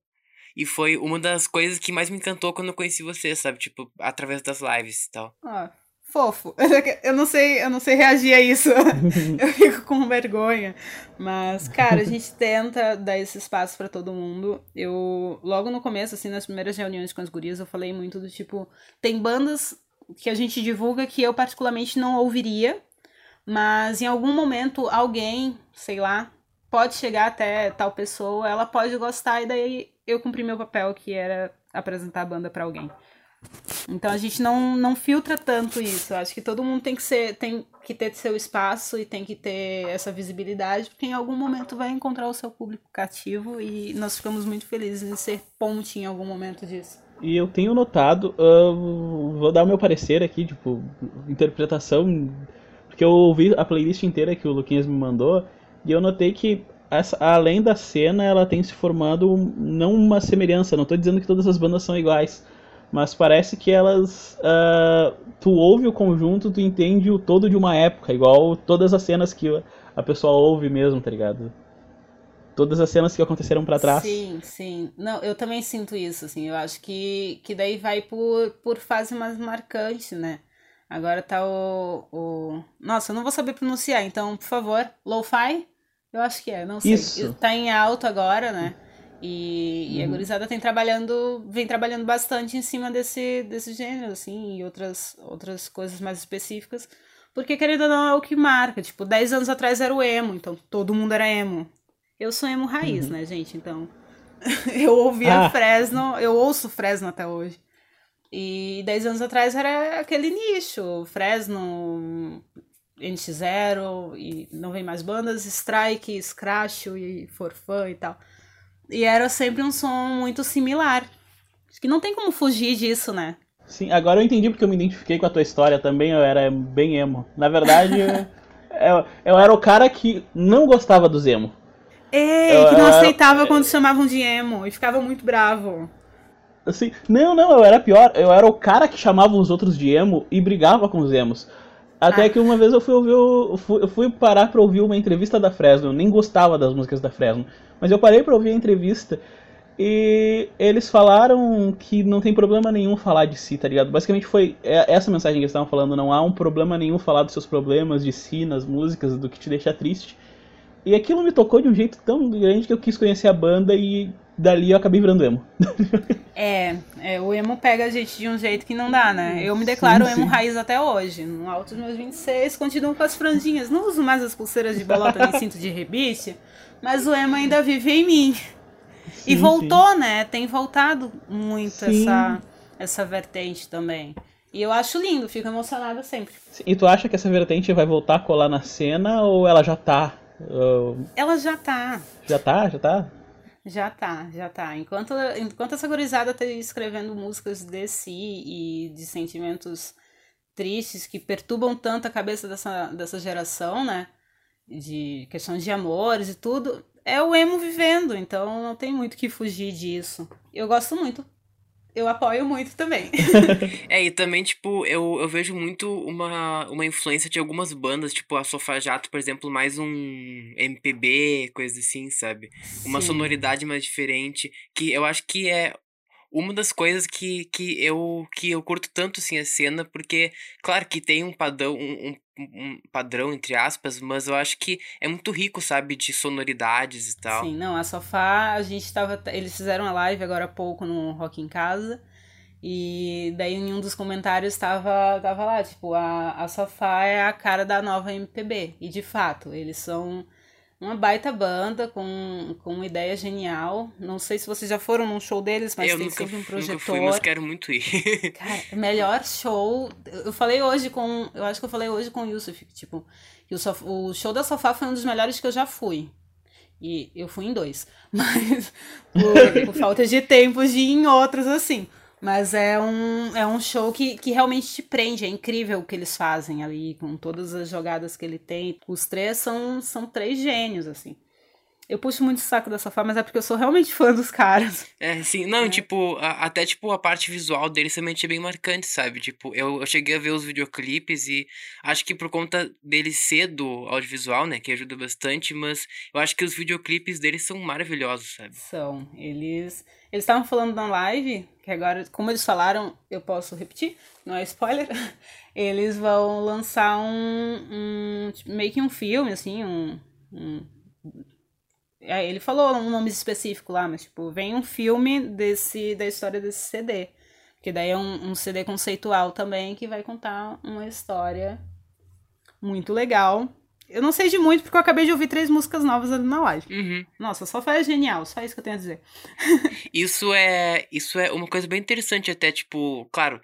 E 0.56 0.66
foi 0.66 0.98
uma 0.98 1.20
das 1.20 1.48
coisas 1.48 1.80
que 1.80 1.92
mais 1.92 2.10
me 2.10 2.18
encantou 2.18 2.52
quando 2.52 2.70
eu 2.70 2.74
conheci 2.74 3.04
vocês, 3.04 3.40
sabe? 3.40 3.58
Tipo, 3.58 3.92
através 4.00 4.42
das 4.42 4.60
lives 4.60 5.06
e 5.06 5.12
tal. 5.12 5.36
Ah, 5.44 5.72
fofo. 6.12 6.54
Eu 7.04 7.14
não 7.14 7.26
sei, 7.26 7.64
eu 7.64 7.70
não 7.70 7.80
sei 7.80 7.96
reagir 7.96 8.34
a 8.34 8.42
isso. 8.42 8.70
eu 9.40 9.48
fico 9.54 9.82
com 9.84 10.08
vergonha. 10.08 10.76
Mas, 11.18 11.68
cara, 11.68 12.02
a 12.02 12.04
gente 12.04 12.34
tenta 12.34 12.96
dar 12.96 13.18
esse 13.18 13.38
espaço 13.38 13.78
para 13.78 13.90
todo 13.90 14.14
mundo. 14.14 14.62
Eu, 14.76 15.40
logo 15.44 15.70
no 15.70 15.82
começo, 15.82 16.16
assim, 16.16 16.30
nas 16.30 16.46
primeiras 16.46 16.78
reuniões 16.78 17.14
com 17.14 17.22
as 17.22 17.30
gurias, 17.30 17.60
eu 17.60 17.66
falei 17.66 17.94
muito 17.94 18.20
do 18.20 18.30
tipo, 18.30 18.68
tem 19.02 19.20
bandas 19.20 19.76
que 20.18 20.30
a 20.30 20.36
gente 20.36 20.62
divulga 20.62 21.08
que 21.08 21.24
eu 21.24 21.34
particularmente 21.34 22.00
não 22.00 22.18
ouviria, 22.18 22.82
mas 23.46 24.02
em 24.02 24.08
algum 24.08 24.34
momento 24.34 24.90
alguém, 24.90 25.58
sei 25.74 26.00
lá, 26.00 26.32
pode 26.70 26.96
chegar 26.96 27.28
até 27.28 27.72
tal 27.72 27.92
pessoa, 27.92 28.48
ela 28.48 28.66
pode 28.66 28.96
gostar 28.98 29.42
e 29.42 29.46
daí 29.46 29.92
eu 30.06 30.20
cumpri 30.20 30.44
meu 30.44 30.58
papel 30.58 30.94
que 30.94 31.14
era 31.14 31.52
apresentar 31.74 32.22
a 32.22 32.26
banda 32.26 32.50
para 32.50 32.64
alguém. 32.64 32.90
Então 33.90 34.12
a 34.12 34.18
gente 34.18 34.42
não, 34.42 34.76
não 34.76 34.96
filtra 34.96 35.38
tanto 35.38 35.82
isso. 35.82 36.14
Acho 36.14 36.34
que 36.34 36.42
todo 36.42 36.64
mundo 36.64 36.82
tem 36.82 36.96
que 36.96 37.04
ser, 37.04 37.36
tem 37.36 37.66
que 37.84 37.94
ter 37.94 38.14
seu 38.14 38.36
espaço 38.36 38.98
e 38.98 39.06
tem 39.06 39.26
que 39.26 39.36
ter 39.36 39.88
essa 39.90 40.12
visibilidade, 40.12 40.90
porque 40.90 41.06
em 41.06 41.14
algum 41.14 41.36
momento 41.36 41.76
vai 41.76 41.90
encontrar 41.90 42.28
o 42.28 42.34
seu 42.34 42.52
público 42.52 42.84
cativo 42.92 43.60
e 43.60 43.94
nós 43.94 44.16
ficamos 44.16 44.46
muito 44.46 44.66
felizes 44.66 45.10
em 45.10 45.16
ser 45.16 45.42
ponte 45.58 46.00
em 46.00 46.06
algum 46.06 46.26
momento 46.26 46.66
disso. 46.66 47.00
E 47.22 47.36
eu 47.36 47.48
tenho 47.48 47.74
notado, 47.74 48.34
uh, 48.38 49.38
vou 49.38 49.52
dar 49.52 49.64
o 49.64 49.68
meu 49.68 49.78
parecer 49.78 50.24
aqui, 50.24 50.46
tipo, 50.46 50.84
interpretação, 51.28 52.32
porque 52.88 53.04
eu 53.04 53.12
ouvi 53.12 53.54
a 53.56 53.64
playlist 53.64 54.04
inteira 54.04 54.36
que 54.36 54.48
o 54.48 54.52
Luquinhas 54.52 54.88
me 54.88 54.96
mandou 54.96 55.46
e 55.86 55.92
eu 55.92 56.02
notei 56.02 56.32
que 56.34 56.64
essa, 56.90 57.16
além 57.20 57.62
da 57.62 57.76
cena, 57.76 58.24
ela 58.24 58.46
tem 58.46 58.62
se 58.62 58.74
formado 58.74 59.54
não 59.56 59.94
uma 59.94 60.20
semelhança, 60.20 60.76
não 60.76 60.84
estou 60.84 60.98
dizendo 60.98 61.22
que 61.22 61.28
todas 61.28 61.48
as 61.48 61.58
bandas 61.58 61.84
são 61.84 61.98
iguais, 61.98 62.46
mas 62.92 63.14
parece 63.14 63.56
que 63.56 63.72
elas. 63.72 64.38
Uh, 64.40 65.16
tu 65.40 65.52
ouve 65.52 65.88
o 65.88 65.94
conjunto, 65.94 66.52
tu 66.52 66.60
entende 66.60 67.10
o 67.10 67.18
todo 67.18 67.50
de 67.50 67.56
uma 67.56 67.76
época, 67.76 68.14
igual 68.14 68.56
todas 68.56 68.94
as 68.94 69.02
cenas 69.04 69.34
que 69.34 69.48
a 69.96 70.04
pessoa 70.04 70.34
ouve 70.34 70.70
mesmo, 70.70 71.00
tá 71.00 71.10
ligado? 71.10 71.52
Todas 72.56 72.80
as 72.80 72.90
cenas 72.90 73.16
que 73.16 73.22
aconteceram 73.22 73.64
para 73.64 73.80
trás. 73.80 74.04
Sim, 74.04 74.40
sim. 74.44 74.92
Não, 74.98 75.20
eu 75.22 75.34
também 75.34 75.62
sinto 75.62 75.96
isso, 75.96 76.26
assim. 76.26 76.50
Eu 76.50 76.56
acho 76.56 76.82
que, 76.82 77.40
que 77.44 77.56
daí 77.56 77.78
vai 77.78 78.02
por, 78.02 78.52
por 78.64 78.78
fase 78.78 79.16
mais 79.16 79.38
marcante, 79.38 80.16
né? 80.16 80.40
Agora 80.90 81.22
tá 81.22 81.48
o, 81.48 82.08
o. 82.12 82.64
Nossa, 82.78 83.12
eu 83.12 83.16
não 83.16 83.24
vou 83.24 83.32
saber 83.32 83.54
pronunciar, 83.54 84.04
então, 84.04 84.36
por 84.36 84.44
favor, 84.44 84.86
lo-fi? 85.06 85.66
Eu 86.12 86.20
acho 86.20 86.44
que 86.44 86.52
é, 86.52 86.66
não 86.66 86.82
sei. 86.82 86.94
Isso. 86.96 87.34
Tá 87.36 87.56
em 87.56 87.72
alto 87.72 88.06
agora, 88.06 88.52
né? 88.52 88.76
E, 89.22 89.88
uhum. 89.88 89.96
e 89.96 90.02
a 90.02 90.06
uhum. 90.06 90.12
gurizada 90.12 90.48
tem 90.48 90.60
trabalhando, 90.60 91.46
vem 91.48 91.68
trabalhando 91.68 92.06
bastante 92.06 92.58
em 92.58 92.62
cima 92.62 92.90
desse, 92.90 93.44
desse 93.44 93.74
gênero, 93.74 94.12
assim, 94.12 94.58
e 94.58 94.64
outras, 94.64 95.16
outras 95.20 95.70
coisas 95.70 96.02
mais 96.02 96.18
específicas. 96.18 96.90
Porque, 97.34 97.56
querendo 97.56 97.82
ou 97.84 97.90
não, 97.90 98.08
é 98.10 98.14
o 98.16 98.22
que 98.22 98.36
marca. 98.36 98.82
Tipo, 98.82 99.06
10 99.06 99.34
anos 99.34 99.50
atrás 99.50 99.80
era 99.80 99.94
o 99.94 100.02
emo, 100.02 100.34
então 100.34 100.58
todo 100.70 100.94
mundo 100.94 101.14
era 101.14 101.28
emo. 101.28 101.70
Eu 102.20 102.32
sou 102.32 102.50
emo 102.50 102.66
raiz, 102.66 103.06
uhum. 103.06 103.12
né, 103.12 103.26
gente? 103.26 103.56
Então, 103.56 103.88
eu 104.74 104.94
ouvia 104.94 105.46
ah. 105.46 105.50
Fresno, 105.50 106.18
eu 106.20 106.36
ouço 106.36 106.68
Fresno 106.68 107.08
até 107.08 107.26
hoje. 107.26 107.60
E 108.32 108.82
10 108.86 109.06
anos 109.08 109.22
atrás 109.22 109.56
era 109.56 110.00
aquele 110.00 110.30
nicho, 110.30 111.06
Fresno, 111.06 112.44
NX0, 113.00 114.18
e 114.18 114.48
não 114.52 114.72
vem 114.72 114.84
mais 114.84 115.02
bandas, 115.02 115.46
Strike, 115.46 116.22
Scratch 116.22 116.88
e 116.88 117.28
Forfã 117.28 117.90
e 117.90 117.96
tal. 117.96 118.18
E 118.92 119.06
era 119.06 119.30
sempre 119.30 119.64
um 119.64 119.72
som 119.72 119.88
muito 120.20 120.44
similar. 120.44 121.04
Acho 121.70 121.80
que 121.80 121.88
não 121.88 122.02
tem 122.02 122.14
como 122.14 122.32
fugir 122.32 122.76
disso, 122.76 123.14
né? 123.14 123.38
Sim, 123.66 123.90
agora 123.92 124.20
eu 124.20 124.26
entendi 124.26 124.50
porque 124.50 124.64
eu 124.64 124.68
me 124.68 124.76
identifiquei 124.76 125.18
com 125.18 125.26
a 125.26 125.30
tua 125.30 125.42
história 125.42 125.80
também, 125.80 126.12
eu 126.12 126.20
era 126.20 126.52
bem 126.52 126.98
emo. 126.98 127.26
Na 127.38 127.48
verdade, 127.48 127.98
eu, 128.02 129.06
eu, 129.24 129.40
era 129.40 129.54
o 129.54 129.58
cara 129.58 129.90
que 129.90 130.26
não 130.36 130.66
gostava 130.66 131.08
do 131.08 131.26
emo. 131.26 131.54
Ei, 132.12 132.58
eu, 132.58 132.68
que 132.68 132.76
não 132.76 132.88
aceitava 132.88 133.40
era... 133.40 133.48
quando 133.48 133.66
chamavam 133.66 134.06
de 134.06 134.20
emo 134.20 134.68
e 134.68 134.72
ficava 134.72 135.00
muito 135.00 135.24
bravo. 135.24 135.90
Assim, 136.66 136.92
não, 137.08 137.34
não, 137.34 137.52
eu 137.52 137.64
era 137.64 137.80
pior. 137.80 138.12
Eu 138.14 138.32
era 138.32 138.46
o 138.46 138.54
cara 138.54 138.90
que 138.90 138.98
chamava 138.98 139.34
os 139.36 139.50
outros 139.50 139.78
de 139.78 139.90
emo 139.90 140.28
e 140.30 140.42
brigava 140.42 140.90
com 140.90 141.00
os 141.00 141.14
emos. 141.14 141.48
Até 142.02 142.26
ah. 142.26 142.30
que 142.30 142.40
uma 142.40 142.58
vez 142.58 142.74
eu 142.74 142.82
fui 142.82 142.96
ouvir, 142.96 143.12
eu 143.12 143.58
fui, 143.58 143.84
eu 143.84 143.88
fui 143.88 144.10
parar 144.10 144.52
pra 144.52 144.60
ouvir 144.60 144.82
uma 144.82 144.98
entrevista 144.98 145.40
da 145.40 145.52
Fresno. 145.52 145.90
Eu 145.90 145.94
nem 145.94 146.10
gostava 146.10 146.58
das 146.58 146.74
músicas 146.74 147.00
da 147.00 147.12
Fresno. 147.12 147.46
Mas 147.80 147.92
eu 147.92 148.00
parei 148.00 148.24
pra 148.24 148.34
ouvir 148.34 148.50
a 148.50 148.54
entrevista 148.54 149.20
e 149.78 150.50
eles 150.58 150.90
falaram 150.90 151.76
que 151.78 152.04
não 152.04 152.20
tem 152.20 152.34
problema 152.34 152.72
nenhum 152.72 152.98
falar 152.98 153.26
de 153.26 153.38
si, 153.38 153.56
tá 153.56 153.68
ligado? 153.68 153.92
Basicamente 153.92 154.26
foi 154.26 154.56
é, 154.64 154.92
essa 154.92 155.12
mensagem 155.12 155.36
que 155.36 155.44
eles 155.44 155.52
estavam 155.52 155.68
falando. 155.68 155.96
Não 155.96 156.12
há 156.12 156.20
um 156.24 156.32
problema 156.32 156.76
nenhum 156.76 156.98
falar 156.98 157.22
dos 157.22 157.34
seus 157.34 157.46
problemas 157.46 158.04
de 158.04 158.12
si 158.12 158.46
nas 158.46 158.66
músicas, 158.66 159.16
do 159.16 159.30
que 159.30 159.40
te 159.40 159.48
deixa 159.48 159.72
triste. 159.72 160.18
E 160.84 160.96
aquilo 160.96 161.22
me 161.22 161.32
tocou 161.32 161.62
de 161.62 161.68
um 161.68 161.76
jeito 161.76 162.00
tão 162.04 162.32
grande 162.32 162.66
que 162.66 162.74
eu 162.74 162.80
quis 162.80 162.98
conhecer 162.98 163.28
a 163.28 163.34
banda 163.34 163.76
e 163.76 164.10
dali 164.38 164.72
eu 164.72 164.78
acabei 164.78 165.00
virando 165.00 165.24
emo. 165.24 165.46
é, 166.36 166.76
é, 167.00 167.22
o 167.22 167.34
emo 167.34 167.58
pega 167.58 167.86
a 167.86 167.90
gente 167.90 168.18
de 168.18 168.28
um 168.28 168.38
jeito 168.38 168.66
que 168.66 168.74
não 168.74 168.90
dá, 168.90 169.14
né? 169.14 169.42
Eu 169.44 169.56
me 169.56 169.66
declaro 169.66 170.06
sim, 170.06 170.14
emo 170.14 170.26
raiz 170.26 170.56
até 170.58 170.80
hoje. 170.80 171.26
No 171.26 171.50
alto 171.50 171.76
dos 171.76 171.84
meus 171.84 171.98
26, 171.98 172.58
continuo 172.58 172.96
com 172.96 173.04
as 173.04 173.16
franjinhas. 173.16 173.70
Não 173.70 173.88
uso 173.88 174.02
mais 174.04 174.24
as 174.24 174.34
pulseiras 174.36 174.78
de 174.78 174.84
bolota 174.84 175.20
nem 175.28 175.40
cinto 175.40 175.58
de 175.58 175.70
rebite, 175.70 176.36
mas 176.82 177.06
o 177.08 177.14
emo 177.14 177.36
ainda 177.36 177.62
vive 177.62 177.92
em 177.92 178.06
mim. 178.06 178.36
Sim, 179.14 179.32
e 179.32 179.36
voltou, 179.36 179.92
sim. 179.92 180.00
né? 180.00 180.24
Tem 180.26 180.48
voltado 180.48 181.12
muito 181.30 181.86
essa, 181.86 182.42
essa 182.80 183.06
vertente 183.06 183.68
também. 183.68 184.16
E 184.54 184.62
eu 184.62 184.72
acho 184.72 185.02
lindo, 185.02 185.30
fico 185.30 185.48
emocionada 185.48 186.04
sempre. 186.04 186.34
E 186.66 186.76
tu 186.76 186.86
acha 186.86 187.08
que 187.08 187.16
essa 187.16 187.30
vertente 187.30 187.72
vai 187.72 187.86
voltar 187.86 188.16
a 188.16 188.20
colar 188.20 188.50
na 188.50 188.62
cena 188.62 189.22
ou 189.22 189.48
ela 189.48 189.64
já 189.64 189.78
tá? 189.78 190.14
Uh... 190.42 191.06
Ela 191.16 191.38
já 191.38 191.56
tá. 191.56 192.02
Já 192.28 192.38
tá? 192.38 192.68
Já 192.68 192.80
tá? 192.80 193.08
Já 193.66 193.92
tá, 193.92 194.30
já 194.32 194.50
tá. 194.50 194.76
Enquanto, 194.76 195.14
enquanto 195.38 195.76
essa 195.76 195.88
gurizada 195.88 196.34
tá 196.34 196.46
escrevendo 196.46 197.16
músicas 197.16 197.64
de 197.64 197.88
si 197.88 198.12
e 198.12 198.90
de 198.90 199.06
sentimentos 199.06 199.94
tristes 200.56 201.08
que 201.08 201.20
perturbam 201.20 201.76
tanto 201.76 202.08
a 202.08 202.12
cabeça 202.12 202.48
dessa, 202.48 202.88
dessa 202.88 203.20
geração, 203.20 203.86
né? 203.86 204.08
De 204.68 205.28
questões 205.30 205.64
de 205.64 205.72
amores 205.72 206.30
e 206.30 206.36
tudo, 206.36 206.84
é 207.06 207.22
o 207.22 207.36
emo 207.36 207.60
vivendo, 207.60 208.16
então 208.16 208.64
não 208.64 208.76
tem 208.76 208.94
muito 208.94 209.18
que 209.18 209.30
fugir 209.30 209.72
disso. 209.74 210.28
Eu 210.54 210.68
gosto 210.68 210.96
muito 210.96 211.26
eu 211.96 212.08
apoio 212.08 212.46
muito 212.46 212.76
também. 212.76 213.12
é, 213.90 214.04
e 214.04 214.12
também, 214.12 214.44
tipo, 214.44 214.86
eu, 214.86 215.18
eu 215.20 215.28
vejo 215.28 215.56
muito 215.56 215.94
uma, 216.04 216.68
uma 216.70 216.86
influência 216.86 217.30
de 217.30 217.40
algumas 217.40 217.74
bandas, 217.74 218.14
tipo 218.14 218.36
a 218.36 218.44
Sofá 218.44 218.80
Jato, 218.80 219.10
por 219.10 219.20
exemplo, 219.20 219.50
mais 219.50 219.78
um 219.78 220.54
MPB, 220.58 221.52
coisa 221.54 221.80
assim, 221.80 222.10
sabe? 222.10 222.50
Uma 222.86 223.02
sonoridade 223.02 223.66
mais 223.66 223.84
diferente, 223.84 224.52
que 224.74 224.92
eu 224.92 225.04
acho 225.06 225.24
que 225.28 225.50
é 225.50 225.74
uma 226.32 226.54
das 226.54 226.72
coisas 226.72 227.06
que, 227.06 227.46
que, 227.46 227.84
eu, 227.84 228.26
que 228.34 228.52
eu 228.52 228.64
curto 228.64 228.90
tanto, 228.94 229.20
assim, 229.20 229.38
a 229.38 229.46
cena, 229.46 229.84
porque, 229.84 230.32
claro 230.64 230.86
que 230.86 231.02
tem 231.02 231.24
um 231.24 231.34
padrão, 231.34 231.76
um, 231.76 232.16
um, 232.40 232.82
padrão, 232.92 233.34
entre 233.34 233.54
aspas, 233.54 234.00
mas 234.00 234.28
eu 234.28 234.36
acho 234.36 234.58
que 234.58 234.80
é 235.02 235.08
muito 235.08 235.32
rico, 235.32 235.62
sabe, 235.62 235.96
de 235.96 236.14
sonoridades 236.14 237.12
e 237.12 237.18
tal. 237.18 237.44
Sim, 237.44 237.58
não, 237.58 237.76
a 237.76 237.84
Sofá, 237.84 238.54
a 238.54 238.62
gente 238.62 238.92
tava, 238.94 239.22
eles 239.28 239.56
fizeram 239.56 239.86
a 239.86 239.92
live 239.92 240.24
agora 240.24 240.46
há 240.46 240.48
pouco 240.48 240.86
no 240.86 241.12
Rock 241.12 241.42
em 241.42 241.50
Casa, 241.50 242.02
e 242.64 243.34
daí 243.38 243.56
em 243.56 243.74
um 243.74 243.82
dos 243.82 243.94
comentários 243.94 244.56
tava, 244.56 245.20
tava 245.22 245.44
lá, 245.44 245.64
tipo, 245.64 245.94
a, 245.94 246.32
a 246.32 246.48
Sofá 246.48 247.04
é 247.04 247.24
a 247.24 247.34
cara 247.34 247.66
da 247.66 247.82
nova 247.82 248.14
MPB, 248.14 248.76
e 248.80 248.88
de 248.88 249.02
fato, 249.02 249.54
eles 249.54 249.78
são 249.78 250.26
uma 250.82 250.96
baita 250.96 251.32
banda 251.32 251.88
com, 251.88 252.56
com 252.64 252.74
uma 252.74 252.86
ideia 252.86 253.16
genial. 253.16 253.92
Não 254.00 254.18
sei 254.18 254.40
se 254.40 254.48
vocês 254.48 254.68
já 254.68 254.80
foram 254.80 255.06
num 255.06 255.20
show 255.20 255.40
deles, 255.40 255.76
mas 255.76 255.92
eu 255.92 255.98
tem 255.98 256.08
nunca, 256.08 256.18
sempre 256.18 256.36
um 256.36 256.44
projetor. 256.44 256.74
Nunca 256.74 256.86
fui, 256.86 257.00
mas 257.00 257.20
quero 257.20 257.40
muito 257.40 257.72
ir. 257.72 258.32
Cara, 258.34 258.64
melhor 258.74 259.24
show. 259.24 259.92
Eu 260.26 260.34
falei 260.34 260.60
hoje 260.64 260.90
com. 260.90 261.30
Eu 261.36 261.46
acho 261.46 261.60
que 261.60 261.66
eu 261.66 261.70
falei 261.70 261.88
hoje 261.88 262.10
com 262.10 262.24
o 262.24 262.26
Yusuf, 262.26 262.66
tipo, 262.74 263.06
o, 263.52 263.58
sof, 263.60 263.84
o 263.86 264.12
show 264.12 264.34
da 264.34 264.44
Sofá 264.44 264.74
foi 264.74 264.88
um 264.88 264.94
dos 264.94 265.06
melhores 265.06 265.40
que 265.40 265.46
eu 265.46 265.52
já 265.52 265.68
fui. 265.68 266.10
E 266.82 267.12
eu 267.16 267.28
fui 267.28 267.46
em 267.46 267.54
dois. 267.54 267.86
Mas 268.12 268.74
por, 269.14 269.66
por 269.68 269.76
falta 269.76 270.08
de 270.08 270.20
tempo 270.20 270.66
de 270.66 270.80
ir 270.80 270.94
em 270.94 271.06
outros, 271.06 271.46
assim. 271.46 271.88
Mas 272.22 272.54
é 272.54 272.80
um, 272.80 273.36
é 273.36 273.46
um 273.48 273.60
show 273.60 273.92
que, 273.92 274.18
que 274.18 274.32
realmente 274.32 274.68
te 274.68 274.84
prende. 274.84 275.26
É 275.26 275.28
incrível 275.28 275.80
o 275.80 275.86
que 275.86 275.96
eles 275.96 276.16
fazem 276.16 276.64
ali, 276.64 276.96
com 276.96 277.18
todas 277.18 277.54
as 277.54 277.70
jogadas 277.70 278.16
que 278.16 278.24
ele 278.26 278.38
tem. 278.40 278.80
Os 278.88 279.08
três 279.08 279.38
são, 279.38 279.82
são 279.82 280.06
três 280.06 280.40
gênios, 280.40 280.88
assim. 280.88 281.16
Eu 281.92 282.00
puxo 282.00 282.24
muito 282.24 282.38
o 282.38 282.42
saco 282.42 282.70
dessa 282.70 282.90
forma, 282.90 283.10
mas 283.10 283.18
é 283.18 283.24
porque 283.24 283.38
eu 283.38 283.42
sou 283.42 283.58
realmente 283.58 283.94
fã 283.94 284.14
dos 284.14 284.32
caras. 284.32 284.88
É, 284.98 285.22
sim. 285.24 285.46
Não, 285.46 285.66
é. 285.66 285.70
tipo, 285.70 286.16
a, 286.22 286.46
até 286.46 286.66
tipo 286.66 286.90
a 286.90 286.98
parte 286.98 287.30
visual 287.30 287.70
deles 287.70 287.94
também 287.94 288.16
é 288.24 288.28
bem 288.28 288.40
marcante, 288.40 288.88
sabe? 288.88 289.20
Tipo, 289.20 289.54
eu, 289.54 289.82
eu 289.82 289.86
cheguei 289.86 290.16
a 290.16 290.20
ver 290.20 290.30
os 290.30 290.46
videoclipes 290.46 291.28
e 291.28 291.46
acho 291.84 292.06
que 292.06 292.16
por 292.16 292.30
conta 292.30 292.74
deles 292.82 293.20
ser 293.20 293.48
do 293.48 293.68
audiovisual, 293.90 294.48
né, 294.48 294.58
que 294.58 294.72
ajuda 294.72 294.96
bastante, 294.96 295.54
mas 295.54 295.86
eu 296.14 296.22
acho 296.22 296.34
que 296.34 296.46
os 296.46 296.56
videoclipes 296.56 297.20
deles 297.20 297.44
são 297.44 297.58
maravilhosos, 297.58 298.36
sabe? 298.38 298.56
São. 298.56 299.06
Eles 299.18 299.84
eles 300.14 300.24
estavam 300.24 300.46
falando 300.46 300.74
na 300.74 300.88
live, 300.88 301.46
que 301.62 301.72
agora, 301.72 302.06
como 302.10 302.32
eles 302.32 302.46
falaram, 302.46 302.98
eu 303.10 303.20
posso 303.20 303.54
repetir, 303.54 303.98
não 304.26 304.36
é 304.36 304.44
spoiler. 304.44 304.88
Eles 305.54 305.98
vão 305.98 306.40
lançar 306.40 306.98
um, 306.98 307.68
um 307.70 308.32
meio 308.46 308.72
que 308.72 308.82
um 308.82 308.90
filme 308.90 309.34
assim, 309.34 309.66
um, 309.66 310.00
um 310.32 310.66
ele 312.02 312.40
falou 312.40 312.76
um 312.76 312.90
nome 312.90 313.10
específico 313.10 313.72
lá, 313.72 313.88
mas 313.88 314.04
tipo, 314.04 314.32
vem 314.32 314.56
um 314.56 314.64
filme 314.64 315.20
desse 315.20 315.96
da 315.96 316.06
história 316.06 316.42
desse 316.42 316.70
CD. 316.70 317.10
Que 317.62 317.72
daí 317.72 317.92
é 317.92 317.98
um, 317.98 318.32
um 318.32 318.36
CD 318.36 318.64
conceitual 318.64 319.32
também 319.32 319.76
que 319.76 319.88
vai 319.88 320.02
contar 320.02 320.60
uma 320.64 320.88
história 320.88 321.60
muito 322.60 322.92
legal. 322.92 323.48
Eu 323.88 324.02
não 324.02 324.12
sei 324.12 324.30
de 324.30 324.38
muito 324.38 324.64
porque 324.64 324.76
eu 324.76 324.82
acabei 324.82 325.06
de 325.06 325.12
ouvir 325.12 325.28
três 325.28 325.50
músicas 325.50 325.84
novas 325.84 326.12
ali 326.12 326.24
na 326.24 326.42
live. 326.42 326.74
Uhum. 326.74 327.06
Nossa, 327.20 327.46
só 327.46 327.62
faz 327.62 327.86
genial, 327.86 328.26
só 328.26 328.42
isso 328.42 328.56
que 328.56 328.60
eu 328.62 328.64
tenho 328.64 328.78
a 328.78 328.80
dizer. 328.80 329.02
isso 329.94 330.34
é 330.34 330.88
isso 330.92 331.20
é 331.20 331.32
uma 331.32 331.48
coisa 331.48 331.68
bem 331.68 331.80
interessante 331.80 332.32
até, 332.32 332.52
tipo, 332.52 333.08
claro, 333.12 333.40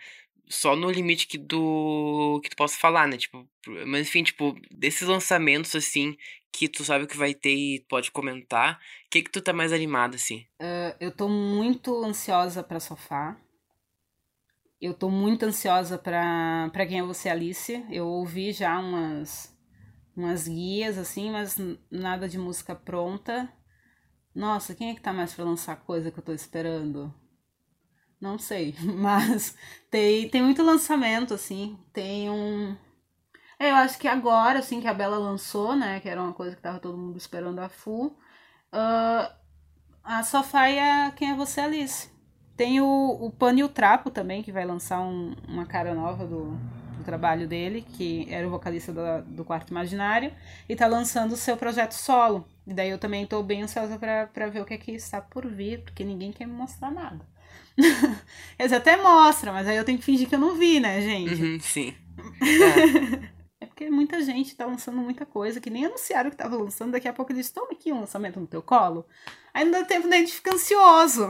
só 0.47 0.75
no 0.75 0.89
limite 0.89 1.27
que 1.27 1.37
do 1.37 2.39
que 2.41 2.49
tu 2.49 2.55
possa 2.55 2.77
falar, 2.79 3.07
né? 3.07 3.17
Tipo, 3.17 3.47
mas 3.85 4.07
enfim, 4.07 4.23
tipo, 4.23 4.55
desses 4.71 5.07
lançamentos 5.07 5.75
assim 5.75 6.17
que 6.57 6.67
tu 6.67 6.83
sabe 6.83 7.03
o 7.03 7.07
que 7.07 7.15
vai 7.15 7.35
ter 7.35 7.53
e 7.53 7.85
pode 7.87 8.09
comentar, 8.09 8.79
o 9.05 9.09
que 9.11 9.21
que 9.21 9.29
tu 9.29 9.39
tá 9.41 9.53
mais 9.53 9.71
animado 9.71 10.15
assim? 10.15 10.39
Uh, 10.59 10.95
eu 10.99 11.11
tô 11.11 11.29
muito 11.29 12.03
ansiosa 12.03 12.63
para 12.63 12.79
sofá. 12.79 13.37
Eu 14.81 14.95
tô 14.95 15.07
muito 15.09 15.43
ansiosa 15.43 15.99
para 15.99 16.69
para 16.73 16.87
quem 16.87 16.99
é 16.99 17.03
você, 17.03 17.29
Alice. 17.29 17.85
Eu 17.91 18.07
ouvi 18.07 18.51
já 18.51 18.79
umas 18.79 19.55
umas 20.15 20.47
guias 20.47 20.97
assim, 20.97 21.29
mas 21.29 21.57
nada 21.91 22.27
de 22.27 22.39
música 22.39 22.73
pronta. 22.73 23.47
Nossa, 24.33 24.73
quem 24.73 24.89
é 24.89 24.95
que 24.95 25.01
tá 25.01 25.13
mais 25.13 25.33
para 25.33 25.45
lançar 25.45 25.75
coisa 25.77 26.09
que 26.11 26.17
eu 26.17 26.23
tô 26.23 26.33
esperando? 26.33 27.13
Não 28.19 28.39
sei, 28.39 28.73
mas 28.81 29.55
tem, 29.91 30.27
tem 30.27 30.41
muito 30.41 30.63
lançamento, 30.63 31.35
assim. 31.35 31.77
Tem 31.93 32.31
um. 32.31 32.75
É, 33.59 33.71
eu 33.71 33.75
acho 33.75 33.97
que 33.97 34.07
agora, 34.07 34.59
assim, 34.59 34.79
que 34.79 34.87
a 34.87 34.93
Bela 34.93 35.17
lançou, 35.17 35.75
né? 35.75 35.99
Que 35.99 36.09
era 36.09 36.21
uma 36.21 36.33
coisa 36.33 36.55
que 36.55 36.61
tava 36.61 36.79
todo 36.79 36.97
mundo 36.97 37.17
esperando 37.17 37.59
a 37.59 37.69
full. 37.69 38.17
Uh, 38.71 39.31
a 40.03 40.23
Sofá 40.23 40.69
e 40.69 40.79
a 40.79 41.11
Quem 41.11 41.31
é 41.31 41.35
Você, 41.35 41.61
Alice. 41.61 42.09
Tem 42.55 42.79
o, 42.81 43.17
o 43.19 43.31
Pano 43.31 43.59
e 43.59 43.63
o 43.63 43.69
Trapo 43.69 44.09
também, 44.09 44.43
que 44.43 44.51
vai 44.51 44.65
lançar 44.65 44.99
um, 45.01 45.35
uma 45.47 45.65
cara 45.65 45.93
nova 45.93 46.25
do, 46.25 46.51
do 46.97 47.03
trabalho 47.03 47.47
dele, 47.47 47.85
que 47.93 48.27
era 48.29 48.47
o 48.47 48.49
vocalista 48.49 48.93
do, 48.93 49.21
do 49.35 49.45
Quarto 49.45 49.71
Imaginário, 49.71 50.31
e 50.67 50.75
tá 50.75 50.87
lançando 50.87 51.33
o 51.33 51.37
seu 51.37 51.57
projeto 51.57 51.93
solo. 51.93 52.47
E 52.65 52.73
daí 52.73 52.89
eu 52.89 52.97
também 52.97 53.25
tô 53.25 53.41
bem 53.43 53.63
ansiosa 53.63 53.97
pra, 53.97 54.47
ver 54.49 54.61
o 54.61 54.65
que 54.65 54.73
é 54.73 54.77
que 54.77 54.91
está 54.91 55.19
por 55.21 55.47
vir, 55.47 55.81
porque 55.83 56.03
ninguém 56.03 56.31
quer 56.31 56.45
me 56.45 56.53
mostrar 56.53 56.91
nada. 56.91 57.25
Eles 58.57 58.73
até 58.73 58.97
mostram, 58.97 59.53
mas 59.53 59.67
aí 59.67 59.77
eu 59.77 59.85
tenho 59.85 59.97
que 59.99 60.05
fingir 60.05 60.27
que 60.27 60.35
eu 60.35 60.39
não 60.39 60.55
vi, 60.55 60.79
né, 60.79 61.01
gente? 61.01 61.33
Uhum, 61.33 61.59
sim. 61.59 61.95
É. 62.41 63.36
porque 63.77 63.91
muita 63.91 64.19
gente 64.23 64.55
tá 64.55 64.65
lançando 64.65 64.97
muita 64.97 65.23
coisa 65.23 65.61
que 65.61 65.69
nem 65.69 65.85
anunciaram 65.85 66.31
que 66.31 66.35
tava 66.35 66.57
lançando, 66.57 66.93
daqui 66.93 67.07
a 67.07 67.13
pouco 67.13 67.31
eles 67.31 67.51
tomam 67.51 67.69
aqui 67.69 67.93
um 67.93 67.99
lançamento 67.99 68.39
no 68.39 68.47
teu 68.47 68.59
colo. 68.59 69.05
Aí 69.53 69.63
não 69.63 69.71
dá 69.71 69.85
tempo 69.85 70.07
nem 70.07 70.25
de 70.25 70.31
ficar 70.31 70.55
ansioso. 70.55 71.29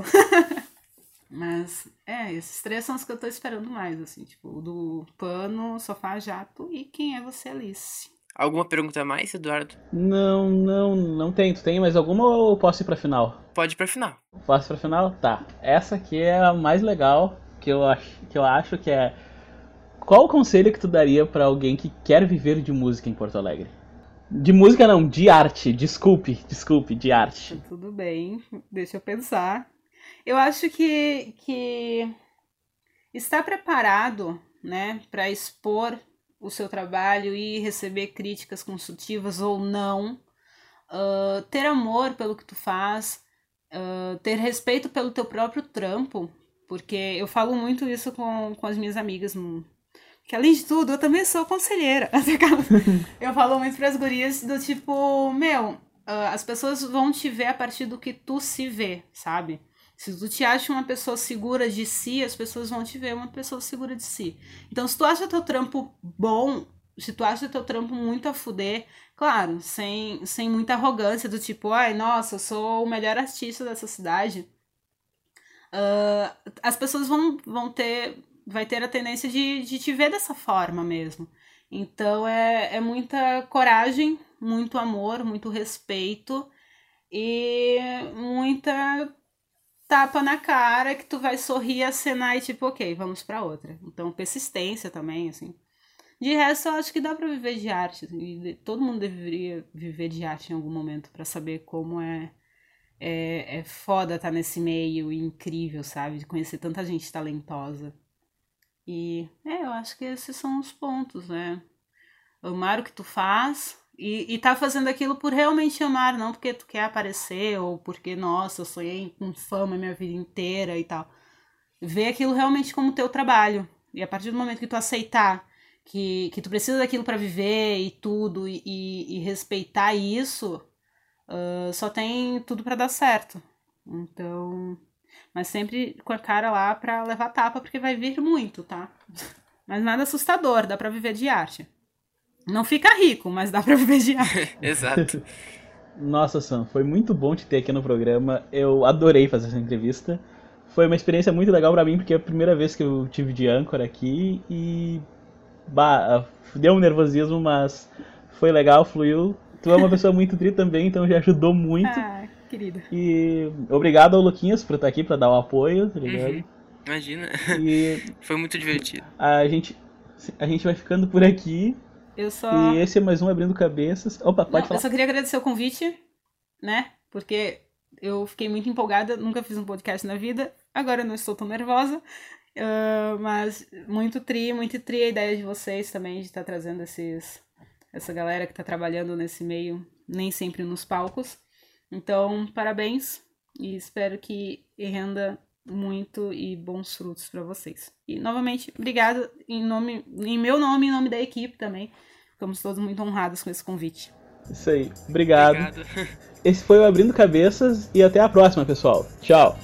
mas, 1.30 1.90
é, 2.06 2.32
esses 2.32 2.62
três 2.62 2.86
são 2.86 2.96
os 2.96 3.04
que 3.04 3.12
eu 3.12 3.20
tô 3.20 3.28
esperando 3.28 3.70
mais, 3.70 4.02
assim, 4.02 4.24
tipo, 4.24 4.48
o 4.48 4.62
do 4.62 5.06
pano, 5.18 5.78
sofá, 5.78 6.18
jato 6.20 6.70
e 6.72 6.86
quem 6.86 7.18
é 7.18 7.22
você, 7.22 7.50
Alice? 7.50 8.10
Alguma 8.34 8.64
pergunta 8.64 9.02
a 9.02 9.06
mais, 9.06 9.34
Eduardo? 9.34 9.76
Não, 9.92 10.50
não, 10.50 10.96
não 10.96 11.34
tem. 11.34 11.54
Tu 11.54 11.62
tem 11.62 11.82
mais 11.82 11.98
alguma 11.98 12.24
ou 12.24 12.56
posso 12.56 12.82
ir 12.82 12.86
pra 12.86 12.96
final? 12.96 13.42
Pode 13.54 13.74
ir 13.74 13.76
pra 13.76 13.88
final. 13.88 14.16
Posso 14.46 14.68
ir 14.68 14.70
pra 14.70 14.78
final? 14.78 15.12
Tá. 15.20 15.46
Essa 15.62 15.96
aqui 15.96 16.18
é 16.18 16.40
a 16.40 16.54
mais 16.54 16.82
legal 16.82 17.42
que 17.60 17.72
eu 17.72 17.84
acho 17.84 18.20
que, 18.30 18.38
eu 18.38 18.46
acho 18.46 18.78
que 18.78 18.90
é. 18.90 19.14
Qual 20.08 20.24
o 20.24 20.30
conselho 20.30 20.72
que 20.72 20.80
tu 20.80 20.88
daria 20.88 21.26
para 21.26 21.44
alguém 21.44 21.76
que 21.76 21.92
quer 22.06 22.26
viver 22.26 22.62
de 22.62 22.72
música 22.72 23.10
em 23.10 23.14
Porto 23.14 23.38
Alegre? 23.38 23.70
De 24.32 24.54
música 24.54 24.88
não, 24.88 25.06
de 25.06 25.30
arte. 25.30 25.74
Desculpe, 25.74 26.36
desculpe, 26.48 26.96
de 26.96 27.12
arte. 27.12 27.58
Tá 27.58 27.66
tudo 27.68 27.92
bem, 27.92 28.42
deixa 28.72 28.96
eu 28.96 29.02
pensar. 29.02 29.70
Eu 30.26 30.38
acho 30.38 30.70
que, 30.70 31.36
que 31.40 32.10
estar 33.14 33.44
preparado, 33.44 34.42
né, 34.64 35.02
para 35.12 35.30
expor 35.30 36.00
o 36.40 36.50
seu 36.50 36.70
trabalho 36.70 37.36
e 37.36 37.60
receber 37.60 38.08
críticas 38.08 38.64
construtivas 38.64 39.42
ou 39.42 39.60
não, 39.60 40.14
uh, 40.90 41.42
ter 41.52 41.66
amor 41.66 42.14
pelo 42.14 42.38
que 42.38 42.46
tu 42.46 42.56
faz, 42.56 43.22
uh, 43.74 44.18
ter 44.20 44.36
respeito 44.36 44.88
pelo 44.88 45.12
teu 45.12 45.26
próprio 45.26 45.64
trampo, 45.64 46.32
porque 46.66 46.96
eu 46.96 47.28
falo 47.28 47.54
muito 47.54 47.84
isso 47.90 48.14
com, 48.14 48.56
com 48.56 48.68
as 48.68 48.78
minhas 48.78 48.96
amigas, 48.96 49.36
que 50.28 50.36
além 50.36 50.54
de 50.54 50.66
tudo, 50.66 50.92
eu 50.92 50.98
também 50.98 51.24
sou 51.24 51.46
conselheira. 51.46 52.12
eu 53.20 53.34
falo 53.34 53.58
muito 53.58 53.78
para 53.78 53.88
as 53.88 53.96
gurias 53.96 54.44
do 54.44 54.60
tipo, 54.60 55.32
meu, 55.34 55.70
uh, 55.72 56.34
as 56.34 56.44
pessoas 56.44 56.84
vão 56.84 57.12
te 57.12 57.30
ver 57.30 57.46
a 57.46 57.54
partir 57.54 57.86
do 57.86 57.98
que 57.98 58.14
tu 58.14 58.40
se 58.42 58.68
vê, 58.68 59.04
sabe? 59.14 59.62
Se 59.96 60.16
tu 60.20 60.30
te 60.30 60.44
acha 60.44 60.72
uma 60.72 60.84
pessoa 60.84 61.18
segura 61.18 61.70
de 61.70 61.86
si, 61.86 62.24
as 62.24 62.36
pessoas 62.36 62.70
vão 62.70 62.84
te 62.84 63.00
ver 63.00 63.16
uma 63.16 63.30
pessoa 63.30 63.60
segura 63.62 63.96
de 63.96 64.04
si. 64.04 64.38
Então, 64.72 64.88
se 64.88 64.98
tu 64.98 65.06
acha 65.06 65.28
teu 65.28 65.42
trampo 65.42 65.92
bom, 66.04 66.68
se 67.00 67.14
tu 67.14 67.24
acha 67.24 67.50
teu 67.50 67.64
trampo 67.64 67.96
muito 67.96 68.30
a 68.30 68.34
fuder, 68.34 68.86
claro, 69.16 69.60
sem, 69.62 70.24
sem 70.26 70.50
muita 70.50 70.74
arrogância, 70.74 71.28
do 71.28 71.40
tipo, 71.40 71.72
ai, 71.72 71.94
nossa, 71.94 72.36
eu 72.36 72.40
sou 72.40 72.84
o 72.84 72.90
melhor 72.90 73.18
artista 73.18 73.64
dessa 73.64 73.88
cidade. 73.88 74.48
Uh, 75.74 76.54
as 76.62 76.76
pessoas 76.76 77.08
vão, 77.08 77.38
vão 77.46 77.72
ter, 77.72 78.24
vai 78.48 78.66
ter 78.66 78.82
a 78.84 78.88
tendência 78.88 79.30
de, 79.30 79.64
de 79.64 79.78
te 79.80 79.94
ver 79.94 80.10
dessa 80.10 80.34
forma 80.34 80.84
mesmo. 80.84 81.28
Então 81.70 82.28
é, 82.28 82.76
é 82.78 82.82
muita 82.82 83.44
coragem, 83.50 84.18
muito 84.40 84.78
amor, 84.78 85.24
muito 85.24 85.50
respeito 85.50 86.50
e 87.12 87.78
muita 88.16 89.14
tapa 89.88 90.22
na 90.22 90.38
cara 90.38 90.96
que 90.96 91.06
tu 91.06 91.20
vai 91.20 91.38
sorrir, 91.38 91.84
acenar 91.84 92.38
e 92.38 92.42
tipo, 92.42 92.68
ok, 92.68 92.94
vamos 92.96 93.24
para 93.24 93.44
outra. 93.44 93.80
Então, 93.84 94.12
persistência 94.12 94.90
também, 94.90 95.30
assim. 95.30 95.56
De 96.20 96.34
resto, 96.34 96.68
eu 96.68 96.74
acho 96.76 96.92
que 96.92 97.00
dá 97.02 97.16
para 97.16 97.28
viver 97.28 97.56
de 97.58 97.70
arte. 97.70 98.06
E 98.14 98.56
todo 98.66 98.82
mundo 98.82 99.00
deveria 99.00 99.66
viver 99.74 100.10
de 100.10 100.26
arte 100.26 100.52
em 100.52 100.56
algum 100.56 100.70
momento 100.70 101.12
para 101.12 101.24
saber 101.26 101.60
como 101.60 102.02
é, 102.02 102.32
é, 103.00 103.60
é 103.60 103.64
foda 103.64 104.16
estar 104.16 104.30
tá 104.30 104.34
nesse 104.34 104.60
meio 104.60 105.12
incrível, 105.12 105.84
sabe? 105.84 106.20
De 106.20 106.26
conhecer 106.26 106.58
tanta 106.58 106.84
gente 106.86 107.12
talentosa. 107.12 107.94
E 108.88 109.30
é, 109.46 109.64
eu 109.64 109.72
acho 109.72 109.98
que 109.98 110.06
esses 110.06 110.36
são 110.36 110.60
os 110.60 110.72
pontos, 110.72 111.28
né? 111.28 111.62
Amar 112.42 112.80
o 112.80 112.84
que 112.84 112.92
tu 112.92 113.04
faz, 113.04 113.78
e, 113.98 114.34
e 114.36 114.38
tá 114.38 114.56
fazendo 114.56 114.88
aquilo 114.88 115.16
por 115.16 115.34
realmente 115.34 115.84
amar, 115.84 116.18
não 116.18 116.32
porque 116.32 116.54
tu 116.54 116.68
quer 116.68 116.84
aparecer 116.84 117.60
ou 117.60 117.80
porque, 117.80 118.16
nossa, 118.16 118.62
eu 118.62 118.66
sonhei 118.66 119.16
com 119.18 119.34
fama 119.34 119.76
minha 119.76 119.96
vida 119.96 120.14
inteira 120.14 120.78
e 120.78 120.84
tal. 120.84 121.10
Vê 121.82 122.08
aquilo 122.08 122.34
realmente 122.34 122.74
como 122.74 122.94
teu 122.94 123.10
trabalho. 123.10 123.68
E 123.94 124.04
a 124.04 124.08
partir 124.08 124.32
do 124.32 124.38
momento 124.38 124.60
que 124.60 124.68
tu 124.68 124.76
aceitar 124.76 125.48
que, 125.86 126.30
que 126.32 126.42
tu 126.42 126.50
precisa 126.50 126.78
daquilo 126.78 127.04
para 127.04 127.18
viver 127.18 127.78
e 127.80 127.92
tudo, 127.92 128.48
e, 128.48 128.62
e, 128.66 129.18
e 129.18 129.20
respeitar 129.20 129.96
isso, 129.96 130.62
uh, 131.28 131.74
só 131.74 131.90
tem 131.90 132.40
tudo 132.42 132.64
para 132.64 132.76
dar 132.76 132.90
certo. 132.90 133.42
Então. 133.86 134.78
Mas 135.38 135.50
sempre 135.50 135.96
com 136.04 136.14
a 136.14 136.18
cara 136.18 136.50
lá 136.50 136.74
pra 136.74 137.04
levar 137.04 137.30
tapa, 137.30 137.62
porque 137.62 137.78
vai 137.78 137.96
vir 137.96 138.20
muito, 138.20 138.64
tá? 138.64 138.90
Mas 139.68 139.84
nada 139.84 140.02
assustador, 140.02 140.66
dá 140.66 140.76
pra 140.76 140.90
viver 140.90 141.14
de 141.14 141.30
arte. 141.30 141.68
Não 142.48 142.64
fica 142.64 142.98
rico, 142.98 143.30
mas 143.30 143.52
dá 143.52 143.62
pra 143.62 143.76
viver 143.76 144.00
de 144.00 144.16
arte. 144.16 144.58
Exato. 144.60 145.22
Nossa, 145.96 146.42
Sam, 146.42 146.66
foi 146.66 146.84
muito 146.84 147.14
bom 147.14 147.36
te 147.36 147.46
ter 147.46 147.58
aqui 147.58 147.72
no 147.72 147.84
programa. 147.84 148.46
Eu 148.52 148.84
adorei 148.84 149.28
fazer 149.28 149.50
essa 149.50 149.60
entrevista. 149.60 150.20
Foi 150.70 150.88
uma 150.88 150.96
experiência 150.96 151.32
muito 151.32 151.52
legal 151.52 151.72
para 151.72 151.86
mim, 151.86 151.98
porque 151.98 152.14
é 152.14 152.18
a 152.18 152.20
primeira 152.20 152.56
vez 152.56 152.76
que 152.76 152.82
eu 152.82 153.08
tive 153.08 153.32
de 153.32 153.48
âncora 153.48 153.84
aqui 153.84 154.42
e. 154.50 155.00
Bah, 155.68 156.26
deu 156.56 156.74
um 156.74 156.80
nervosismo, 156.80 157.40
mas 157.40 157.88
foi 158.32 158.52
legal, 158.52 158.84
fluiu. 158.84 159.38
Tu 159.62 159.70
é 159.70 159.76
uma 159.76 159.88
pessoa 159.88 160.12
muito 160.12 160.36
tri 160.36 160.52
também, 160.52 160.88
então 160.88 161.08
já 161.08 161.20
ajudou 161.20 161.54
muito. 161.54 161.88
Ah, 161.88 162.27
querido. 162.48 162.82
E 162.92 163.52
obrigado 163.70 164.16
ao 164.16 164.22
Luquinhas 164.22 164.64
por 164.64 164.76
estar 164.76 164.88
aqui, 164.88 165.04
para 165.04 165.16
dar 165.16 165.30
o 165.30 165.36
apoio, 165.36 165.90
tá 165.90 166.00
ligado? 166.00 166.34
Uhum. 166.34 166.44
Imagina. 166.86 167.30
E 167.60 168.02
foi 168.22 168.38
muito 168.38 168.58
divertido. 168.58 169.06
A 169.18 169.48
gente, 169.48 169.78
a 170.40 170.48
gente 170.48 170.64
vai 170.64 170.74
ficando 170.74 171.08
por 171.08 171.24
aqui. 171.24 171.76
Eu 172.16 172.32
só. 172.32 172.74
E 172.74 172.80
esse 172.80 172.98
é 172.98 173.02
mais 173.02 173.22
um 173.22 173.28
Abrindo 173.28 173.54
Cabeças. 173.54 174.20
Opa, 174.22 174.46
pode 174.46 174.64
Não, 174.64 174.68
falar. 174.68 174.78
Eu 174.78 174.82
só 174.82 174.90
queria 174.90 175.06
agradecer 175.06 175.38
o 175.38 175.42
convite, 175.42 175.98
né? 176.62 176.92
Porque 177.12 177.62
eu 178.02 178.26
fiquei 178.26 178.50
muito 178.50 178.70
empolgada, 178.70 179.18
nunca 179.18 179.44
fiz 179.44 179.58
um 179.58 179.66
podcast 179.66 180.06
na 180.06 180.16
vida, 180.16 180.54
agora 180.74 181.04
não 181.04 181.16
estou 181.16 181.36
tão 181.36 181.48
nervosa. 181.48 182.02
Uh, 182.58 183.20
mas 183.20 183.68
muito 183.88 184.20
tri, 184.20 184.52
muito 184.52 184.80
tri 184.80 185.04
a 185.04 185.10
ideia 185.10 185.38
de 185.38 185.44
vocês 185.44 185.92
também 185.92 186.22
de 186.22 186.26
estar 186.26 186.42
tá 186.42 186.46
trazendo 186.46 186.82
esses, 186.82 187.40
essa 187.94 188.12
galera 188.12 188.48
que 188.48 188.52
está 188.52 188.64
trabalhando 188.64 189.16
nesse 189.16 189.44
meio, 189.44 189.86
nem 190.08 190.32
sempre 190.32 190.64
nos 190.64 190.84
palcos. 190.84 191.38
Então, 191.92 192.48
parabéns 192.54 193.22
e 193.60 193.76
espero 193.76 194.18
que 194.18 194.66
renda 194.78 195.38
muito 195.66 196.34
e 196.34 196.56
bons 196.56 196.96
frutos 196.96 197.28
para 197.30 197.44
vocês. 197.44 197.92
E 198.08 198.20
novamente, 198.20 198.74
obrigada 198.78 199.30
em 199.48 199.64
nome, 199.64 200.06
em 200.18 200.38
meu 200.38 200.60
nome 200.60 200.86
e 200.86 200.90
em 200.90 200.92
nome 200.92 201.10
da 201.10 201.20
equipe 201.20 201.58
também. 201.58 201.92
Ficamos 202.34 202.62
todos 202.62 202.80
muito 202.80 203.02
honrados 203.02 203.44
com 203.44 203.50
esse 203.50 203.64
convite. 203.64 204.14
Isso 204.50 204.70
aí. 204.70 204.92
Obrigado. 205.10 205.58
Obrigado. 205.58 206.08
Esse 206.44 206.64
foi 206.64 206.80
o 206.80 206.86
Abrindo 206.86 207.14
Cabeças 207.14 207.90
e 207.94 208.02
até 208.02 208.20
a 208.20 208.30
próxima, 208.30 208.66
pessoal. 208.66 209.06
Tchau. 209.22 209.58